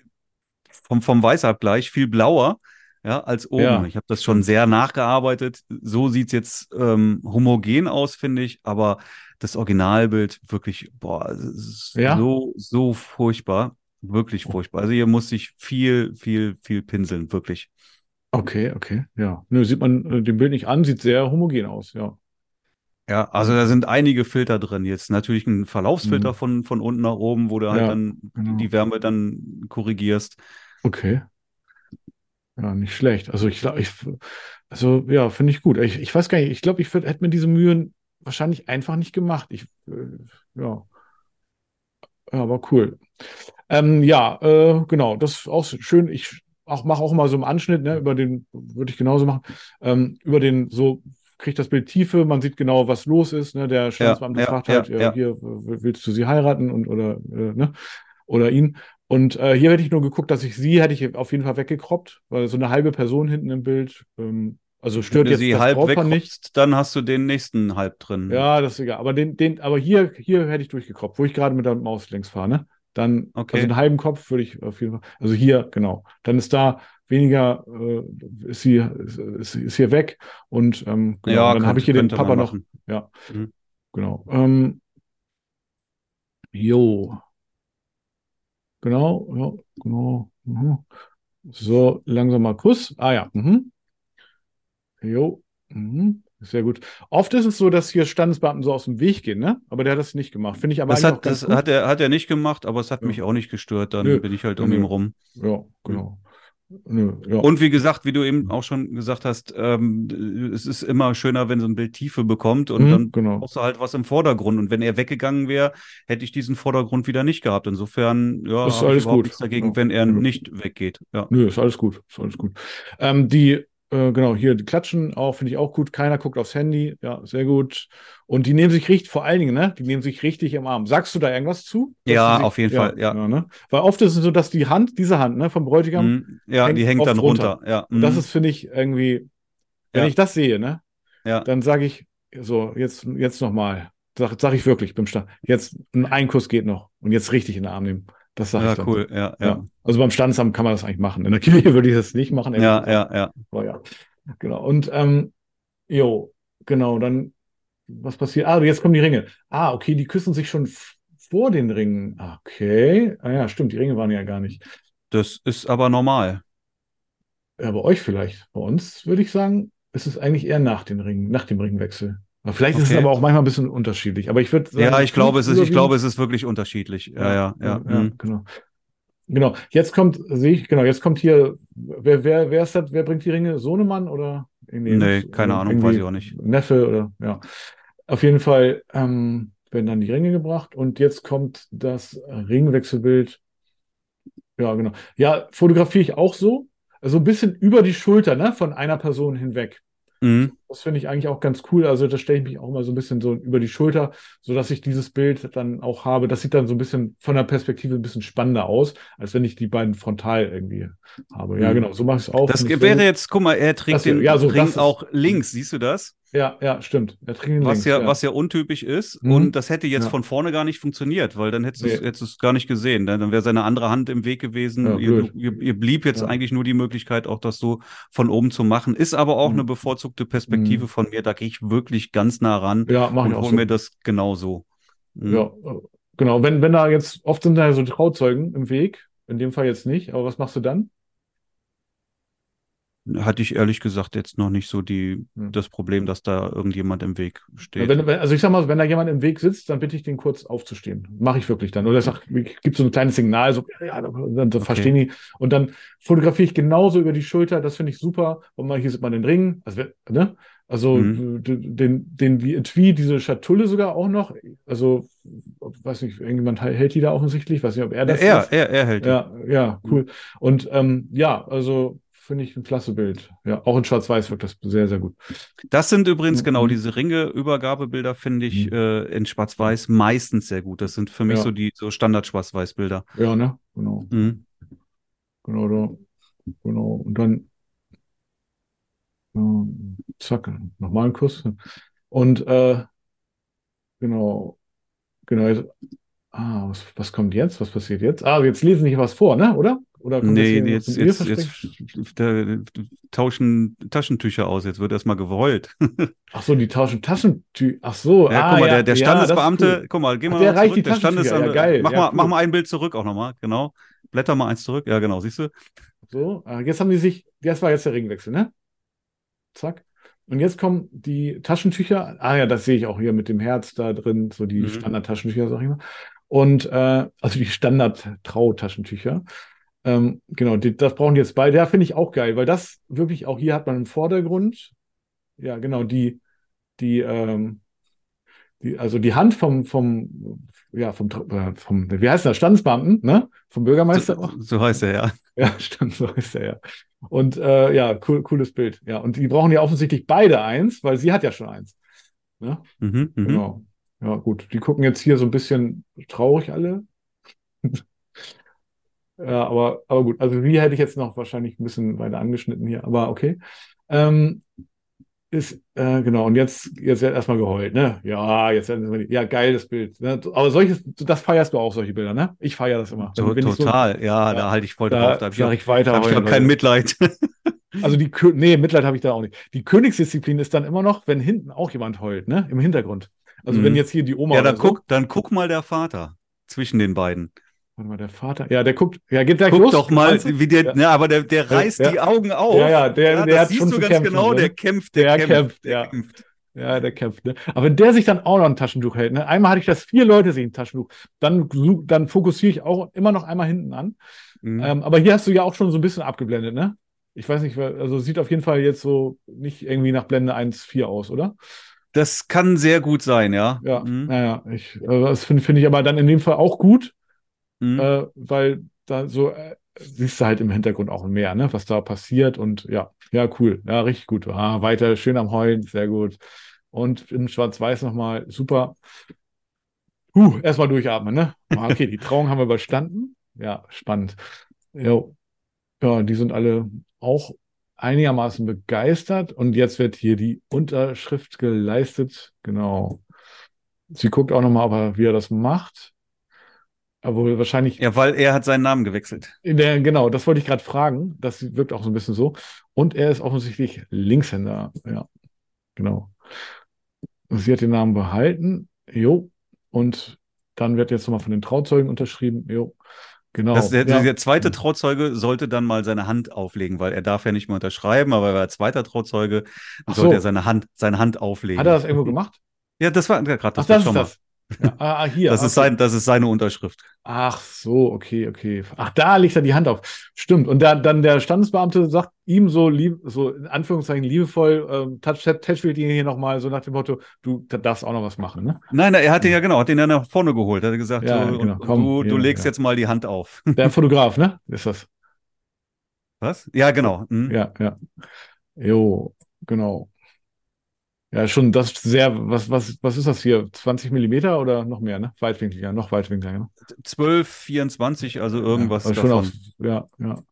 [0.86, 2.60] vom, vom Weißabgleich viel blauer,
[3.04, 3.62] ja, als oben.
[3.62, 3.84] Ja.
[3.86, 5.60] Ich habe das schon sehr nachgearbeitet.
[5.82, 8.98] So sieht's jetzt ähm, homogen aus, finde ich, aber
[9.38, 12.16] das Originalbild wirklich, boah, es ist Ja?
[12.18, 13.76] so, so furchtbar.
[14.00, 14.82] Wirklich furchtbar.
[14.82, 17.68] Also hier muss ich viel, viel, viel pinseln, wirklich.
[18.32, 19.44] Okay, okay, ja.
[19.48, 22.18] Nö, sieht man äh, dem Bild nicht an, sieht sehr homogen aus, ja.
[23.08, 24.84] Ja, also da sind einige Filter drin.
[24.84, 26.34] Jetzt natürlich ein Verlaufsfilter Mhm.
[26.34, 28.58] von, von unten nach oben, wo du halt Ja, dann genau.
[28.58, 30.36] die Wärme dann korrigierst.
[30.86, 31.20] Okay.
[32.56, 33.30] Ja, nicht schlecht.
[33.30, 33.90] Also ich glaube, ich,
[34.68, 35.78] also ja, finde ich gut.
[35.78, 38.96] Ich, ich weiß gar nicht, ich glaube, ich würd, hätte mir diese Mühen wahrscheinlich einfach
[38.96, 39.46] nicht gemacht.
[39.50, 39.92] Ich, äh,
[40.54, 40.84] ja.
[42.32, 42.98] Ja, aber cool.
[43.68, 46.08] Ähm, ja, äh, genau, das ist auch schön.
[46.08, 49.42] Ich auch mache auch mal so einen Anschnitt, ne, über den, würde ich genauso machen,
[49.80, 51.02] ähm, über den, so
[51.38, 54.68] kriegt das Bild Tiefe, man sieht genau, was los ist, ne, der Standesbeamte ja, fragt
[54.68, 55.12] ja, halt, äh, ja.
[55.12, 57.72] hier, willst du sie heiraten und, oder, äh, ne,
[58.26, 58.76] oder ihn.
[59.06, 61.56] Und äh, hier hätte ich nur geguckt, dass ich sie hätte ich auf jeden Fall
[61.56, 65.40] weggekroppt, weil so eine halbe Person hinten im Bild, ähm, also stört Wenn du jetzt
[65.40, 66.56] sie das halb Brautpaar nicht.
[66.56, 68.30] dann hast du den nächsten halb drin.
[68.30, 68.98] Ja, das ist egal.
[68.98, 72.10] Aber den, den, aber hier, hier hätte ich durchgekroppt, wo ich gerade mit der Maus
[72.10, 72.66] längs fahre, ne?
[72.98, 73.56] Dann, Okay.
[73.56, 76.04] also einen halben Kopf würde ich auf jeden Fall, also hier, genau.
[76.22, 78.02] Dann ist da weniger, äh,
[78.50, 80.18] ist sie, ist, ist, hier weg
[80.48, 83.52] und ähm, genau, Ja, dann habe ich hier den Papa noch, ja, Mhm.
[83.92, 84.24] genau.
[84.30, 84.80] Ähm,
[86.52, 87.22] jo.
[88.80, 90.30] Genau, ja, genau.
[90.44, 90.78] Mhm.
[91.50, 92.94] So, langsam mal Kuss.
[92.98, 93.30] Ah ja.
[93.34, 93.72] Mhm.
[95.02, 95.42] Jo.
[95.70, 96.22] Mhm.
[96.40, 96.80] Sehr gut.
[97.10, 99.60] Oft ist es so, dass hier Standesbeamten so aus dem Weg gehen, ne?
[99.70, 100.60] Aber der hat das nicht gemacht.
[100.60, 101.54] Finde ich aber Das, hat, das gut.
[101.54, 103.08] hat, er, hat er nicht gemacht, aber es hat Ja.
[103.08, 103.92] mich auch nicht gestört.
[103.94, 104.20] Dann Nö.
[104.20, 104.76] bin ich halt um Nö.
[104.76, 105.14] ihn rum.
[105.34, 106.18] Ja, genau.
[106.84, 107.38] Nö, ja.
[107.38, 110.06] Und wie gesagt, wie du eben auch schon gesagt hast, ähm,
[110.52, 113.38] es ist immer schöner, wenn so ein Bild Tiefe bekommt und Mhm, dann genau.
[113.38, 114.58] brauchst du halt was im Vordergrund.
[114.58, 115.72] Und wenn er weggegangen wäre,
[116.06, 117.66] hätte ich diesen Vordergrund wieder nicht gehabt.
[117.66, 119.24] Insofern, ja, Ist alles gut.
[119.24, 119.76] nichts dagegen, Ja.
[119.76, 120.98] wenn er nicht weggeht.
[121.14, 121.26] Ja.
[121.30, 122.02] Nö, ist alles gut.
[122.06, 122.52] Ist alles gut.
[122.98, 125.92] Ähm, die, äh, genau, hier, die klatschen auch, finde ich auch gut.
[125.92, 126.96] Keiner guckt aufs Handy.
[127.02, 127.88] Ja, sehr gut.
[128.26, 129.74] Und die nehmen sich richtig, vor allen Dingen, ne?
[129.78, 130.86] Die nehmen sich richtig im Arm.
[130.86, 131.94] Sagst du da irgendwas zu?
[132.06, 133.14] Ja, sich, auf jeden Fall, ja.
[133.14, 133.46] ne?
[133.70, 136.40] Weil oft ist es so, dass die Hand, diese Hand, ne, vom Bräutigam, Mhm.
[136.46, 137.54] ja, hängt die hängt dann runter.
[137.54, 137.68] runter.
[137.70, 137.78] Ja.
[137.90, 138.18] und das Mhm.
[138.18, 139.28] ist, finde ich, irgendwie,
[139.92, 140.08] wenn Ja.
[140.08, 140.80] ich das sehe, ne?
[141.24, 141.40] ja.
[141.40, 142.04] Dann sage ich,
[142.38, 143.90] so, jetzt, jetzt nochmal.
[144.18, 145.28] Sag, sag ich wirklich beim Start.
[145.42, 146.90] Jetzt ein Einkuss geht noch.
[147.00, 148.06] Und jetzt richtig in den Arm nehmen.
[148.38, 149.08] Das sage ja, ich cool.
[149.10, 149.46] Ja, Ja.
[149.46, 149.66] ja.
[149.82, 151.24] Also beim Standesamt kann man das eigentlich machen.
[151.24, 152.54] In der Kirche würde ich das nicht machen.
[152.54, 153.32] Ja, ja, ja.
[153.50, 153.80] Aber ja.
[154.38, 154.64] Genau.
[154.64, 155.32] Und ähm,
[155.88, 156.32] jo,
[156.64, 157.32] genau, dann,
[157.88, 158.46] was passiert?
[158.46, 159.26] Ah, jetzt kommen die Ringe.
[159.48, 160.68] Ah, okay, die küssen sich schon
[161.16, 162.20] vor den Ringen.
[162.36, 163.16] Okay.
[163.20, 164.62] Ah ja, stimmt, die Ringe waren ja gar nicht.
[165.10, 166.42] Das ist aber normal.
[167.60, 168.46] Ja, bei euch vielleicht.
[168.52, 172.18] Bei uns würde ich sagen, ist es eigentlich eher nach den Ringen, nach dem Ringwechsel.
[172.44, 172.98] Vielleicht ist es Okay.
[173.00, 174.30] aber auch manchmal ein bisschen unterschiedlich.
[174.30, 177.12] Aber ich würde sagen, Ja, ich glaube, es ist, ich glaube, es ist wirklich unterschiedlich.
[177.14, 177.82] Ja, ja, ja.
[177.88, 178.14] ja, mhm.
[178.16, 178.44] genau.
[179.28, 179.54] Genau.
[179.70, 183.24] Jetzt kommt, sehe ich, genau, jetzt kommt hier, wer, wer, wer ist das, wer bringt
[183.26, 183.58] die Ringe?
[183.58, 184.48] Sohnemann oder?
[184.70, 186.40] Nee, keine Ahnung, weiß ich auch nicht.
[186.40, 187.40] Neffe oder, ja.
[188.06, 193.38] Auf jeden Fall ähm, werden dann die Ringe gebracht und jetzt kommt das Ringwechselbild.
[194.58, 194.92] Ja, genau.
[195.16, 196.66] Ja, fotografiere ich auch so.
[197.00, 199.82] Also ein bisschen über die Schulter, ne, von einer Person hinweg.
[200.20, 200.52] Mhm.
[200.68, 201.86] Das finde ich eigentlich auch ganz cool.
[201.86, 204.12] Also da stelle ich mich auch mal so ein bisschen so über die Schulter,
[204.42, 206.28] sodass ich dieses Bild dann auch habe.
[206.28, 209.44] Das sieht dann so ein bisschen von der Perspektive ein bisschen spannender aus, als wenn
[209.44, 210.88] ich die beiden frontal irgendwie
[211.34, 211.60] habe.
[211.60, 211.74] Ja, Mhm.
[211.74, 212.46] genau, so mache ich es auch.
[212.50, 215.72] Das wäre jetzt, guck mal, er trägt Das den ja, so, Ring auch links, siehst
[215.72, 216.14] du das?
[216.32, 217.16] Ja, ja, stimmt.
[217.26, 219.22] Er Was links, ja, was ja untypisch ist.
[219.22, 219.32] Mhm.
[219.32, 220.10] Und das hätte jetzt Ja.
[220.10, 222.10] von vorne gar nicht funktioniert, weil dann hättest du es Nee.
[222.12, 223.04] du es gar nicht gesehen.
[223.04, 223.12] ne?
[223.12, 224.84] Dann, dann wäre seine andere Hand im Weg gewesen.
[224.86, 226.26] Ja, ihr, ihr, ihr blieb jetzt Ja.
[226.26, 228.94] eigentlich nur die Möglichkeit, auch das so von oben zu machen.
[228.94, 229.54] Ist aber auch Mhm.
[229.56, 230.88] eine bevorzugte Perspektive Mhm.
[230.88, 231.22] von mir.
[231.22, 233.56] Da gehe ich wirklich ganz nah ran Ja, mache ich und hole so.
[233.56, 234.66] mir das genauso.
[235.14, 235.32] Mhm.
[235.34, 235.74] Ja, äh,
[236.18, 236.42] genau.
[236.42, 239.86] Wenn, wenn da jetzt, oft sind da so Trauzeugen im Weg, in dem Fall jetzt
[239.86, 240.90] nicht, aber was machst du dann?
[243.16, 245.52] Hatte ich ehrlich gesagt jetzt noch nicht so die, Hm.
[245.52, 247.88] das Problem, dass da irgendjemand im Weg steht.
[247.88, 250.16] Wenn, also ich sag mal, wenn da jemand im Weg sitzt, dann bitte ich den
[250.16, 251.06] kurz aufzustehen.
[251.18, 251.86] Mache ich wirklich dann.
[251.86, 254.60] Oder ich sag, ich gebe so ein kleines Signal, so, ja, dann, Okay.
[254.60, 255.10] verstehen die.
[255.38, 257.60] Und dann fotografiere ich genauso über die Schulter.
[257.60, 258.40] Das finde ich super.
[258.56, 259.62] Und mal hier sieht man den Ring.
[259.64, 260.36] Also, ne?
[260.70, 261.42] Also Mhm.
[261.42, 264.34] d- den, den wie Etui, diese Schatulle sogar auch noch.
[264.66, 265.06] Also,
[265.60, 267.62] weiß nicht, irgendjemand hält die da offensichtlich.
[267.62, 268.52] Weiß nicht, ob er das er, ist.
[268.52, 269.08] er, er hält die.
[269.08, 270.06] Ja, ja, cool.
[270.40, 271.98] Und ähm, ja, also
[272.28, 273.30] finde ich ein klasse Bild.
[273.44, 275.16] Ja, auch in Schwarz-Weiß wirkt das sehr, sehr gut.
[275.70, 276.44] Das sind übrigens Mhm.
[276.44, 278.72] genau diese Ringe-Übergabebilder, finde ich Mhm.
[278.72, 280.80] äh, in Schwarz-Weiß meistens sehr gut.
[280.80, 281.42] Das sind für mich Ja.
[281.42, 283.04] so die so Standard-Schwarz-Weiß-Bilder.
[283.16, 283.58] Ja, ne?
[283.74, 284.06] Genau.
[284.10, 284.44] Mhm.
[285.42, 285.96] Genau, da.
[286.62, 287.02] Genau.
[287.04, 287.48] Und dann
[289.34, 291.44] ähm, zack, nochmal ein Kuss.
[292.10, 292.84] Und äh,
[294.00, 294.58] genau,
[295.26, 295.48] genau.
[295.48, 295.64] Jetzt,
[296.32, 297.60] ah, was, was kommt jetzt?
[297.60, 298.24] Was passiert jetzt?
[298.24, 299.56] Ah, jetzt lesen Sie was vor, ne?
[299.56, 299.78] Oder?
[300.08, 301.48] Oder kommt Nee, jetzt, jetzt, jetzt
[303.10, 304.64] tauschen Taschentücher aus.
[304.64, 305.74] Jetzt wird erstmal geheult.
[306.32, 307.78] Ach so, die tauschen Taschentücher.
[307.82, 309.86] Ach so, Ja, ah, guck mal, ja, der, der ja, Standesbeamte, cool.
[309.88, 310.74] guck mal, geh Ach, mal der reicht zurück.
[310.74, 312.30] die Der Taschentücher, Standesamt, ja, geil, mach, ja, mal, mach cool.
[312.30, 313.72] mal ein Bild zurück auch nochmal, genau.
[314.10, 314.86] Blätter mal eins zurück.
[314.86, 315.48] Ja, genau, siehst du?
[316.10, 318.52] So, ah, jetzt haben die sich, das war jetzt der Ringwechsel, ne?
[319.54, 319.84] Zack.
[320.26, 322.16] Und jetzt kommen die Taschentücher.
[322.20, 324.68] Ah ja, das sehe ich auch hier mit dem Herz da drin, so die Mhm.
[324.68, 325.78] Standard-Taschentücher, sag ich mal.
[326.28, 329.24] Und äh, also die Standard-Trau-Taschentücher.
[329.84, 331.56] Ähm, genau, die, das brauchen die jetzt beide.
[331.56, 334.72] Ja, finde ich auch geil, weil das wirklich auch hier hat man im Vordergrund,
[335.36, 336.20] ja, genau, die,
[336.80, 337.60] die, ähm,
[338.62, 343.28] die, also die Hand vom, vom, ja, vom, äh, vom, wie heißt das, Standesbeamten, ne?
[343.48, 344.16] Vom Bürgermeister.
[344.16, 345.12] So, so heißt er, ja.
[345.36, 346.56] Ja, stimmt, so ist er ja.
[347.08, 348.80] Und äh, ja, cool, cooles Bild.
[348.84, 351.76] Ja, und die brauchen ja offensichtlich beide eins, weil sie hat ja schon eins.
[352.40, 352.58] Ne?
[352.80, 353.26] Mhm, mhm.
[353.26, 353.64] Genau.
[354.00, 354.48] Ja, gut.
[354.52, 356.84] Die gucken jetzt hier so ein bisschen traurig alle.
[359.18, 360.20] Ja, aber, aber gut.
[360.20, 363.38] Also wie hätte ich jetzt noch wahrscheinlich ein bisschen weiter angeschnitten hier, aber okay.
[363.88, 364.42] Ähm,
[365.30, 368.00] ist, äh, genau, und jetzt, jetzt wird erstmal geheult, ne?
[368.02, 370.00] Ja, jetzt werden wir, ja, geiles Bild.
[370.00, 370.18] Ne?
[370.32, 372.34] Aber solches, das feierst du auch, solche Bilder, ne?
[372.38, 373.12] Ich feiere das immer.
[373.12, 375.18] To Wenn ich so- total, ja, Ja, da halte ich voll da drauf.
[375.18, 375.92] Da habe ich, ich weiter.
[375.92, 376.46] hab ich auch kein.
[376.46, 376.96] Mitleid.
[377.82, 379.36] Also die, nee, Mitleid habe ich da auch nicht.
[379.52, 382.48] Die Königsdisziplin ist dann immer noch, wenn hinten auch jemand heult, ne?
[382.50, 383.10] Im Hintergrund.
[383.44, 383.64] Also Mhm.
[383.64, 386.16] wenn jetzt hier die Oma ja, dann so, guck, dann guck mal der Vater
[386.46, 387.30] zwischen den beiden.
[387.78, 389.72] Warte mal, der Vater, ja, der guckt, ja, geht gleich Guck los.
[389.72, 390.74] doch mal, wie der, Ja.
[390.74, 391.90] ne, aber der, der reißt Ja.
[391.92, 392.56] die Augen auf.
[392.56, 394.36] Ja, ja, der- der das hat siehst schon du ganz kämpfen, genau, ne?
[394.36, 395.86] der kämpft, der, Der kämpft, kämpft, der ja.
[395.86, 396.24] kämpft.
[396.54, 397.34] Ja, der kämpft, ne?
[397.54, 399.28] Aber wenn der sich dann auch noch ein Taschentuch hält, ne?
[399.28, 400.88] Einmal hatte ich das, vier Leute sich ein Taschentuch.
[401.20, 401.48] Dann,
[401.86, 403.94] dann fokussiere ich auch immer noch einmal hinten an.
[404.42, 404.60] Mhm.
[404.64, 406.74] Ähm, aber hier hast du ja auch schon so ein bisschen abgeblendet, ne?
[407.14, 410.84] Ich weiß nicht, also sieht auf jeden Fall jetzt so nicht irgendwie nach Blende 1.4
[410.86, 411.36] aus, oder?
[411.92, 413.60] Das kann sehr gut sein, ja.
[413.64, 414.06] Ja, mhm.
[414.06, 416.92] naja, ich, also das finde find ich aber dann in dem Fall auch gut,
[417.60, 417.80] mhm.
[417.80, 421.80] äh, weil da so äh, siehst du halt im Hintergrund auch mehr, ne, was da
[421.80, 424.26] passiert und ja, ja, cool, ja, richtig gut.
[424.28, 426.18] Ah, weiter, schön am Heulen, sehr gut.
[426.70, 428.74] Und in Schwarz-Weiß nochmal, super.
[430.14, 431.34] Uh, erstmal durchatmen, ne?
[431.50, 433.16] Ah, okay, die Trauung haben wir überstanden.
[433.34, 434.16] Ja, spannend.
[434.72, 435.14] Jo.
[435.82, 436.68] Ja, die sind alle
[437.00, 437.30] auch
[437.76, 442.32] einigermaßen begeistert und jetzt wird hier die Unterschrift geleistet.
[442.42, 443.00] Genau.
[443.88, 445.92] Sie guckt auch nochmal, wie er das macht.
[447.00, 447.78] Aber wahrscheinlich.
[447.78, 449.32] Ja, weil er hat seinen Namen gewechselt.
[449.44, 451.16] Der, genau, das wollte ich gerade fragen.
[451.20, 452.34] Das wirkt auch so ein bisschen so.
[452.74, 454.72] Und er ist offensichtlich Linkshänder.
[454.84, 455.06] Ja,
[455.74, 456.10] genau.
[457.28, 458.68] Sie hat den Namen behalten.
[458.90, 459.30] Jo.
[459.70, 460.18] Und
[460.56, 462.46] dann wird jetzt nochmal von den Trauzeugen unterschrieben.
[462.50, 462.74] Jo.
[463.32, 463.54] Genau.
[463.54, 464.02] Das, der, ja.
[464.02, 467.56] der, zweite Trauzeuge sollte dann mal seine Hand auflegen, weil er darf ja nicht mehr
[467.56, 469.44] unterschreiben, aber er war zweiter Trauzeuge,
[469.86, 471.60] dann sollte er seine Hand, seine Hand auflegen.
[471.60, 472.40] Hat er das irgendwo gemacht?
[472.80, 473.66] Ja, das war gerade das.
[473.66, 474.18] Ach, das ist das.
[474.62, 475.30] Ja, ah, ah, hier.
[475.30, 475.46] Das, okay.
[475.46, 476.82] ist sein, das ist seine Unterschrift.
[477.04, 478.64] Ach so, okay, okay.
[478.76, 480.10] Ach, da legt er die Hand auf.
[480.14, 480.48] Stimmt.
[480.48, 485.22] Und da, dann der Standesbeamte sagt ihm so, lieb, so in Anführungszeichen liebevoll, ähm, touch,
[485.22, 488.60] tätschelt ihn hier nochmal so nach dem Motto, du darfst auch noch was machen, ne?
[488.72, 490.64] Nein, er hat den ja genau, hat den ja nach vorne geholt.
[490.64, 491.56] Er hat gesagt, ja, so, genau.
[491.56, 493.42] Komm, du, du legst jetzt mal die Hand auf.
[493.46, 494.40] Der Fotograf, ne?
[494.48, 494.86] Ist das?
[496.20, 496.50] Was?
[496.54, 497.04] Ja, genau.
[497.10, 497.30] Mhm.
[497.30, 497.78] Ja, ja.
[498.56, 499.14] Jo,
[499.46, 499.88] genau.
[501.10, 503.48] Ja, schon das sehr, was, was, was ist das hier?
[503.50, 505.14] 20 Millimeter oder noch mehr, ne?
[505.20, 506.50] Weitwinkliger, noch weitwinkliger, ne?
[506.84, 509.12] 12, 24, also irgendwas ja, davon.
[509.12, 510.22] Auf, ja, ja.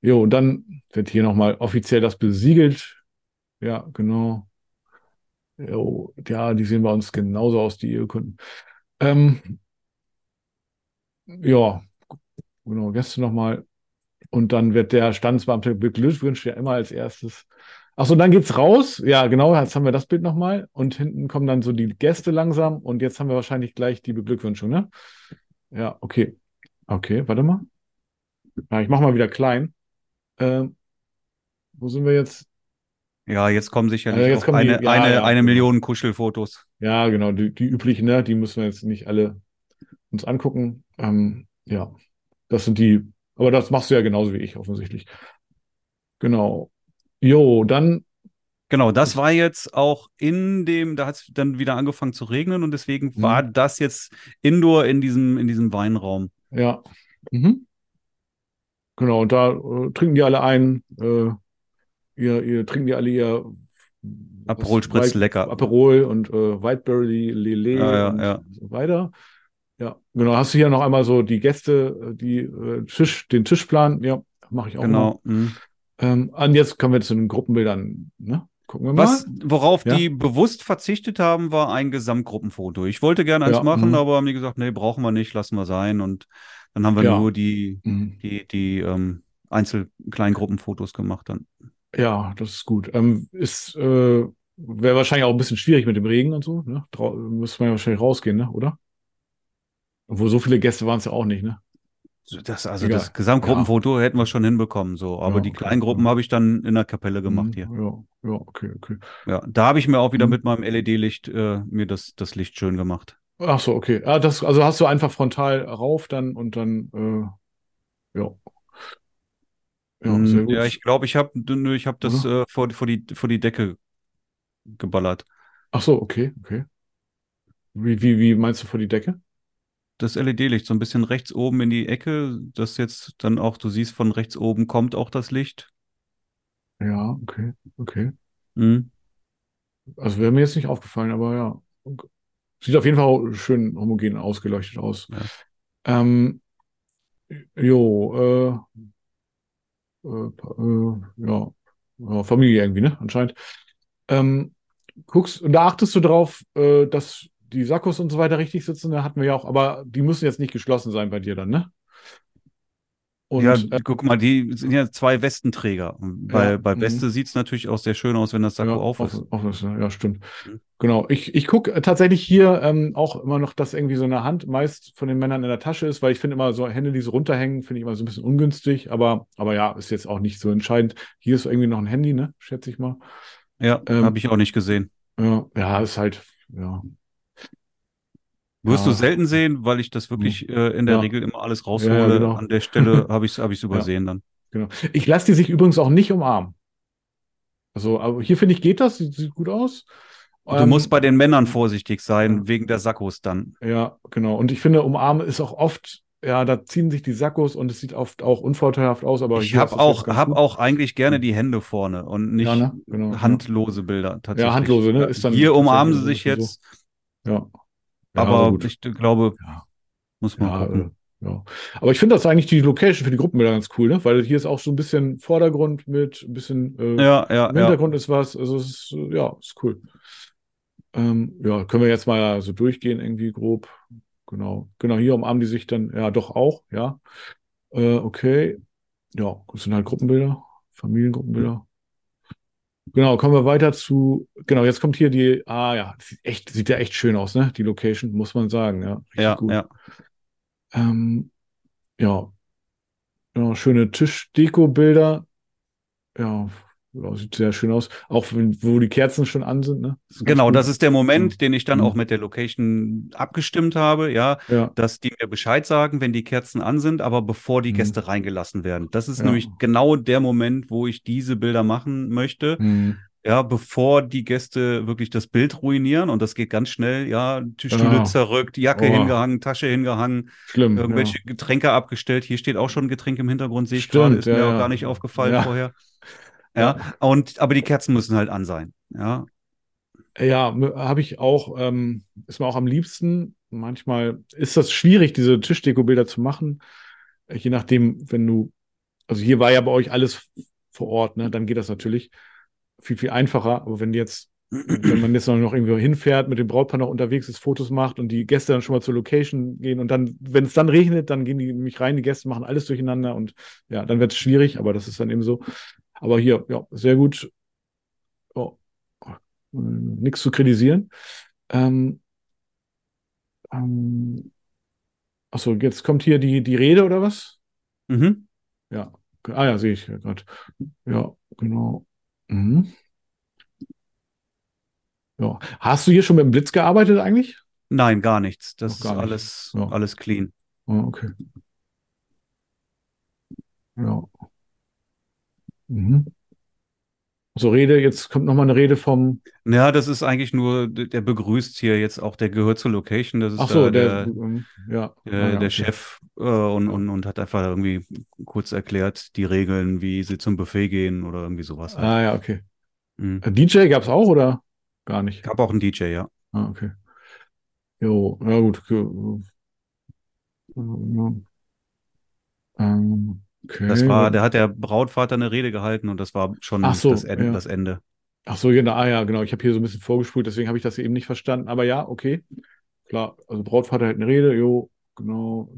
[0.00, 3.02] Jo, und dann wird hier nochmal offiziell das besiegelt.
[3.60, 4.46] Ja, genau.
[5.58, 8.36] Jo, ja, die sehen bei uns genauso aus, die Urkunden.
[9.00, 9.60] Ähm,
[11.26, 11.82] ja,
[12.64, 13.66] genau, Gäste nochmal.
[14.30, 17.46] Und dann wird der Standesbeamte beglückwünscht ja immer als erstes.
[18.00, 19.02] Achso, dann geht's raus.
[19.04, 20.70] Ja, genau, jetzt haben wir das Bild nochmal.
[20.72, 22.78] Und hinten kommen dann so die Gäste langsam.
[22.78, 24.88] Und jetzt haben wir wahrscheinlich gleich die Beglückwünschung, ne?
[25.70, 26.34] Ja, okay.
[26.86, 27.60] Okay, warte mal.
[28.70, 29.74] Ja, ich mach mal wieder klein.
[30.38, 30.76] Ähm,
[31.74, 32.46] wo sind wir jetzt?
[33.26, 36.64] Ja, jetzt kommen sicherlich äh, jetzt kommen eine, die, ja, eine, ja, eine Million Kuschelfotos.
[36.78, 38.24] Ja, genau, die, die üblichen, ne?
[38.24, 39.38] Die müssen wir jetzt nicht alle
[40.10, 40.84] uns angucken.
[40.96, 41.94] Ähm, ja,
[42.48, 45.04] das sind die, aber das machst du ja genauso wie ich, offensichtlich.
[46.18, 46.70] Genau.
[47.20, 48.04] Jo, dann.
[48.68, 52.62] Genau, das war jetzt auch in dem, da hat es dann wieder angefangen zu regnen
[52.62, 53.22] und deswegen mhm.
[53.22, 54.12] war das jetzt
[54.42, 56.30] indoor in diesem, in diesem Weinraum.
[56.50, 56.82] Ja.
[57.32, 57.66] Mhm.
[58.96, 61.30] Genau, und da äh, trinken die alle ein, äh,
[62.16, 63.44] ihr, ihr trinken die alle ihr
[64.46, 65.50] Aperol spritzt lecker.
[65.50, 68.40] Aperol und äh, Whiteberry Lillet ja, ja, und ja.
[68.50, 69.10] so weiter.
[69.78, 70.36] Ja, genau.
[70.36, 74.02] Hast du hier noch einmal so die Gäste, äh, die äh, Tisch, den Tischplan?
[74.02, 74.82] Ja, mache ich auch.
[74.82, 75.20] Genau.
[75.24, 75.52] Mhm.
[76.00, 78.10] Ähm, und jetzt kommen wir zu den Gruppenbildern.
[78.18, 78.48] Ne?
[78.66, 79.04] Gucken wir mal.
[79.04, 79.96] Was, worauf ja?
[79.96, 82.86] die bewusst verzichtet haben, war ein Gesamtgruppenfoto.
[82.86, 83.98] Ich wollte gerne eins ja, machen, mh.
[83.98, 86.00] aber haben die gesagt, nee, brauchen wir nicht, lassen wir sein.
[86.00, 86.26] Und
[86.74, 87.18] dann haben wir ja.
[87.18, 88.18] nur die, mhm.
[88.22, 91.46] die, die ähm, Einzel-Kleingruppenfotos gemacht dann.
[91.96, 92.90] Ja, das ist gut.
[92.94, 94.24] Ähm, ist, äh,
[94.56, 96.62] wäre wahrscheinlich auch ein bisschen schwierig mit dem Regen und so.
[96.62, 96.84] Ne?
[97.30, 98.50] müsste man ja wahrscheinlich rausgehen, ne?
[98.50, 98.78] oder?
[100.06, 101.58] Obwohl so viele Gäste waren es ja auch nicht, ne?
[102.44, 102.98] Das, also Egal.
[102.98, 104.04] das Gesamtgruppenfoto ja.
[104.04, 105.20] hätten wir schon hinbekommen, so.
[105.20, 106.10] Aber ja, die Kleingruppen ja.
[106.10, 107.68] habe ich dann in der Kapelle gemacht hier.
[107.72, 108.96] Ja, ja, okay, okay.
[109.26, 110.30] Ja, da habe ich mir auch wieder mhm.
[110.30, 113.18] mit meinem LED-Licht äh, mir das, das Licht schön gemacht.
[113.38, 114.02] Ach so, okay.
[114.04, 118.30] Ah, das, also hast du einfach frontal rauf dann und dann, äh, ja.
[120.02, 120.54] Ja, mm, sehr gut.
[120.54, 121.32] ja, ich glaube, ich habe
[121.74, 123.76] ich hab das äh, vor, vor, die, vor die Decke
[124.64, 125.24] geballert.
[125.70, 126.64] Ach so, okay, okay.
[127.74, 129.20] Wie, wie, wie meinst du vor die Decke?
[130.02, 133.68] Das LED-Licht so ein bisschen rechts oben in die Ecke, dass jetzt dann auch, du
[133.68, 135.70] siehst, von rechts oben kommt auch das Licht.
[136.80, 138.12] Ja, okay, okay.
[138.54, 138.90] Mhm.
[139.96, 141.62] Also wäre mir jetzt nicht aufgefallen, aber ja.
[142.62, 145.08] Sieht auf jeden Fall schön homogen ausgeleuchtet aus.
[145.10, 145.18] Ja.
[145.84, 146.42] Ähm,
[147.56, 148.64] jo,
[150.04, 151.52] äh, äh, äh, ja,
[151.98, 152.98] ja, Familie irgendwie, ne?
[153.00, 153.34] Anscheinend.
[154.08, 154.54] Ähm,
[155.06, 159.02] guckst, da achtest du drauf, äh, dass die Sakkos und so weiter richtig sitzen, da
[159.02, 161.70] hatten wir ja auch, aber die müssen jetzt nicht geschlossen sein bei dir dann, ne?
[163.32, 165.96] Und, ja, äh, guck mal, die sind ja zwei Westenträger.
[166.00, 166.80] Bei, ja, bei mhm.
[166.80, 169.22] Weste sieht es natürlich auch sehr schön aus, wenn das Sakko ja, auf ist.
[169.30, 170.18] Auf, ist ja, stimmt.
[170.44, 170.60] Mhm.
[170.80, 171.06] Genau.
[171.08, 174.94] Ich, ich gucke tatsächlich hier ähm, auch immer noch, dass irgendwie so eine Hand meist
[174.96, 177.12] von den Männern in der Tasche ist, weil ich finde immer so Hände, die so
[177.12, 178.90] runterhängen, finde ich immer so ein bisschen ungünstig.
[178.90, 180.96] Aber, aber ja, ist jetzt auch nicht so entscheidend.
[181.20, 182.34] Hier ist irgendwie noch ein Handy, ne?
[182.36, 182.96] Schätze ich mal.
[183.60, 184.90] Ja, ähm, habe ich auch nicht gesehen.
[185.20, 186.82] Ja, ja, ist halt, ja.
[188.62, 188.90] Wirst Ja.
[188.92, 191.00] du selten sehen, weil ich das wirklich äh, in der Ja.
[191.00, 191.98] Regel immer alles raushole.
[191.98, 192.32] ja, genau.
[192.34, 194.22] An der Stelle habe ich es hab ich's übersehen dann.
[194.50, 194.68] Genau.
[194.92, 196.54] Ich lasse die sich übrigens auch nicht umarmen.
[197.74, 199.84] Also, aber hier finde ich, geht das, sieht, sieht gut aus.
[200.44, 203.54] Du Ähm, musst bei den Männern vorsichtig sein, wegen der Sakkos dann.
[203.62, 204.34] Ja, genau.
[204.36, 207.80] Und ich finde, umarmen ist auch oft, ja, da ziehen sich die Sackos und es
[207.80, 210.36] sieht oft auch unvorteilhaft aus, aber Ich habe auch, hab gut.
[210.36, 212.72] auch eigentlich gerne die Hände vorne und nicht Ja, ne?
[212.88, 214.44] Genau, handlose Bilder tatsächlich.
[214.50, 215.04] Ja, handlose, ne?
[215.04, 216.28] Ist dann Hier umarmen sie sich so.
[216.30, 216.60] jetzt,
[217.24, 217.46] Ja.
[218.14, 218.64] Ja, aber gut.
[218.64, 219.64] ich glaube, Ja.
[220.20, 220.90] muss man Ja, äh,
[221.22, 221.44] ja.
[221.80, 224.04] Aber ich finde das eigentlich die Location für die Gruppenbilder ganz cool, ne?
[224.04, 227.56] Weil hier ist auch so ein bisschen Vordergrund mit ein bisschen äh, Ja, ja, im
[227.56, 227.62] ja.
[227.62, 228.36] Hintergrund ist was.
[228.36, 229.80] Also es ist, äh, ja, ist cool.
[230.92, 233.68] Ähm, ja, können wir jetzt mal so durchgehen, irgendwie grob.
[234.26, 234.68] Genau.
[234.78, 237.00] Genau, hier umarmen die sich dann, ja, doch auch, ja.
[237.70, 238.58] Äh, okay.
[239.14, 240.42] Ja, das sind halt Gruppenbilder,
[240.72, 241.66] Familiengruppenbilder.
[242.92, 246.68] Genau, kommen wir weiter zu, genau, jetzt kommt hier die, ah ja, sieht echt, sieht
[246.68, 247.52] ja echt schön aus, ne?
[247.56, 249.02] Die Location, muss man sagen, ja.
[249.14, 249.52] Richtig Ja, gut.
[249.54, 249.68] ja.
[250.72, 251.30] Ähm,
[252.00, 252.32] ja.
[253.36, 255.26] ja, schöne Tischdeko-Bilder.
[256.18, 256.48] Ja,
[256.92, 257.88] ja, sieht sehr schön aus.
[258.08, 259.96] Auch wenn, wo die Kerzen schon an sind, ne?
[260.08, 261.84] ganz Genau, das ist der Moment, den ich dann Mhm.
[261.84, 266.24] auch mit der Location abgestimmt habe, ja, Ja, dass die mir Bescheid sagen, wenn die
[266.24, 267.76] Kerzen an sind, aber bevor die Mhm.
[267.76, 268.88] Gäste reingelassen werden.
[268.90, 272.58] Das ist nämlich genau der Moment, wo ich diese Bilder machen möchte.
[272.58, 277.42] hm, Ja, bevor die Gäste wirklich das Bild ruinieren und das geht ganz schnell, ja,
[277.42, 278.04] die Stühle Ja.
[278.04, 278.92] zerrückt, Jacke Oh.
[278.92, 280.78] hingehangen, Tasche hingehangen, schlimm.
[280.78, 281.18] irgendwelche.
[281.26, 282.24] Getränke abgestellt.
[282.24, 284.68] Hier steht auch schon ein Getränk im Hintergrund, sehe ich gerade, ist mir auch gar
[284.70, 285.42] nicht aufgefallen Ja.
[285.42, 285.72] vorher.
[286.56, 288.74] Ja, und aber die Kerzen müssen halt an sein.
[288.90, 289.26] Ja,
[290.18, 293.36] Ja, habe ich auch, ähm, ist mir auch am liebsten.
[293.50, 296.60] Manchmal ist das schwierig, diese Tischdeko-Bilder zu machen.
[297.28, 298.52] Äh, Je nachdem, wenn du,
[299.08, 300.28] also hier war ja bei euch alles
[300.72, 301.30] vor Ort, ne?
[301.30, 302.10] Dann geht das natürlich
[302.82, 303.62] viel, viel einfacher.
[303.62, 307.38] Aber wenn jetzt, wenn man jetzt noch irgendwo hinfährt, mit dem Brautpaar noch unterwegs ist,
[307.38, 310.54] Fotos macht und die Gäste dann schon mal zur Location gehen und dann, wenn es
[310.54, 313.34] dann regnet, dann gehen die nämlich rein, die Gäste machen alles durcheinander und
[313.68, 315.40] ja, dann wird es schwierig, aber das ist dann eben so.
[316.00, 317.30] Aber hier, ja, sehr gut.
[318.34, 318.58] Oh,
[319.52, 320.90] nichts zu kritisieren.
[321.50, 322.00] Ähm,
[323.52, 324.30] ähm,
[325.30, 327.38] achso, jetzt kommt hier die, die Rede oder was?
[327.88, 328.26] mhm.
[328.70, 328.92] Ja.
[329.28, 330.24] Ah ja, sehe ich ja gerade.
[330.86, 331.86] Ja, genau.
[332.28, 332.72] Mhm.
[335.18, 335.38] Ja.
[335.60, 337.36] Hast du hier schon mit dem Blitz gearbeitet eigentlich?
[337.68, 338.56] Nein, gar nichts.
[338.56, 339.02] Das gar ist nicht.
[339.02, 339.68] alles, Ja.
[339.68, 340.32] alles clean.
[340.66, 341.08] Ah, okay.
[343.76, 344.19] Ja.
[345.70, 346.04] Mhm.
[347.36, 351.58] So, Rede, jetzt kommt nochmal eine Rede vom, Ja, das ist eigentlich nur, der begrüßt
[351.58, 353.20] hier jetzt auch, der gehört zur Location.
[353.20, 355.50] Das ist ach so, der, der, ähm, ja, der, ah, ja, der.
[355.50, 357.86] Chef äh, und, und, und hat einfach irgendwie
[358.24, 361.76] kurz erklärt, die Regeln, wie sie zum Buffet gehen oder irgendwie sowas.
[361.76, 361.86] halt.
[361.86, 362.40] Ah ja, okay.
[362.98, 363.20] Mhm.
[363.24, 364.42] Äh, DJ gab es auch oder
[364.84, 365.22] gar nicht?
[365.22, 366.08] Gab auch einen DJ, ja.
[366.32, 366.72] Ah, okay.
[367.80, 368.62] Jo, ja gut.
[370.54, 371.12] Ja.
[372.58, 373.68] Ähm, okay.
[373.68, 377.04] Das war, der hat der Brautvater eine Rede gehalten und das war schon so, das,
[377.04, 377.32] Ende, ja.
[377.32, 377.80] das Ende.
[378.24, 379.22] Ach so, genau, ah ja, genau.
[379.22, 381.48] Ich habe hier so ein bisschen vorgespult, deswegen habe ich das eben nicht verstanden.
[381.48, 382.22] Aber ja, okay.
[382.88, 385.50] Klar, also Brautvater hält eine Rede, jo, genau.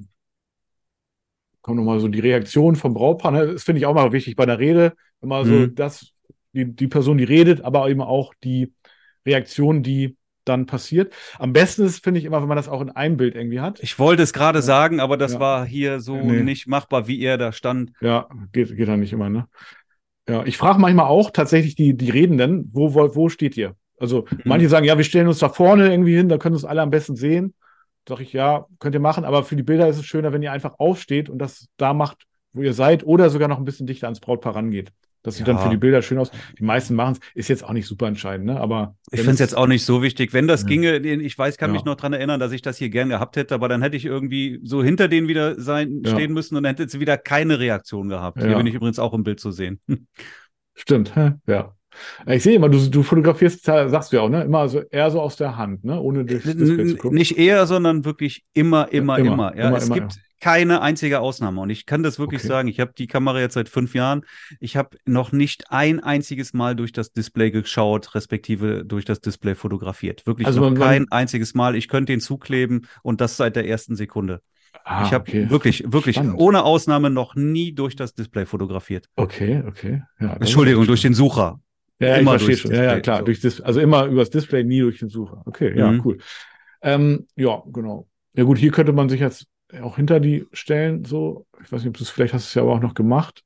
[1.60, 3.30] Kommt nochmal so die Reaktion vom Brautpaar.
[3.32, 3.46] Ne?
[3.52, 4.94] Das finde ich auch mal wichtig bei der Rede.
[5.20, 5.74] Immer so, Mhm.
[5.74, 6.12] dass
[6.52, 8.72] die, die Person, die redet, aber eben auch die
[9.24, 11.12] Reaktion, die dann passiert.
[11.38, 13.80] Am besten ist, finde ich, immer, wenn man das auch in einem Bild irgendwie hat.
[13.82, 14.62] Ich wollte es gerade Ja.
[14.62, 15.40] sagen, aber das Ja.
[15.40, 16.42] war hier so Nee.
[16.42, 17.92] nicht machbar, wie er da stand.
[18.00, 19.46] Ja, geht, geht ja nicht immer, ne?
[20.28, 23.74] Ja, ich frage manchmal auch tatsächlich die, die Redenden, wo, wo, wo steht ihr?
[23.98, 24.38] Also Mhm.
[24.44, 26.90] manche sagen, ja, wir stellen uns da vorne irgendwie hin, da können uns alle am
[26.90, 27.54] besten sehen.
[28.08, 30.50] Sag ich, ja, könnt ihr machen, aber für die Bilder ist es schöner, wenn ihr
[30.52, 34.06] einfach aufsteht und das da macht, wo ihr seid, oder sogar noch ein bisschen dichter
[34.08, 34.92] ans Brautpaar rangeht.
[35.24, 35.54] Das sieht Ja.
[35.54, 36.30] dann für die Bilder schön aus.
[36.58, 38.60] Die meisten machen es, ist jetzt auch nicht super entscheidend, ne?
[38.60, 40.32] Aber Ich finde es jetzt auch nicht so wichtig.
[40.32, 40.68] Wenn das Ja.
[40.68, 41.74] ginge, ich weiß, kann Ja.
[41.74, 44.04] mich noch dran erinnern, dass ich das hier gern gehabt hätte, aber dann hätte ich
[44.04, 46.12] irgendwie so hinter denen wieder sein, Ja.
[46.12, 48.40] stehen müssen und dann hätte sie wieder keine Reaktion gehabt.
[48.40, 48.56] Hier Ja.
[48.58, 49.80] bin ich übrigens auch im Bild zu sehen.
[50.74, 51.12] Stimmt,
[51.46, 51.74] ja.
[52.26, 54.42] Ich sehe immer, du, du fotografierst, sagst du ja auch, ne?
[54.44, 56.00] Immer so eher so aus der Hand, ne?
[56.00, 57.18] Ohne durchs Display zu gucken.
[57.18, 59.56] Nicht eher, sondern wirklich immer, immer, Immer, immer.
[59.56, 61.60] Ja, immer, es immer, gibt keine einzige Ausnahme.
[61.60, 62.48] Und ich kann das wirklich Okay.
[62.48, 62.68] sagen.
[62.68, 64.22] Ich habe die Kamera jetzt seit fünf Jahren.
[64.60, 69.54] Ich habe noch nicht ein einziges Mal durch das Display geschaut, respektive durch das Display
[69.54, 70.26] fotografiert.
[70.26, 71.76] Wirklich Also man- man- kein einziges Mal.
[71.76, 74.40] Ich könnte den zukleben und das seit der ersten Sekunde.
[74.84, 75.48] Ah, ich habe okay.
[75.48, 76.38] wirklich, wirklich Spannend.
[76.40, 79.06] ohne Ausnahme noch nie durch das Display fotografiert.
[79.14, 80.02] Okay, okay.
[80.18, 81.60] Ja, Entschuldigung, durch den Sucher.
[82.00, 82.74] Ja, ja, ich Immer verstehe.
[82.76, 83.18] Ja, ja, klar.
[83.20, 83.24] so.
[83.26, 85.42] Durch das, also immer übers Display, nie durch den Sucher.
[85.46, 86.02] Okay, ja, Mhm.
[86.04, 86.18] cool.
[86.82, 88.08] Ähm, ja, genau.
[88.34, 89.46] Ja, gut, hier könnte man sich jetzt
[89.80, 91.46] auch hinter die stellen, so.
[91.62, 93.44] Ich weiß nicht, ob du es, vielleicht hast du es ja aber auch noch gemacht.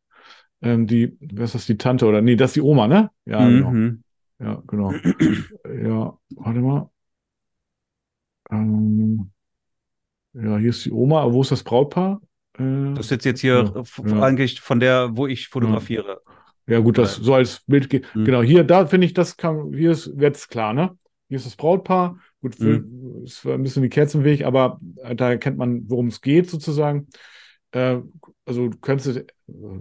[0.63, 3.11] Ähm, die, was ist das, die Tante oder, nee, das ist die Oma, ne?
[3.27, 3.71] Ja, genau.
[3.71, 4.03] Mhm.
[4.39, 4.93] Ja, genau.
[5.83, 6.91] Ja, warte mal.
[8.51, 9.31] Ähm,
[10.35, 11.33] ja, hier ist die Oma.
[11.33, 12.21] Wo ist das Brautpaar?
[12.59, 14.23] Äh, Das ist jetzt, hier ja.
[14.23, 16.21] eigentlich von der, wo ich fotografiere.
[16.67, 18.15] Ja, gut, das so als Bild geht.
[18.15, 18.25] Mhm.
[18.25, 20.97] Genau, hier, da finde ich, das kann, hier ist jetzt klar, ne?
[21.29, 22.19] Hier ist das Brautpaar.
[22.47, 23.23] Gut, Mhm.
[23.25, 27.09] es war ein bisschen die Kerzenweg, aber äh, da erkennt man, worum es geht, sozusagen.
[27.73, 27.99] Äh,
[28.45, 29.25] also du könntest,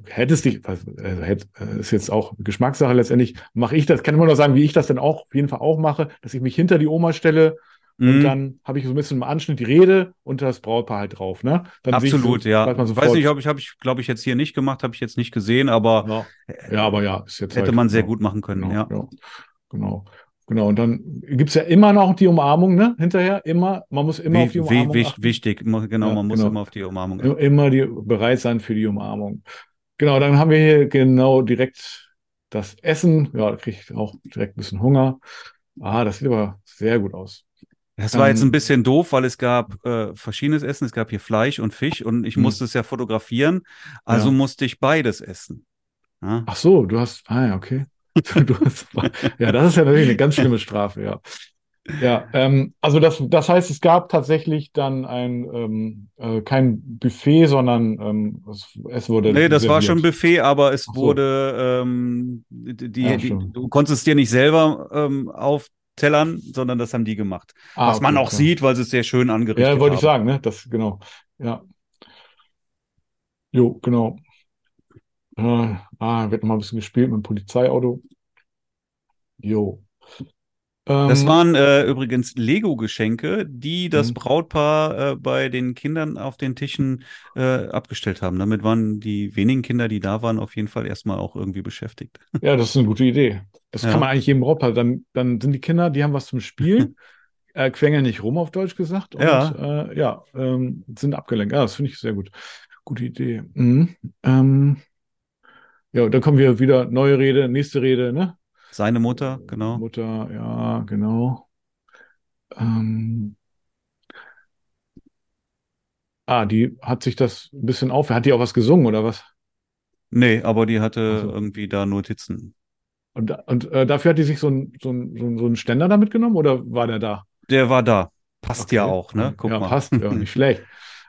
[0.06, 4.26] hättest dich, also, hätt, äh, ist jetzt auch Geschmackssache letztendlich, mache ich das, kann immer
[4.26, 6.56] nur sagen, wie ich das dann auch auf jeden Fall auch mache, dass ich mich
[6.56, 7.58] hinter die Oma stelle
[7.98, 8.24] und Mhm.
[8.24, 11.44] dann habe ich so ein bisschen im Anschnitt die Rede und das Brautpaar halt drauf,
[11.44, 11.64] ne?
[11.84, 12.66] Dann Absolut, so, ja.
[12.68, 15.00] weiß man nicht, ob ich, habe ich, glaube ich, jetzt hier nicht gemacht, habe ich
[15.00, 16.26] jetzt nicht gesehen, aber ja,
[16.72, 18.14] ja, aber ja, ist jetzt hätte halt, man sehr genau.
[18.14, 18.88] gut machen können, Genau, ja.
[18.92, 19.08] ja.
[19.70, 20.06] Genau.
[20.48, 20.68] Genau.
[20.68, 22.96] Und dann gibt es ja immer noch die Umarmung, ne?
[23.00, 23.46] Hinterher.
[23.46, 23.84] Immer.
[23.90, 25.24] Man muss immer auf die Wie, wie, Umarmung wich- achten.
[25.24, 26.50] wichtig, genau, Ja, man muss genau.
[26.52, 29.44] immer auf die Umarmung I- Immer die, bereit sein für die Umarmung.
[29.98, 32.12] Genau, dann haben wir hier genau direkt
[32.50, 33.30] das Essen.
[33.34, 35.20] Ja, da kriege ich auch direkt ein bisschen Hunger.
[35.82, 37.44] Ah, das sieht aber sehr gut aus.
[37.98, 40.86] Das war jetzt Ähm, ein bisschen doof, weil es gab äh, verschiedenes Essen.
[40.86, 42.44] Es gab hier Fleisch und Fisch und ich Hm.
[42.44, 43.62] musste es ja fotografieren.
[44.04, 44.34] Also Ja.
[44.34, 45.66] musste ich beides essen.
[46.22, 46.44] Ja.
[46.46, 47.86] Ach so, du hast, ah ja, okay.
[49.40, 51.20] Ja, das ist ja natürlich eine ganz schlimme Strafe, ja.
[51.98, 57.46] Ja, ähm, also das, das heißt, es gab tatsächlich dann ein ähm, äh, kein Buffet,
[57.48, 60.04] sondern ähm, es, es wurde Nee, das war schon serviert.
[60.04, 60.94] Buffet, aber es so.
[60.96, 66.94] wurde, ähm, die, Ja, die, du konntest es dir nicht selber ähm, auftellern, sondern das
[66.94, 67.54] haben die gemacht.
[67.76, 68.38] Ah, Was man okay, auch klar.
[68.38, 70.02] sieht, weil sie es sehr schön angerichtet Ja, wollte ich haben.
[70.02, 70.40] sagen, ne?
[70.42, 71.00] Das, genau.
[71.38, 71.64] Ja.
[73.52, 74.18] Jo, genau.
[75.38, 78.02] Äh, ah, wird noch mal ein bisschen gespielt mit dem Polizeiauto.
[79.44, 79.80] Jo.
[81.08, 84.14] Das Ähm, waren äh, übrigens Lego-Geschenke, die das Mhm.
[84.14, 87.04] Brautpaar äh, bei den Kindern auf den Tischen
[87.36, 88.40] äh, abgestellt haben.
[88.40, 92.20] Damit waren die wenigen Kinder, die da waren, auf jeden Fall erstmal auch irgendwie beschäftigt.
[92.42, 93.42] Ja, das ist eine gute Idee.
[93.72, 93.90] Das Ja.
[93.92, 94.74] kann man eigentlich jedem Brautpaar.
[94.74, 96.96] Dann, dann sind die Kinder, die haben was zum Spielen,
[97.54, 99.16] äh, quengeln nicht rum, auf Deutsch gesagt.
[99.16, 99.52] Und Ja.
[99.52, 101.54] äh, ja, ähm, sind abgelenkt.
[101.54, 102.32] Ja, das finde ich sehr gut.
[102.86, 103.44] Gute Idee.
[103.54, 103.96] Mhm.
[104.24, 104.82] Ähm,
[105.96, 108.38] ja, dann kommen wir wieder neue Rede, nächste Rede, ne?
[108.72, 109.78] Seine Mutter, genau.
[109.78, 111.48] Mutter, ja, genau.
[112.58, 113.36] Ähm,
[116.26, 118.10] ah, die hat sich das ein bisschen auf.
[118.10, 119.24] Hat die auch was gesungen oder was?
[120.10, 121.30] Nee, aber die hatte so.
[121.32, 122.56] irgendwie da Notizen.
[123.14, 125.88] Und, und äh, dafür hat die sich so ein, so ein, so ein, einen Ständer
[125.88, 127.24] da mitgenommen oder war der da?
[127.50, 128.10] Der war da.
[128.42, 128.92] Passt ja Okay.
[128.92, 129.34] auch, ne?
[129.38, 129.70] Guck ja, mal.
[129.70, 130.64] passt, ja, nicht schlecht.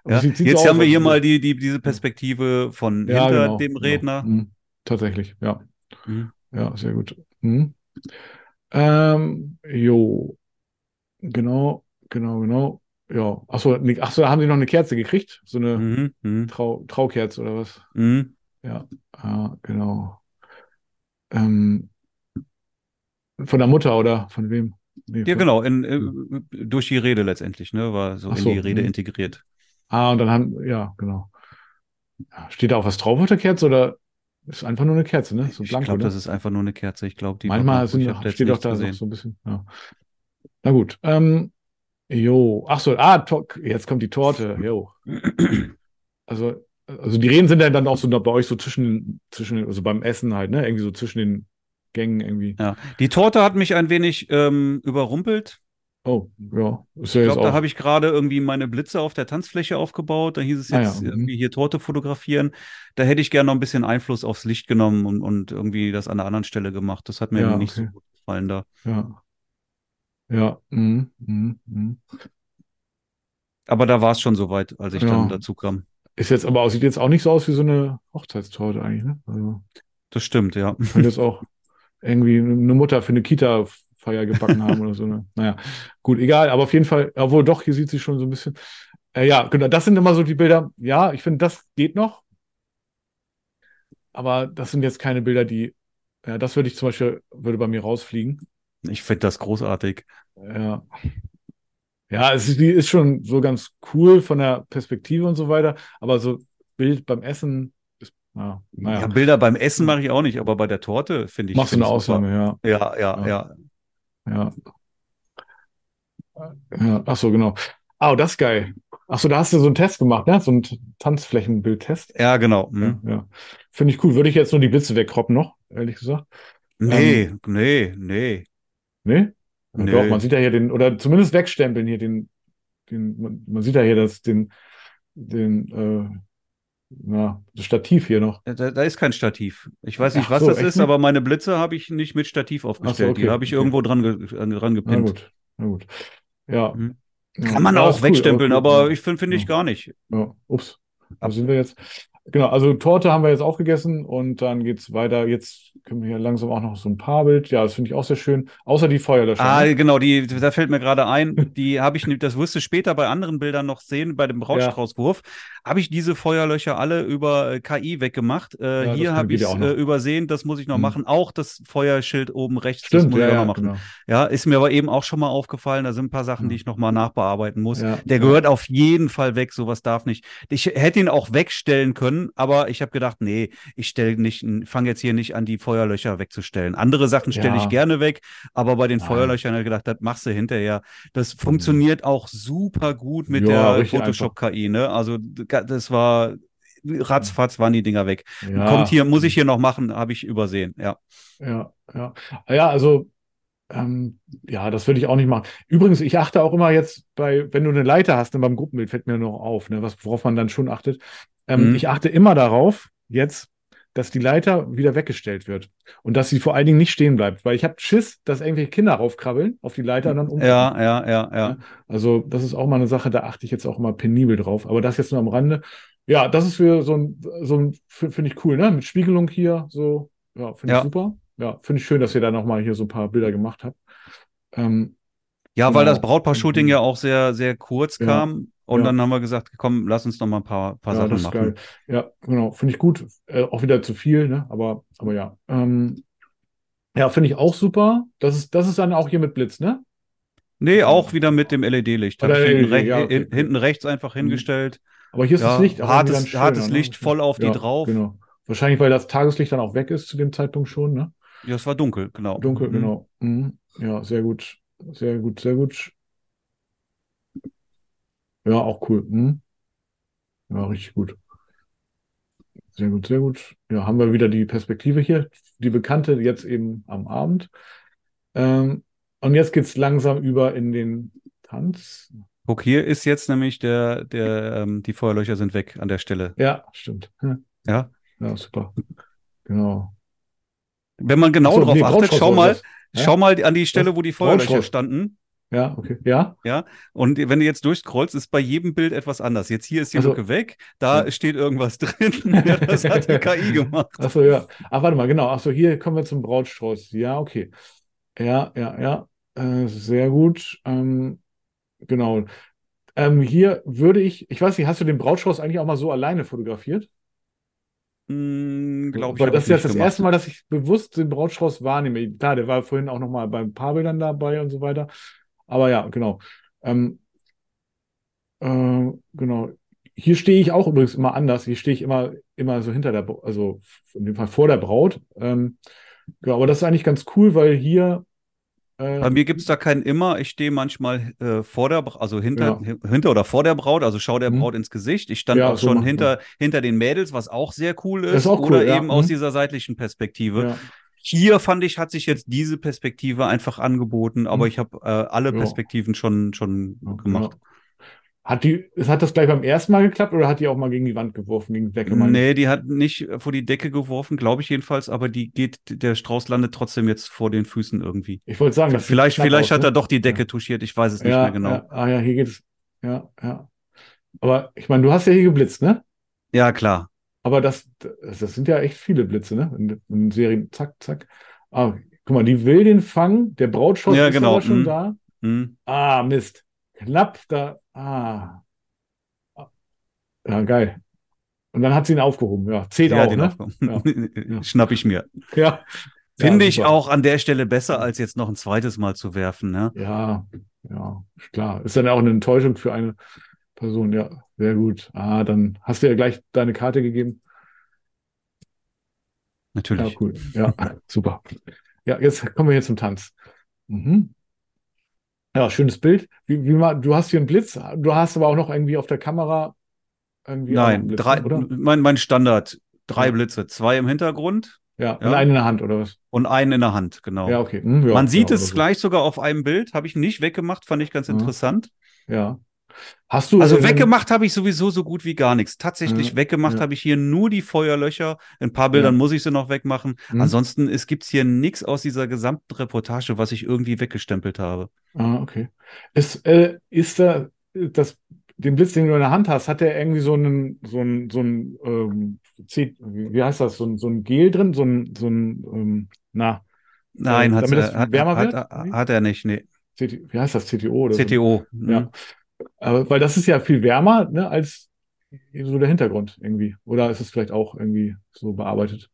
[0.08, 3.58] Ja, jetzt haben wir hier als- mal die, die, diese Perspektive von Ja, hinter genau,
[3.58, 3.80] dem genau.
[3.80, 4.22] Redner.
[4.22, 4.50] Mhm.
[4.86, 5.60] Tatsächlich, ja.
[6.06, 6.32] Mhm.
[6.52, 7.16] Ja, sehr gut.
[7.42, 7.74] Mhm.
[8.72, 10.38] Ähm, jo,
[11.20, 12.82] genau, genau, genau.
[13.10, 15.42] Ja, achso, nee, achso, da haben sie noch eine Kerze gekriegt?
[15.44, 16.14] So eine Mhm.
[16.22, 16.46] Mhm.
[16.48, 17.80] Trau Traukerze oder was?
[17.94, 18.36] Mhm.
[18.62, 20.20] Ja, ah, genau.
[21.30, 21.88] Ähm,
[23.44, 24.74] von der Mutter oder von wem?
[25.06, 27.92] Nee, Ja, von- genau, in, äh, durch die Rede letztendlich, ne?
[27.92, 28.86] War so Ach in so, die Rede mhm.
[28.86, 29.42] integriert.
[29.88, 31.30] Ah, und dann haben, ja, genau.
[32.50, 33.96] Steht da auch was drauf auf der Kerze oder
[34.46, 35.48] ist einfach nur eine Kerze, ne?
[35.52, 36.06] So Ich blank, glaube, oder?
[36.06, 37.06] das ist einfach nur eine Kerze.
[37.06, 38.92] Ich glaube, die Manchmal sind, ich steht auch da gesehen.
[38.92, 39.38] so ein bisschen.
[39.44, 39.64] Ja.
[40.62, 40.98] Na gut.
[41.02, 41.52] Ähm,
[42.08, 42.64] jo.
[42.68, 43.24] Ach so, ah,
[43.62, 44.58] jetzt kommt die Torte.
[44.62, 44.90] Jo.
[46.26, 49.82] Also, also die Reden sind ja dann auch so bei euch so zwischen, zwischen, also
[49.82, 50.66] beim Essen halt, ne?
[50.66, 51.46] Irgendwie so zwischen den
[51.92, 52.56] Gängen irgendwie.
[52.58, 52.76] Ja.
[52.98, 55.60] Die Torte hat mich ein wenig ähm, überrumpelt.
[56.06, 56.86] Oh, ja.
[56.94, 59.76] Ist Ich ja jetzt glaube, da habe ich gerade irgendwie meine Blitze auf der Tanzfläche
[59.76, 60.36] aufgebaut.
[60.36, 61.06] Da hieß es Ah, jetzt ja, mhm.
[61.08, 62.52] irgendwie hier Torte fotografieren.
[62.94, 66.06] Da hätte ich gerne noch ein bisschen Einfluss aufs Licht genommen und, und irgendwie das
[66.06, 67.08] an einer anderen Stelle gemacht.
[67.08, 68.64] Das hat mir Ja, nicht so gut gefallen da.
[68.84, 69.22] Ja.
[70.28, 70.60] Ja.
[70.70, 72.00] Mhm, mhm, mhm.
[73.68, 75.08] Aber da war es schon soweit, als ich Ja.
[75.10, 75.86] dann dazu kam.
[76.16, 79.20] Ist jetzt aber, sieht jetzt auch nicht so aus wie so eine Hochzeitstorte eigentlich, ne?
[79.26, 79.62] Also,
[80.10, 80.76] Das stimmt, ja.
[80.92, 81.42] könnte jetzt auch
[82.02, 83.22] irgendwie eine Mutter für eine
[84.06, 85.06] Kita-Feier gebacken haben oder so.
[85.06, 85.26] Ne?
[85.34, 85.56] Naja,
[86.02, 88.54] gut, egal, aber auf jeden Fall, obwohl doch, hier sieht sie schon so ein bisschen.
[89.12, 90.70] Äh, ja, genau, das sind immer so die Bilder.
[90.76, 92.22] Ja, ich finde, das geht noch.
[94.12, 95.74] Aber das sind jetzt keine Bilder, die,
[96.26, 98.40] ja, das würde ich zum Beispiel, würde bei mir rausfliegen.
[98.82, 100.04] Ich finde das großartig.
[100.36, 100.82] Ja.
[102.08, 105.74] Ja, es ist, die ist schon so ganz cool von der Perspektive und so weiter,
[106.00, 106.38] aber so
[106.76, 110.54] Bild beim Essen ist, ja, Ja, naja, Bilder beim Essen mache ich auch nicht, aber
[110.54, 111.56] bei der Torte finde ich.
[111.56, 111.86] machst du eine.
[111.86, 112.70] Ausnahme, ja.
[112.70, 113.56] Ja, ja, Ja.
[114.26, 114.52] Ja.
[116.34, 116.54] Ja.
[116.80, 117.54] Ja, ach so, genau.
[117.98, 118.74] Ah, das ist geil.
[119.08, 120.40] Ach so, da hast du so einen Test gemacht, ne?
[120.40, 120.62] So einen
[120.98, 122.14] Tanzflächenbildtest.
[122.18, 122.70] Ja, genau.
[122.74, 123.00] Ja, Hm.
[123.06, 123.28] ja.
[123.70, 124.14] Finde ich cool.
[124.14, 126.24] Würde ich jetzt nur die Blitze wegkroppen noch, ehrlich gesagt.
[126.78, 128.44] Nee, nee, nee.
[129.04, 129.18] Nee?
[129.18, 129.32] Ja,
[129.72, 129.90] Nee.
[129.92, 132.28] Doch, man sieht ja hier den, oder zumindest wegstempeln hier den,
[132.90, 134.52] den, man, man sieht ja hier das, den,
[135.14, 136.25] den,
[136.90, 138.42] Ja, das Stativ hier noch.
[138.44, 139.68] Da, da ist kein Stativ.
[139.82, 140.82] Ich weiß nicht, Ach was so, das ist, nicht?
[140.84, 143.10] aber meine Blitze habe ich nicht mit Stativ aufgestellt.
[143.10, 143.56] okay, Die habe ich okay.
[143.56, 145.06] irgendwo dran, ge dran Na gepinnt.
[145.06, 145.86] gut, na gut.
[146.46, 146.74] Ja.
[146.74, 146.96] Mhm.
[147.36, 148.88] Ja, Kann man ja, auch cool, wegstempeln, cool, aber ja.
[148.90, 149.48] ich finde find ich Ja.
[149.48, 149.92] gar nicht.
[150.10, 150.78] Ja, ups.
[151.20, 151.76] Wo sind wir jetzt?
[152.32, 155.28] Genau, also Torte haben wir jetzt auch gegessen und dann geht's weiter.
[155.28, 157.50] Jetzt können wir hier langsam auch noch so ein Paarbild.
[157.52, 158.48] Ja, das finde ich auch sehr schön.
[158.64, 159.44] Außer die Feuerlöscher.
[159.44, 159.76] Ah, ne?
[159.76, 162.96] genau, die, da fällt mir gerade ein, die habe ich, nicht- das wirst du später
[162.96, 165.22] bei anderen Bildern noch sehen, bei dem Brautstraußwurf,
[165.64, 168.58] habe ich diese Feuerlöcher alle über äh, KI weggemacht.
[168.60, 170.82] Äh, Ja, das hier habe ich ja es äh, übersehen, das muss ich noch Mhm.
[170.82, 171.06] machen.
[171.06, 173.62] Auch das Feuerschild oben rechts, das Stimmt, muss ja, ich auch ja, noch machen.
[173.66, 173.76] genau.
[174.08, 176.48] Ja, ist mir aber eben auch schon mal aufgefallen, da sind ein paar Sachen, Ja.
[176.50, 177.82] die ich noch mal nachbearbeiten muss.
[177.82, 178.22] Ja, Der ja.
[178.22, 180.24] gehört auf jeden Fall weg, sowas darf nicht.
[180.48, 184.88] Ich hätte ihn auch wegstellen können, aber ich habe gedacht, nee, ich stelle nicht, fange
[184.88, 186.74] jetzt hier nicht an, die Feuerlöcher wegzustellen.
[186.74, 187.62] Andere Sachen stelle Ja.
[187.62, 188.20] ich gerne weg,
[188.54, 189.06] aber bei den Nein.
[189.08, 190.82] Feuerlöchern habe ich gedacht, das machst du hinterher.
[191.12, 194.88] Das funktioniert auch super gut mit Ja, der Photoshop-KI, ne?
[194.90, 196.34] Also das war
[196.88, 198.24] ratzfatz waren die Dinger weg.
[198.48, 198.68] Ja.
[198.68, 200.96] Kommt hier, muss ich hier noch machen, habe ich übersehen, ja.
[201.38, 202.14] Ja, ja.
[202.48, 203.10] Ja, also,
[203.70, 204.18] ähm,
[204.48, 205.46] ja, das würde ich auch nicht machen.
[205.68, 208.90] Übrigens, ich achte auch immer jetzt bei, wenn du eine Leiter hast, ne, beim Gruppenbild
[208.90, 211.02] fällt mir noch auf, ne, was, worauf man dann schon achtet.
[211.48, 211.74] Ähm, Mhm.
[211.76, 213.48] Ich achte immer darauf, jetzt,
[213.94, 215.70] dass die Leiter wieder weggestellt wird
[216.02, 218.70] und dass sie vor allen Dingen nicht stehen bleibt, weil ich habe Schiss, dass irgendwelche
[218.70, 220.40] Kinder raufkrabbeln auf die Leiter und dann um.
[220.40, 221.56] Ja, ja, ja, ja.
[221.88, 224.68] Also, das ist auch mal eine Sache, da achte ich jetzt auch immer penibel drauf.
[224.68, 225.62] Aber das jetzt nur am Rande.
[226.06, 228.70] Ja, das ist für so ein, so ein, finde ich cool, ne?
[228.70, 230.82] Mit Spiegelung hier, so, ja, finde ich Ja.
[230.82, 231.16] super.
[231.38, 233.76] Ja, finde ich schön, dass ihr da nochmal hier so ein paar Bilder gemacht habt.
[234.52, 234.96] Ähm,
[235.58, 235.92] Ja, weil Genau.
[235.94, 238.04] das Brautpaar-Shooting ja auch sehr, sehr kurz Ja.
[238.06, 238.48] kam.
[238.66, 238.86] Und Ja.
[238.86, 241.32] dann haben wir gesagt, komm, lass uns noch mal ein paar, paar ja, Sachen machen.
[241.32, 241.54] geil.
[241.86, 243.06] Ja, genau, finde ich gut.
[243.26, 244.44] Äh, auch wieder zu viel, ne?
[244.50, 245.36] Aber, aber ja.
[245.48, 246.02] Ähm,
[246.96, 248.04] ja, finde ich auch super.
[248.18, 249.80] Das ist, das ist dann auch hier mit Blitz, ne?
[250.58, 252.22] Nee, auch wieder mit dem LED-Licht.
[252.22, 253.14] Ich hinten, LED, ja, okay.
[253.18, 254.20] hin- hinten rechts einfach Mhm.
[254.20, 254.80] hingestellt.
[255.12, 256.78] Aber hier ist das Licht hartes- hartes schöner, ne?
[256.78, 257.86] Licht voll auf die drauf.
[257.86, 258.18] Genau.
[258.46, 261.12] Wahrscheinlich, weil das Tageslicht dann auch weg ist zu dem Zeitpunkt schon, ne?
[261.42, 262.38] Ja, es war dunkel, genau.
[262.38, 262.72] Dunkel, Mhm.
[262.72, 263.08] genau.
[263.20, 263.58] Mhm.
[263.78, 264.58] Ja, sehr gut.
[264.92, 265.92] Sehr gut, sehr gut.
[268.44, 269.02] Ja, auch cool.
[269.02, 269.42] Mhm.
[270.48, 271.16] Ja, richtig gut.
[272.72, 273.56] Sehr gut, sehr gut.
[273.70, 277.48] Ja, haben wir wieder die Perspektive hier, die bekannte, jetzt eben am Abend.
[278.34, 278.84] Ähm,
[279.20, 282.12] und jetzt geht's langsam über in den Tanz.
[282.46, 286.34] Guck, hier ist jetzt nämlich der, der, ähm, die Feuerlöcher sind weg an der Stelle.
[286.36, 287.10] Ja, stimmt.
[287.20, 287.44] Hm.
[287.66, 287.90] Ja.
[288.20, 288.72] Ja, super.
[289.42, 289.95] Genau.
[290.98, 292.56] Wenn man genau so, drauf nee, achtet, schau mal.
[292.92, 293.02] Ja?
[293.04, 295.18] schau mal an die Stelle, wo die Feuerlöcher standen.
[295.52, 295.96] Ja, okay.
[296.04, 299.48] Ja, Und wenn du jetzt durchscrollst, ist bei jedem Bild etwas anders.
[299.48, 301.10] Jetzt hier ist die Also- Lücke weg, da Ja.
[301.12, 302.12] steht irgendwas drin.
[302.44, 303.90] ja, das hat die KI gemacht.
[303.98, 304.46] Achso, ja.
[304.70, 305.28] Ach, warte mal, genau.
[305.28, 306.90] Achso, hier kommen wir zum Brautstrauß.
[306.92, 307.50] Ja, okay.
[308.18, 309.08] Ja, ja, ja.
[309.34, 310.58] Äh, sehr gut.
[310.64, 311.20] Ähm,
[311.80, 312.24] genau.
[312.96, 315.92] Ähm, hier würde ich, ich weiß nicht, hast du den Brautstrauß eigentlich auch mal so
[315.92, 316.88] alleine fotografiert?
[318.08, 319.86] Hm, glaube ich, Weil das ist jetzt das gemacht.
[319.86, 322.08] erste Mal, dass ich bewusst den Brautstrauß wahrnehme.
[322.12, 324.86] Klar, der war vorhin auch noch mal beim Paarbildern dabei und so weiter.
[325.46, 326.20] Aber ja, genau.
[326.62, 327.00] Ähm,
[328.40, 329.50] äh, genau.
[329.94, 331.44] Hier stehe ich auch übrigens immer anders.
[331.44, 333.60] Hier stehe ich immer, immer so hinter der, also
[333.94, 335.00] in dem Fall vor der Braut.
[335.16, 335.56] Ähm,
[336.20, 338.04] genau, aber das ist eigentlich ganz cool, weil hier
[338.78, 340.18] äh, Bei mir gibt es da keinen immer.
[340.18, 343.82] Ich stehe manchmal äh, vor der, Bra- also hinter, hin- hinter oder vor der Braut,
[343.82, 344.40] also schau der Mhm.
[344.40, 345.10] Braut ins Gesicht.
[345.10, 348.14] Ich stand Ja, auch so schon hinter, hinter den Mädels, was auch sehr cool ist.
[348.14, 348.76] Ist auch cool, oder ja.
[348.76, 349.08] eben aus Mhm.
[349.08, 350.42] dieser seitlichen Perspektive.
[350.42, 350.58] ja,
[351.08, 354.48] Hier fand ich, hat sich jetzt diese Perspektive einfach angeboten, aber Mhm.
[354.50, 355.38] ich habe äh, alle Ja.
[355.38, 357.36] Perspektiven schon, schon ja, gemacht.
[358.26, 358.30] Ja.
[358.30, 360.84] Hat die, hat das gleich beim ersten Mal geklappt oder hat die auch mal gegen
[360.84, 361.92] die Wand geworfen, gegen die Decke?
[361.92, 361.98] ich?
[361.98, 365.94] Nee, die hat nicht vor die Decke geworfen, glaube ich jedenfalls, aber die geht, der
[365.94, 368.20] Strauß landet trotzdem jetzt vor den Füßen irgendwie.
[368.24, 369.68] Ich wollte sagen, Vielleicht, vielleicht aus, hat ne?
[369.68, 371.50] er doch die Decke touchiert, ich weiß es nicht ja, mehr genau.
[371.50, 372.42] Ja, ah ja, hier geht's.
[372.82, 373.48] Ja, ja.
[374.20, 375.84] Aber ich meine, du hast ja hier geblitzt, ne?
[376.32, 376.90] Ja, klar.
[377.22, 379.52] Aber das, das sind ja echt viele Blitze, ne?
[379.58, 381.08] In, in Serien, zack, zack.
[381.50, 381.74] Ah,
[382.04, 384.64] guck mal, die will den fangen, der Brautschuss Ja, ist genau, aber schon mhm.
[384.64, 384.96] da.
[385.22, 385.56] Hm.
[385.64, 386.45] Ah, Mist.
[386.78, 387.58] Knapp da.
[387.74, 388.42] Ah.
[390.26, 390.80] Ja, geil.
[391.52, 392.52] Und dann hat sie ihn aufgehoben.
[392.52, 394.10] Ja, zählt Ja, auch, den ne?
[394.28, 394.42] Ja.
[394.42, 395.06] Schnapp ich mir.
[395.34, 395.60] Ja.
[396.18, 399.14] Finde Ja, ich auch an der Stelle besser, als jetzt noch ein zweites Mal zu
[399.14, 399.50] werfen.
[399.50, 399.72] Ne?
[399.74, 400.26] Ja,
[400.68, 401.64] ja, klar.
[401.64, 402.94] Ist dann auch eine Enttäuschung für eine
[403.54, 403.92] Person.
[403.92, 404.90] Ja, sehr gut.
[404.94, 407.22] Ah, dann hast du ja gleich deine Karte gegeben.
[409.54, 410.00] Ja, Natürlich.
[410.00, 410.14] cool.
[410.34, 410.52] Ja,
[410.88, 411.22] super.
[411.86, 413.12] Ja, jetzt kommen wir hier zum Tanz.
[413.68, 414.14] Mhm.
[415.36, 416.08] Ja, schönes Bild.
[416.26, 418.86] Wie, wie mal, du hast hier einen Blitz, du hast aber auch noch irgendwie auf
[418.86, 419.54] der Kamera
[420.26, 423.12] Nein, Blitz, drei, mein, mein Standard, drei Ja.
[423.12, 425.12] Blitze, zwei im Hintergrund Ja, und Ja.
[425.14, 425.98] einen in der Hand, oder was?
[426.10, 427.28] und einen in der Hand, genau.
[427.30, 427.62] Ja, okay.
[427.62, 428.54] Hm, ja, Man sieht ja, es so.
[428.54, 431.18] gleich sogar auf einem Bild, habe ich nicht weggemacht, fand ich ganz Mhm.
[431.18, 431.68] interessant.
[432.08, 432.38] Ja.
[433.08, 433.40] Hast du.
[433.40, 435.56] Also äh, weggemacht habe ich sowieso so gut wie gar nichts.
[435.58, 436.60] Tatsächlich Ja, weggemacht ja.
[436.60, 438.18] habe ich hier nur die Feuerlöcher.
[438.40, 438.98] In ein paar Bildern Ja.
[438.98, 439.96] muss ich sie noch wegmachen.
[440.08, 440.20] Mhm.
[440.20, 444.70] Ansonsten es gibt's hier nichts aus dieser gesamten Reportage, was ich irgendwie weggestempelt habe.
[444.94, 445.48] Ah, okay.
[445.94, 447.98] Ist, äh, ist da das,
[448.38, 451.10] den Blitz, den du in der Hand hast, hat der irgendwie so einen, so ein,
[451.10, 452.20] so ein, ähm,
[452.80, 456.42] wie heißt das, so ein, so ein Gel drin, so ein, so ein, ähm, na,
[456.94, 459.24] Nein, Äh, hat, damit es hat, hat, hat, hat er nicht.
[459.26, 459.44] Nee.
[459.78, 461.02] CT, wie heißt das, CTO oder so?
[461.02, 461.46] CTO.
[461.52, 461.70] mhm.
[461.70, 461.90] Ja.
[462.58, 464.68] Aber, weil das ist ja viel wärmer, ne, als
[465.34, 466.56] so der Hintergrund irgendwie.
[466.64, 468.90] Oder ist es vielleicht auch irgendwie so bearbeitet?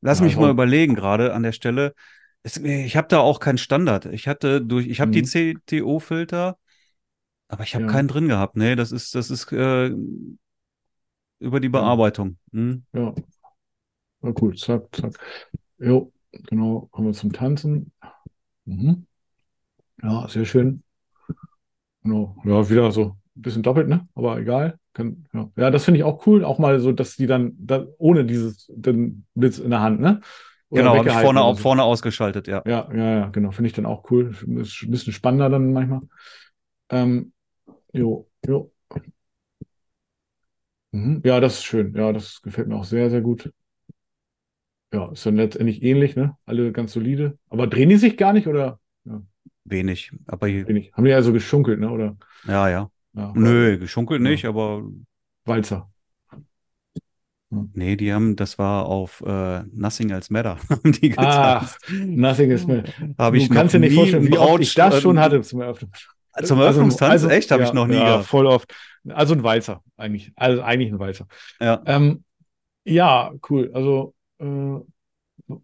[0.00, 1.94] Lass Ja, mich mal überlegen gerade an der Stelle.
[2.42, 4.06] Es, ich habe da auch keinen Standard.
[4.06, 5.26] Ich hatte durch, ich habe die Mhm.
[5.26, 6.58] CTO-Filter,
[7.48, 7.92] aber ich habe Ja.
[7.92, 8.56] keinen drin gehabt.
[8.56, 9.92] Nee, das ist, das ist äh,
[11.38, 12.38] über die Bearbeitung.
[12.52, 12.84] Mhm.
[12.92, 13.14] Ja.
[14.22, 14.54] Ja, cool.
[14.56, 15.18] Zack, zack.
[15.78, 16.88] Jo, genau.
[16.92, 17.92] Kommen wir zum Tanzen.
[18.66, 19.05] Mhm.
[20.02, 20.82] Ja, sehr schön.
[22.02, 22.36] Genau.
[22.44, 24.06] Ja, wieder so ein bisschen doppelt, ne?
[24.14, 24.78] Aber egal.
[24.92, 25.50] Kann, ja.
[25.56, 26.44] ja, das finde ich auch cool.
[26.44, 30.20] Auch mal so, dass die dann, da, ohne dieses den Blitz in der Hand, ne?
[30.68, 31.54] Oder Genau, habe ich vorne, so.
[31.62, 32.62] vorne ausgeschaltet, ja.
[32.66, 33.50] Ja, ja, ja, genau.
[33.50, 34.30] Finde ich dann auch cool.
[34.60, 36.00] Ist ein bisschen spannender dann manchmal.
[36.90, 37.32] Ähm,
[37.92, 38.72] jo, jo.
[40.92, 41.22] Mhm.
[41.24, 41.94] Ja, das ist schön.
[41.94, 43.50] Ja, das gefällt mir auch sehr, sehr gut.
[44.92, 46.36] Ja, ist dann letztendlich ähnlich, ne?
[46.44, 47.38] Alle ganz solide.
[47.48, 48.80] Aber drehen die sich gar nicht oder
[49.68, 50.12] Wenig.
[50.26, 50.92] Aber wenig?
[50.92, 51.90] Haben die also geschunkelt, ne?
[51.90, 52.16] Oder
[52.46, 52.90] ja, ja.
[53.14, 54.30] ja, Nö, geschunkelt Ja.
[54.30, 54.84] nicht, aber
[55.44, 55.90] Walzer.
[57.50, 61.78] nee, die haben, das war auf äh, Nothing Else Matter, haben die getanzt.
[61.90, 62.84] Nothing is mehr.
[63.18, 65.60] Habe ich du kannst dir nicht vorstellen, wie oft ich das Brautst- schon hatte zum
[65.60, 65.90] Eröffnen.
[65.92, 67.10] Zum Also- Eröffnungstanz?
[67.12, 67.50] also- Echt?
[67.50, 68.26] Habe ich ja, noch nie ja, gehabt.
[68.26, 68.72] voll oft.
[69.08, 70.32] Also ein Walzer, eigentlich.
[70.36, 71.26] Also eigentlich ein Walzer.
[71.60, 71.80] Ja.
[71.86, 72.24] Ähm,
[72.84, 73.70] ja, cool.
[73.72, 75.54] Also, äh,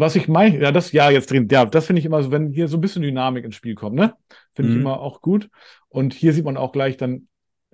[0.00, 2.52] was ich meine, ja, das, ja, jetzt drin, ja, das finde ich immer so, wenn
[2.52, 4.14] hier so ein bisschen Dynamik ins Spiel kommt, ne?
[4.54, 4.80] Finde ich Mhm.
[4.80, 5.48] immer auch gut.
[5.88, 7.28] Und hier sieht man auch gleich dann,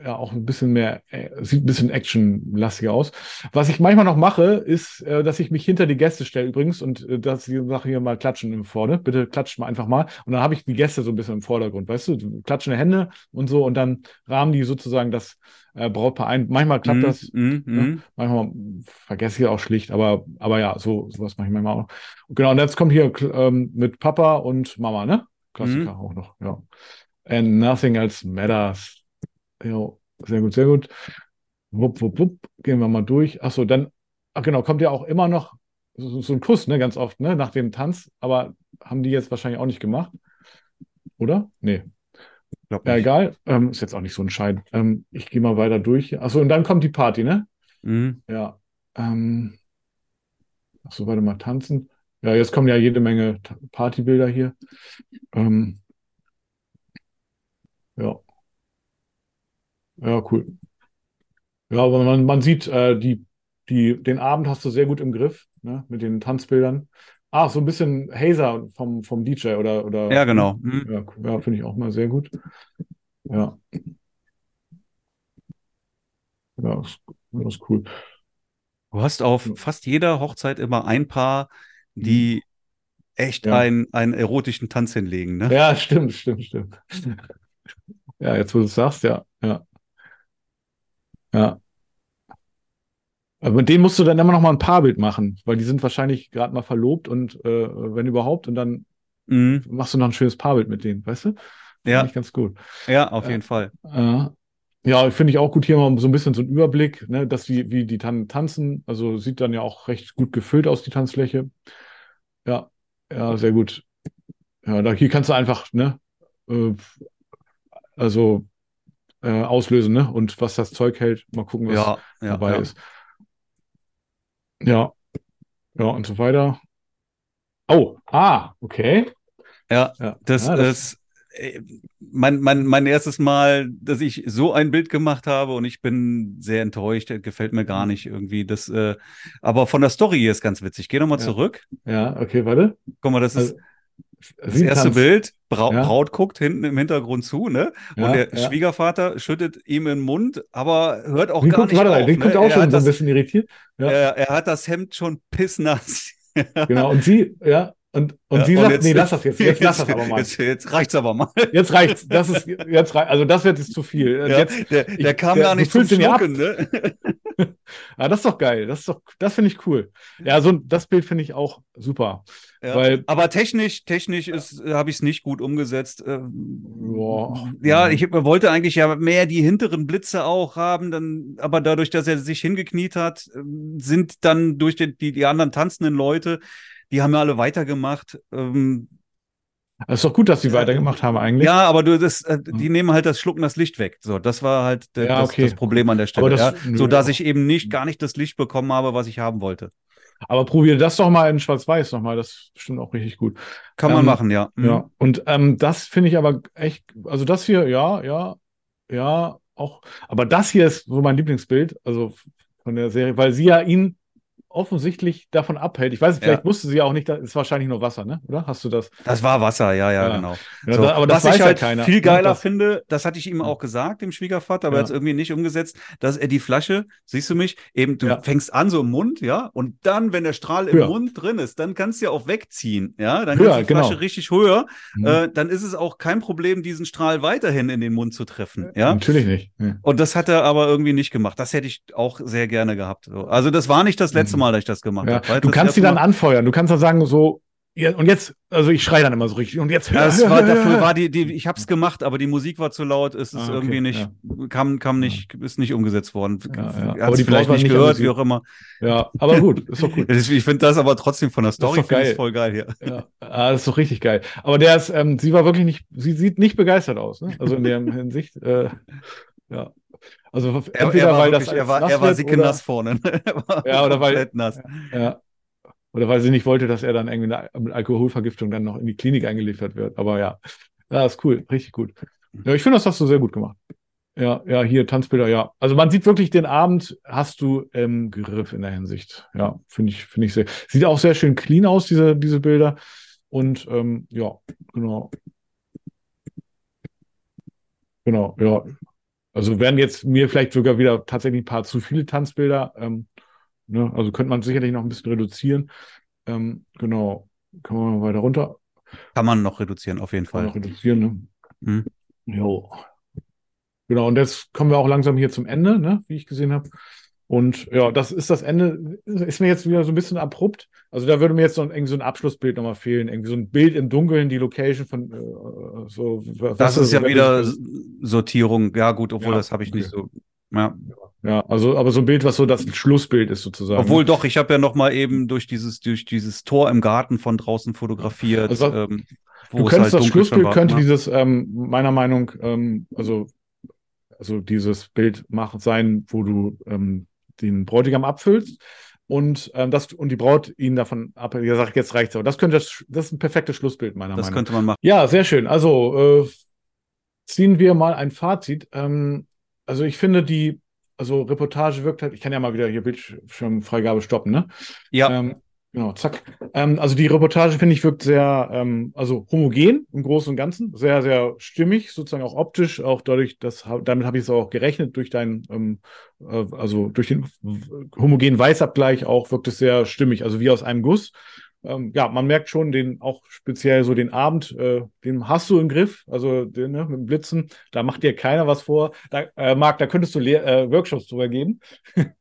[0.05, 3.12] ja, auch ein bisschen mehr, äh, sieht ein bisschen actionlastiger aus.
[3.53, 6.83] Was ich manchmal noch mache, ist, äh, dass ich mich hinter die Gäste stelle übrigens
[6.83, 8.99] und äh, dass die Sache hier mal klatschen im Vorne.
[8.99, 10.07] Bitte klatscht mal einfach mal.
[10.27, 12.43] Und dann habe ich die Gäste so ein bisschen im Vordergrund, weißt du?
[12.43, 15.39] Klatschende Hände und so und dann rahmen die sozusagen das
[15.74, 16.47] äh, Brautpaar ein.
[16.49, 17.83] Manchmal klappt Mhm, das, mhm, ne?
[17.83, 18.03] mhm.
[18.16, 18.51] Manchmal
[18.87, 21.87] vergesse ich auch schlicht, aber, aber ja, so sowas mache ich manchmal auch.
[22.29, 25.27] Genau, und jetzt kommt hier ähm, mit Papa und Mama, ne?
[25.55, 25.97] Klassiker Mhm.
[25.99, 26.62] auch noch, ja.
[27.27, 29.02] And nothing else matters.
[29.64, 30.89] Jo, sehr gut, sehr gut.
[31.70, 32.39] Wupp, wupp, wupp.
[32.62, 33.43] Gehen wir mal durch.
[33.43, 33.90] Achso, dann,
[34.34, 35.55] ach genau, kommt ja auch immer noch
[35.97, 39.30] so, so ein Kuss, ne, ganz oft, ne, nach dem Tanz, aber haben die jetzt
[39.30, 40.12] wahrscheinlich auch nicht gemacht.
[41.18, 41.51] Oder?
[41.60, 41.82] Nee.
[42.68, 43.02] Glaub Ja, nicht.
[43.02, 43.36] egal.
[43.47, 44.64] Ähm, ist jetzt auch nicht so entscheidend.
[44.72, 46.20] Ähm, ich gehe mal weiter durch.
[46.20, 47.47] Achso, und dann kommt die Party, ne?
[47.82, 48.22] Mhm.
[48.28, 48.60] Ja.
[48.97, 49.59] Ähm,
[50.84, 51.90] ach so, warte mal, tanzen.
[52.22, 53.40] Ja, jetzt kommen ja jede Menge
[53.72, 54.55] Partybilder hier.
[55.34, 55.80] Ähm,
[57.97, 58.20] ja.
[60.03, 60.47] Ja, cool.
[61.70, 63.24] Ja, aber man, man sieht, äh, die,
[63.69, 66.89] die, den Abend hast du sehr gut im Griff, ne, mit den Tanzbildern.
[67.31, 70.12] Ah, so ein bisschen Hazer vom, vom DJ oder, oder.
[70.12, 70.59] Ja, genau.
[70.61, 70.87] Mhm.
[70.91, 71.24] Ja, cool.
[71.27, 72.31] ja finde ich auch mal sehr gut.
[73.24, 73.59] Ja.
[76.57, 77.01] Ja, ist,
[77.33, 77.85] das ist cool.
[78.91, 81.49] Du hast auf fast jeder Hochzeit immer ein Paar,
[81.95, 82.43] die
[83.15, 83.59] echt Ja.
[83.59, 85.51] einen, einen erotischen Tanz hinlegen, ne?
[85.51, 86.83] Ja, stimmt, stimmt, stimmt.
[88.19, 89.66] Ja, jetzt wo du es sagst, ja, ja.
[91.33, 91.59] Ja.
[93.41, 95.83] Aber mit denen musst du dann immer noch mal ein Paarbild machen, weil die sind
[95.83, 98.85] wahrscheinlich gerade mal verlobt und äh, wenn überhaupt, und dann
[99.27, 99.63] Mhm.
[99.71, 101.29] machst du noch ein schönes Paarbild mit denen, weißt du?
[101.85, 101.99] Ja.
[102.01, 102.57] Finde ich ganz gut.
[102.89, 103.73] Ja, auf Äh, jeden Fall.
[103.85, 104.27] Äh,
[104.85, 107.45] ja, finde ich auch gut hier mal so ein bisschen so ein Überblick, ne, dass
[107.45, 108.83] die, wie die tan tanzen.
[108.87, 111.51] Also sieht dann ja auch recht gut gefüllt aus, die Tanzfläche.
[112.47, 112.71] Ja,
[113.13, 113.85] ja, sehr gut.
[114.67, 115.99] Ja, da hier kannst du einfach, ne,
[116.49, 116.73] äh,
[117.97, 118.45] also
[119.23, 120.11] äh, auslösen, ne?
[120.12, 122.61] Und was das Zeug hält, mal gucken, was Ja, ja, dabei ja.
[122.61, 122.77] ist.
[124.61, 124.93] Ja,
[125.74, 126.61] ja, und so weiter.
[127.69, 129.12] Oh, ah, okay.
[129.70, 129.93] Ja,
[130.24, 130.99] das ja, ist
[131.35, 131.61] äh,
[132.01, 136.36] mein, mein, mein erstes Mal, dass ich so ein Bild gemacht habe und ich bin
[136.40, 137.11] sehr enttäuscht.
[137.11, 137.66] Das gefällt mir Mhm.
[137.69, 138.44] gar nicht irgendwie.
[138.44, 138.97] Das, äh,
[139.40, 140.89] aber von der Story hier ist ganz witzig.
[140.89, 141.24] Geh nochmal Ja.
[141.24, 141.62] zurück.
[141.85, 142.77] Ja, okay, warte.
[143.01, 143.59] Guck mal, das ist Also,
[144.43, 144.90] das erste.
[144.90, 145.32] Bild.
[145.49, 145.82] Brau Ja.
[145.85, 147.73] Braut guckt hinten im Hintergrund zu, ne?
[147.97, 148.47] Ja, und der ja.
[148.49, 152.07] Schwiegervater schüttet ihm in den Mund, aber hört auch Den gar guckt, nicht warte, auf.
[152.07, 152.24] den ne?
[152.24, 153.49] guckt auch er, schon hat so ein das, bisschen irritiert.
[153.78, 153.90] Ja.
[153.90, 156.11] er, er hat das Hemd schon pissnass.
[156.66, 159.39] Genau, und sie, ja, und, und Ja, sie und sagt, jetzt- nee, lass das jetzt,
[159.39, 160.19] jetzt lass das aber mal.
[160.20, 161.28] Jetzt, jetzt reicht's aber mal.
[161.53, 164.16] Jetzt reicht's, das ist, jetzt reicht, also das wird jetzt zu viel.
[164.31, 166.16] Ja, Jetzt, der, der ich- kam der- gar nicht zum ja.
[166.16, 166.69] Schlucken, ne?
[167.97, 168.67] ah, das ist doch geil.
[168.67, 169.91] Das ist doch, das finde ich cool.
[170.25, 172.25] Ja, so das Bild finde ich auch super.
[172.63, 176.03] Ja, weil, aber technisch, technisch ist, habe ich es nicht gut umgesetzt.
[176.07, 177.53] Ähm, Boah.
[177.63, 182.07] ja, ich wollte eigentlich ja mehr die hinteren Blitze auch haben, dann, aber dadurch, dass
[182.07, 186.41] er sich hingekniet hat, ähm, sind dann durch die, die, die anderen tanzenden Leute,
[186.91, 188.21] die haben ja alle weitergemacht.
[188.33, 188.89] Ähm,
[189.89, 191.47] es ist doch gut, dass sie weitergemacht haben eigentlich.
[191.47, 193.99] Ja, aber du, das, äh, die nehmen halt das Schlucken das Licht weg.
[194.01, 195.43] So, das war halt der, Ja, das, okay.
[195.43, 196.31] das Problem an der Stelle.
[196.31, 199.19] Das- ja, so dass ich eben nicht gar nicht das Licht bekommen habe, was ich
[199.19, 199.73] haben wollte.
[200.29, 202.17] Aber probier das doch mal in Schwarz-Weiß nochmal.
[202.17, 203.37] Das ist bestimmt auch richtig gut.
[203.77, 204.51] Kann man Ähm, machen, ja.
[204.55, 204.65] Mhm.
[204.65, 204.91] Ja.
[204.99, 208.37] Und ähm, das finde ich aber echt, also das hier, ja, ja,
[208.91, 209.83] ja, auch.
[210.09, 212.15] Aber das hier ist so mein Lieblingsbild, also
[212.63, 213.97] von der Serie, weil sie ja ihn
[214.55, 215.93] offensichtlich davon abhält.
[215.93, 216.45] Ich weiß, vielleicht Ja.
[216.45, 218.20] wusste sie ja auch nicht, das ist wahrscheinlich nur Wasser, ne?
[218.29, 218.47] Oder?
[218.47, 218.91] Hast du das?
[219.05, 220.16] Das war Wasser, ja, ja, Ja.
[220.16, 220.37] genau.
[220.66, 221.85] Ja, So, aber das was ich ja halt keiner.
[221.85, 222.01] viel ne?
[222.01, 224.83] geiler Das- finde, das hatte ich ihm auch gesagt, dem Schwiegervater, aber Ja.
[224.83, 228.20] jetzt irgendwie nicht umgesetzt, dass er die Flasche, siehst du mich, eben du Ja.
[228.23, 230.83] fängst an so im Mund, ja, und dann, wenn der Strahl im.
[230.87, 233.89] Mund drin ist, dann kannst du ja auch wegziehen, ja, dann kannst du die Flasche
[233.91, 233.99] genau.
[234.01, 234.66] richtig höher,
[234.97, 235.07] Mhm.
[235.07, 238.70] äh, dann ist es auch kein Problem, diesen Strahl weiterhin in den Mund zu treffen,
[238.74, 238.93] ja.
[238.95, 239.51] Natürlich nicht.
[239.59, 239.77] Ja.
[239.83, 241.39] Und das hat er aber irgendwie nicht gemacht.
[241.39, 243.05] Das hätte ich auch sehr gerne gehabt.
[243.07, 243.27] So.
[243.27, 244.41] Also das war nicht das letzte Mhm.
[244.43, 245.23] Mal, dass ich das gemacht Ja.
[245.27, 245.40] habe.
[245.40, 246.44] Du kannst sie dann Mal- anfeuern.
[246.44, 247.40] Du kannst dann sagen, so,
[247.74, 249.59] ja, und jetzt, also ich schreie dann immer so richtig.
[249.59, 252.27] Und jetzt Ja, es war, dafür war die, die, ich habe es gemacht, aber die
[252.27, 254.09] Musik war zu laut, es ist Ah, okay, irgendwie nicht,
[254.51, 256.39] kam, kam nicht, ist nicht umgesetzt worden.
[256.55, 257.10] Ja, ja.
[257.12, 258.43] Die vielleicht nicht gehört, wie auch immer.
[258.82, 260.10] Ja, aber gut, ist doch gut.
[260.10, 262.14] Ich finde das aber trotzdem von der Story geil.
[262.14, 262.66] voll geil hier.
[262.86, 264.20] Ja, ah, das ist doch richtig geil.
[264.43, 267.35] Aber der ist, ähm, sie war wirklich nicht, sie sieht nicht begeistert aus, ne?
[267.39, 268.69] Also in der Hinsicht, äh,
[269.48, 269.70] ja.
[270.33, 272.99] Also Er, entweder er war, weil wirklich, das er war, nass er war sickenass vorne.
[273.24, 274.59] Er war Ja, oder weil- nass.
[274.59, 275.20] Oder, ja.
[275.93, 278.97] Oder weil sie nicht wollte, dass er dann irgendwie mit Alkoholvergiftung dann noch in die
[278.97, 279.99] Klinik eingeliefert wird.
[279.99, 280.39] Aber ja,
[280.91, 281.93] ja, ist cool, richtig gut.
[282.45, 283.57] Ja, ich finde, das hast du sehr gut gemacht.
[284.19, 285.53] Ja, ja, hier Tanzbilder, ja.
[285.59, 289.29] Also man sieht wirklich den Abend, hast du im Griff in der Hinsicht.
[289.35, 290.47] Ja, finde ich, finde ich sehr.
[290.69, 292.77] Sieht auch sehr schön clean aus, diese, diese Bilder.
[293.31, 294.33] Und ähm, ja,
[294.73, 295.11] genau.
[298.05, 298.65] Genau, ja.
[299.33, 302.73] Also werden jetzt mir vielleicht sogar wieder tatsächlich ein paar zu viele Tanzbilder.
[302.77, 303.07] Ähm,
[303.67, 303.91] ne?
[303.95, 305.71] Also könnte man sicherlich noch ein bisschen reduzieren.
[306.27, 307.29] Ähm, genau.
[307.63, 308.57] Kann man mal weiter runter
[309.15, 310.61] Kann man noch reduzieren, auf jeden kann man Fall.
[310.61, 311.21] noch reduzieren, ne?
[311.61, 311.85] Mhm.
[312.27, 312.71] Jo.
[313.89, 316.71] Genau, und jetzt kommen wir auch langsam hier zum Ende, ne, wie ich gesehen habe.
[317.33, 318.99] Und ja, das ist das Ende.
[319.07, 320.69] Ist mir jetzt wieder so ein bisschen abrupt.
[320.91, 323.09] Also da würde mir jetzt noch irgendwie so ein Abschlussbild nochmal fehlen.
[323.09, 326.23] Irgendwie so ein Bild im Dunkeln, die Location von äh, so.
[326.59, 327.43] Das ist ja wieder
[328.03, 328.77] Sortierung.
[328.77, 330.09] Ja, gut, obwohl Ja, das habe ich nicht okay.
[330.51, 330.57] so.
[330.59, 330.77] Ja.
[331.23, 333.81] Ja, also, aber so ein Bild, was so das Schlussbild ist, sozusagen.
[333.81, 337.19] Obwohl doch, ich habe ja noch mal eben durch dieses, durch dieses Tor im Garten
[337.19, 338.51] von draußen fotografiert.
[338.51, 339.05] Also, ähm,
[339.51, 340.53] wo Du es könntest halt das Schlussbild war.
[340.53, 340.81] könnte Ja.
[340.81, 343.27] dieses, ähm, meiner Meinung, ähm, also,
[344.19, 347.07] also dieses Bild machen sein, wo du ähm,
[347.47, 348.60] den Bräutigam abfüllst
[349.06, 352.23] und ähm, das und die Braut ihn davon ab, ja, sag ich, jetzt reicht's aber.
[352.23, 354.78] Das könnte das, das ist ein perfektes Schlussbild, meiner Das Meinung könnte man machen.
[354.81, 355.47] Ja, sehr schön.
[355.47, 356.31] Also äh,
[357.27, 358.69] ziehen wir mal ein Fazit.
[358.73, 359.27] Ähm,
[359.66, 360.60] also ich finde die,
[360.97, 364.48] also Reportage wirkt halt, ich kann ja mal wieder hier Bildschirmfreigabe stoppen, ne?
[364.90, 365.36] Ja, Ähm,
[365.73, 366.23] genau, zack.
[366.55, 370.74] Ähm, also die Reportage, finde ich, wirkt sehr, ähm, also homogen im Großen und Ganzen,
[370.77, 374.97] sehr, sehr stimmig, sozusagen auch optisch, auch dadurch, dass, damit habe ich es auch gerechnet,
[374.97, 375.78] durch deinen, ähm,
[376.20, 377.27] äh, also durch den
[377.97, 381.12] homogenen Weißabgleich auch wirkt es sehr stimmig, also wie aus einem Guss.
[381.64, 385.60] Ähm, ja, man merkt schon den, auch speziell so den Abend, äh, den hast du
[385.60, 388.93] im Griff, also den, ne, mit dem Blitzen, da macht dir keiner was vor.
[389.10, 391.60] Da, äh, Marc, da könntest du Lehr äh, Workshops drüber geben.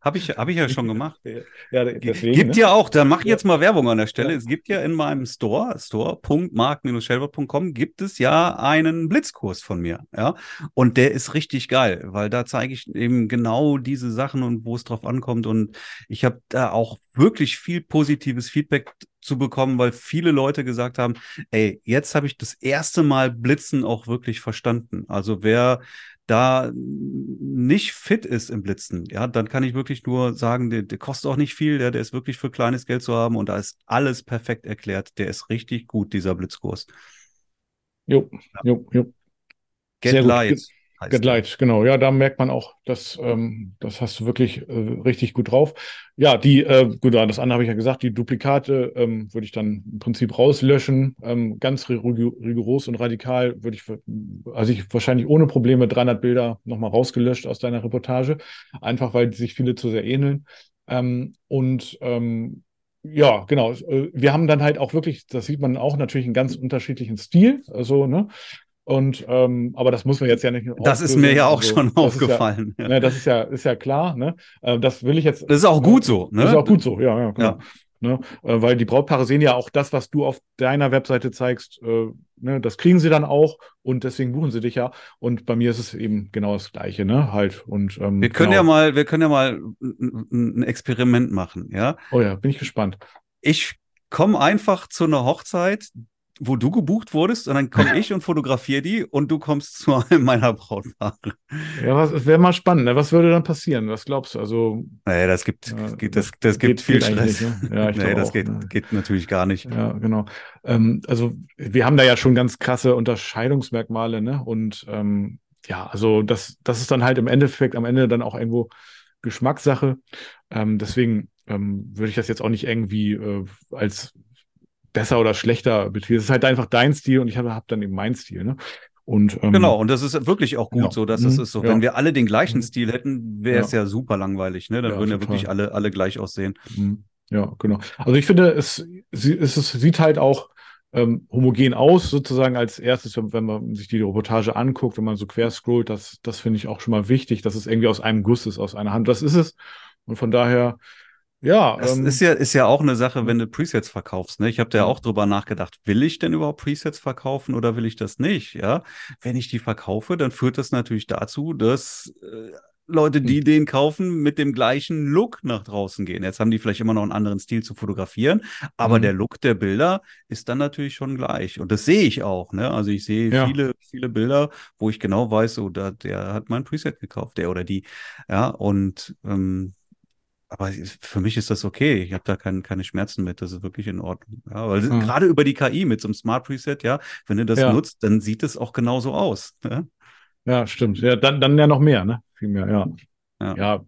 [0.01, 1.19] habe ich, hab ich ja schon gemacht.
[1.71, 2.35] Ja, deswegen.
[2.35, 2.61] gibt ne?
[2.61, 4.31] ja auch, da mache ich jetzt mal Werbung an der Stelle.
[4.31, 4.37] Ja.
[4.37, 9.99] Es gibt ja in meinem Store, store.mark-schelber.com, gibt es ja einen Blitzkurs von mir.
[10.15, 10.35] Ja,
[10.73, 14.75] und der ist richtig geil, weil da zeige ich eben genau diese Sachen und wo
[14.75, 15.47] es drauf ankommt.
[15.47, 15.77] Und
[16.09, 18.91] ich habe da auch wirklich viel positives Feedback
[19.21, 21.13] zu bekommen, weil viele Leute gesagt haben,
[21.51, 25.05] ey, jetzt habe ich das erste Mal Blitzen auch wirklich verstanden.
[25.07, 25.81] Also wer
[26.27, 30.97] da nicht fit ist im Blitzen, ja, dann kann ich wirklich nur sagen, der, der
[30.97, 33.57] kostet auch nicht viel, der, der ist wirklich für kleines Geld zu haben und da
[33.57, 35.17] ist alles perfekt erklärt.
[35.17, 36.87] Der ist richtig gut, dieser Blitzkurs.
[38.07, 38.29] Jo,
[38.63, 39.13] jo, jo.
[40.01, 40.80] Get Sehr gut.
[41.01, 41.25] Heißt Get.
[41.25, 41.83] Light, genau.
[41.83, 44.71] Ja, da merkt man auch, dass ähm, das hast du wirklich äh,
[45.03, 45.73] richtig gut drauf.
[46.15, 49.51] Ja, die, äh, gut, das andere habe ich ja gesagt, die Duplikate ähm, würde ich
[49.51, 51.15] dann im Prinzip rauslöschen.
[51.23, 53.83] Ähm, ganz rig- rigoros und radikal würde ich,
[54.53, 58.37] also ich wahrscheinlich ohne Probleme 300 Bilder nochmal rausgelöscht aus deiner Reportage,
[58.79, 60.45] einfach weil sich viele zu sehr ähneln.
[60.87, 62.63] Ähm, und ähm,
[63.03, 63.71] ja, genau.
[63.71, 67.17] äh, Wir haben dann halt auch wirklich, das sieht man auch natürlich einen ganz unterschiedlichen
[67.17, 67.63] Stil.
[67.73, 68.27] Also, ne?
[68.91, 70.67] Und ähm, aber das muss man jetzt ja nicht.
[70.79, 72.75] Das ist mir ja auch also, schon aufgefallen.
[72.77, 72.89] Ja.
[72.89, 74.17] Ne, das ist ja, ist ja klar.
[74.17, 74.35] Ne?
[74.61, 75.49] Äh, das will ich jetzt.
[75.49, 76.27] Das ist auch gut so.
[76.31, 76.41] Ne?
[76.41, 77.47] Das ist auch gut so, ja, ja, genau.
[77.47, 77.59] Ja.
[78.01, 78.19] Ne?
[78.43, 82.07] Äh, weil die Brautpaare sehen ja auch das, was du auf deiner Webseite zeigst, äh,
[82.35, 82.59] ne?
[82.59, 84.91] das kriegen sie dann auch und deswegen buchen sie dich ja.
[85.19, 87.31] Und bei mir ist es eben genau das Gleiche, ne?
[87.31, 87.65] Halt.
[87.67, 88.61] Und ähm, wir können genau.
[88.61, 91.95] ja mal, wir können ja mal ein Experiment machen, ja.
[92.11, 92.97] Oh ja, bin ich gespannt.
[93.39, 93.75] Ich
[94.09, 95.91] komme einfach zu einer Hochzeit,
[96.43, 99.93] wo du gebucht wurdest und dann komme ich und fotografiere die und du kommst zu
[99.93, 101.15] einem meiner Brautpaare.
[101.85, 102.85] Ja, was wäre mal spannend.
[102.85, 102.95] Ne?
[102.95, 103.89] Was würde dann passieren?
[103.89, 104.39] Was glaubst du?
[104.39, 107.41] Also, naja, das gibt, ja, geht, das, das gibt viel Stress.
[107.41, 107.69] Ne?
[107.71, 108.59] Ja, ich nee, das auch, geht, ne?
[108.67, 109.65] geht natürlich gar nicht.
[109.65, 110.25] Ja, genau.
[110.63, 114.41] Ähm, also wir haben da ja schon ganz krasse Unterscheidungsmerkmale, ne?
[114.43, 115.37] Und ähm,
[115.67, 118.69] ja, also das, das ist dann halt im Endeffekt am Ende dann auch irgendwo
[119.21, 119.99] Geschmackssache.
[120.49, 124.13] Ähm, deswegen ähm, würde ich das jetzt auch nicht irgendwie äh, als
[124.93, 126.17] besser oder schlechter betiteln.
[126.17, 128.43] Es ist halt einfach dein Stil und ich habe hab dann eben meinen Stil.
[128.43, 128.57] Ne?
[129.05, 130.91] Und, ähm, genau, und das ist wirklich auch gut ja.
[130.91, 131.27] so, dass mhm.
[131.27, 131.63] es ist so.
[131.63, 131.69] Ja.
[131.69, 132.63] Wenn wir alle den gleichen mhm.
[132.63, 133.81] Stil hätten, wäre es ja.
[133.81, 133.85] ja.
[133.85, 134.81] super langweilig, ne?
[134.81, 136.53] Dann würden ja wirklich alle, alle gleich aussehen.
[136.75, 137.03] Mhm.
[137.29, 137.79] Ja, genau.
[137.97, 139.25] Also ich finde, es, es,
[139.57, 140.49] es sieht halt auch
[140.93, 145.25] ähm, homogen aus, sozusagen als erstes, wenn man sich die Reportage anguckt, wenn man so
[145.25, 148.23] quer scrollt, das, das finde ich auch schon mal wichtig, dass es irgendwie aus einem
[148.23, 149.07] Guss ist, aus einer Hand.
[149.07, 149.55] Das ist es.
[150.05, 150.77] Und von daher
[151.41, 154.39] ja, das ähm, ist ja ist ja auch eine Sache, wenn du Presets verkaufst.
[154.39, 154.49] Ne?
[154.49, 157.85] Ich habe da ja auch drüber nachgedacht, will ich denn überhaupt Presets verkaufen oder will
[157.85, 158.53] ich das nicht?
[158.53, 158.83] Ja,
[159.21, 162.51] wenn ich die verkaufe, dann führt das natürlich dazu, dass äh,
[162.91, 163.43] Leute, die hm.
[163.45, 166.23] den kaufen, mit dem gleichen Look nach draußen gehen.
[166.23, 168.43] Jetzt haben die vielleicht immer noch einen anderen Stil zu fotografieren,
[168.77, 169.01] aber mhm.
[169.03, 171.59] der Look der Bilder ist dann natürlich schon gleich.
[171.59, 172.53] Und das sehe ich auch.
[172.53, 172.69] Ne?
[172.69, 173.47] Also ich sehe ja.
[173.47, 177.49] viele, viele Bilder, wo ich genau weiß, so, da, der hat mein Preset gekauft, der
[177.49, 177.83] oder die.
[178.27, 179.73] Ja, und ähm,
[180.51, 180.69] aber
[180.99, 182.03] für mich ist das okay.
[182.03, 183.41] Ich habe da kein, keine Schmerzen mit.
[183.41, 184.43] Das ist wirklich in Ordnung.
[184.49, 184.99] Ja, weil mhm.
[184.99, 187.71] gerade über die KI mit so einem Smart Preset, ja, wenn du das ja.
[187.71, 189.55] nutzt, dann sieht es auch genauso aus.
[189.63, 189.87] Ne?
[190.43, 190.99] Ja, stimmt.
[190.99, 192.21] Ja, dann, dann ja noch mehr, ne?
[192.33, 192.87] Viel mehr, ja.
[193.39, 193.85] Ja, ja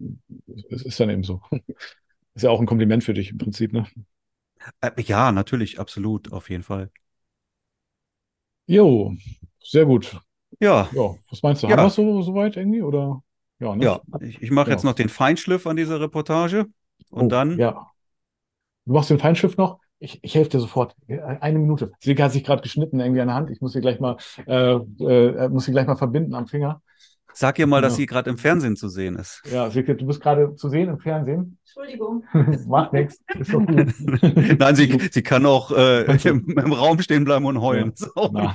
[0.70, 1.42] es ist dann eben so.
[2.36, 3.86] Ist ja auch ein Kompliment für dich im Prinzip, ne?
[4.80, 6.90] Äh, ja, natürlich, absolut, auf jeden Fall.
[8.66, 9.14] Jo,
[9.62, 10.18] sehr gut.
[10.60, 10.88] Ja.
[10.92, 11.66] ja was meinst du?
[11.66, 11.76] Ja.
[11.76, 12.82] Haben wir es so, so weit irgendwie?
[12.82, 13.22] Oder?
[13.60, 13.84] Ja, ne?
[13.84, 14.72] ja ich, ich mache ja.
[14.74, 16.66] jetzt noch den Feinschliff an dieser Reportage
[17.10, 17.58] und oh, dann.
[17.58, 17.90] Ja.
[18.86, 19.78] Du machst den Feinschliff noch?
[19.98, 20.94] Ich, ich helfe dir sofort.
[21.08, 21.92] Eine Minute.
[22.00, 23.50] Sie hat sich gerade geschnitten irgendwie an der Hand.
[23.50, 26.82] Ich muss sie gleich mal, äh, äh, muss sie gleich mal verbinden am Finger.
[27.36, 29.42] Sag ihr mal, dass sie gerade im Fernsehen zu sehen ist.
[29.50, 31.58] Ja, Silke, du bist gerade zu sehen im Fernsehen.
[31.64, 32.22] Entschuldigung.
[32.68, 33.24] Macht nichts.
[33.36, 33.92] Ist doch gut.
[34.58, 37.92] Nein, sie, sie kann auch äh, im, im, Raum stehen bleiben und heulen.
[38.16, 38.54] Ja.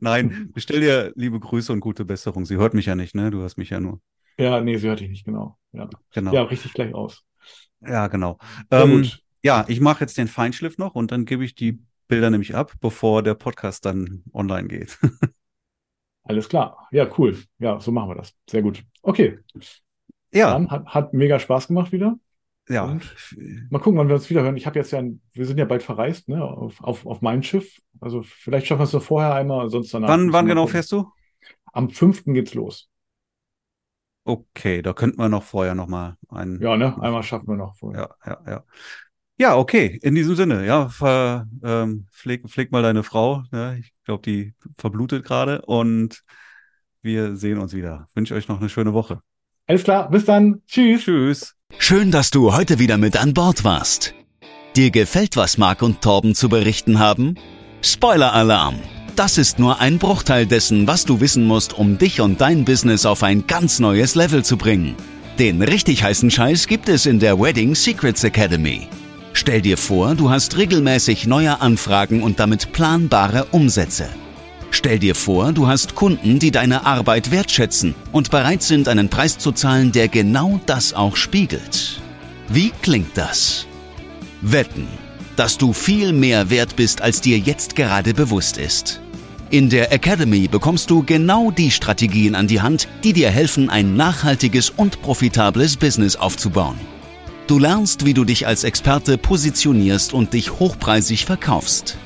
[0.00, 2.44] Nein, bestell dir liebe Grüße und gute Besserung.
[2.44, 3.30] Sie hört mich ja nicht, ne?
[3.30, 4.00] Du hast mich ja nur.
[4.38, 5.58] Ja, nee, sie hört dich nicht, genau.
[5.72, 6.32] Ja, genau.
[6.32, 7.22] ja richtig gleich aus.
[7.80, 8.38] Ja, genau.
[8.70, 9.08] Ähm,
[9.42, 12.72] ja, ich mache jetzt den Feinschliff noch und dann gebe ich die Bilder nämlich ab,
[12.80, 14.98] bevor der Podcast dann online geht.
[16.24, 16.88] Alles klar.
[16.90, 17.38] Ja, cool.
[17.58, 18.34] Ja, so machen wir das.
[18.48, 18.82] Sehr gut.
[19.02, 19.38] Okay.
[20.32, 20.52] Ja.
[20.52, 22.18] Dann hat, hat mega Spaß gemacht wieder.
[22.68, 22.84] Ja.
[22.84, 23.14] Und
[23.70, 24.56] mal gucken, wann wir uns wieder hören.
[24.56, 27.78] Ich habe jetzt ja, wir sind ja bald verreist, ne, auf, auf, auf mein Schiff.
[28.00, 30.08] Also vielleicht schaffen wir es so vorher einmal, sonst danach.
[30.08, 31.10] Wann, wann genau fährst du?
[31.72, 32.24] Am 5.
[32.26, 32.88] geht's los.
[34.24, 36.60] Okay, da könnten wir noch vorher noch mal einen.
[36.60, 38.08] Ja, ne, einmal schaffen wir noch vorher.
[38.24, 38.64] Ja, ja, ja.
[39.36, 43.42] Ja, okay, in diesem Sinne, ja, ver, ähm, pfleg, pfleg mal deine Frau.
[43.50, 43.78] Ne?
[43.80, 46.22] Ich glaube, die verblutet gerade und
[47.02, 48.08] wir sehen uns wieder.
[48.14, 49.20] Wünsche euch noch eine schöne Woche.
[49.66, 50.60] Alles klar, bis dann.
[50.66, 51.04] Tschüss.
[51.04, 51.54] Tschüss.
[51.78, 54.14] Schön, dass du heute wieder mit an Bord warst.
[54.76, 57.36] Dir gefällt, was Marc und Torben zu berichten haben?
[57.82, 58.76] Spoiler-Alarm!
[59.16, 63.06] Das ist nur ein Bruchteil dessen, was du wissen musst, um dich und dein Business
[63.06, 64.96] auf ein ganz neues Level zu bringen.
[65.38, 68.88] Den richtig heißen Scheiß gibt es in der Wedding Secrets Academy.
[69.32, 74.08] Stell dir vor, du hast regelmäßig neue Anfragen und damit planbare Umsätze.
[74.76, 79.38] Stell dir vor, du hast Kunden, die deine Arbeit wertschätzen und bereit sind, einen Preis
[79.38, 82.00] zu zahlen, der genau das auch spiegelt.
[82.48, 83.68] Wie klingt das?
[84.40, 84.88] Wetten,
[85.36, 89.00] dass du viel mehr wert bist, als dir jetzt gerade bewusst ist.
[89.48, 93.94] In der Academy bekommst du genau die Strategien an die Hand, die dir helfen, ein
[93.94, 96.80] nachhaltiges und profitables Business aufzubauen.
[97.46, 101.96] Du lernst, wie du dich als Experte positionierst und dich hochpreisig verkaufst.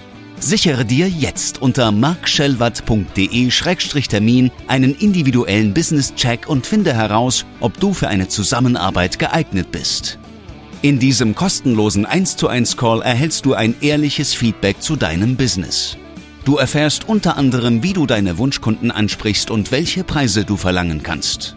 [0.40, 8.28] Sichere dir jetzt unter markschellwatt.de-termin einen individuellen Business-Check und finde heraus, ob du für eine
[8.28, 10.20] Zusammenarbeit geeignet bist.
[10.80, 15.96] In diesem kostenlosen 1 zu 1 Call erhältst du ein ehrliches Feedback zu deinem Business.
[16.44, 21.56] Du erfährst unter anderem, wie du deine Wunschkunden ansprichst und welche Preise du verlangen kannst.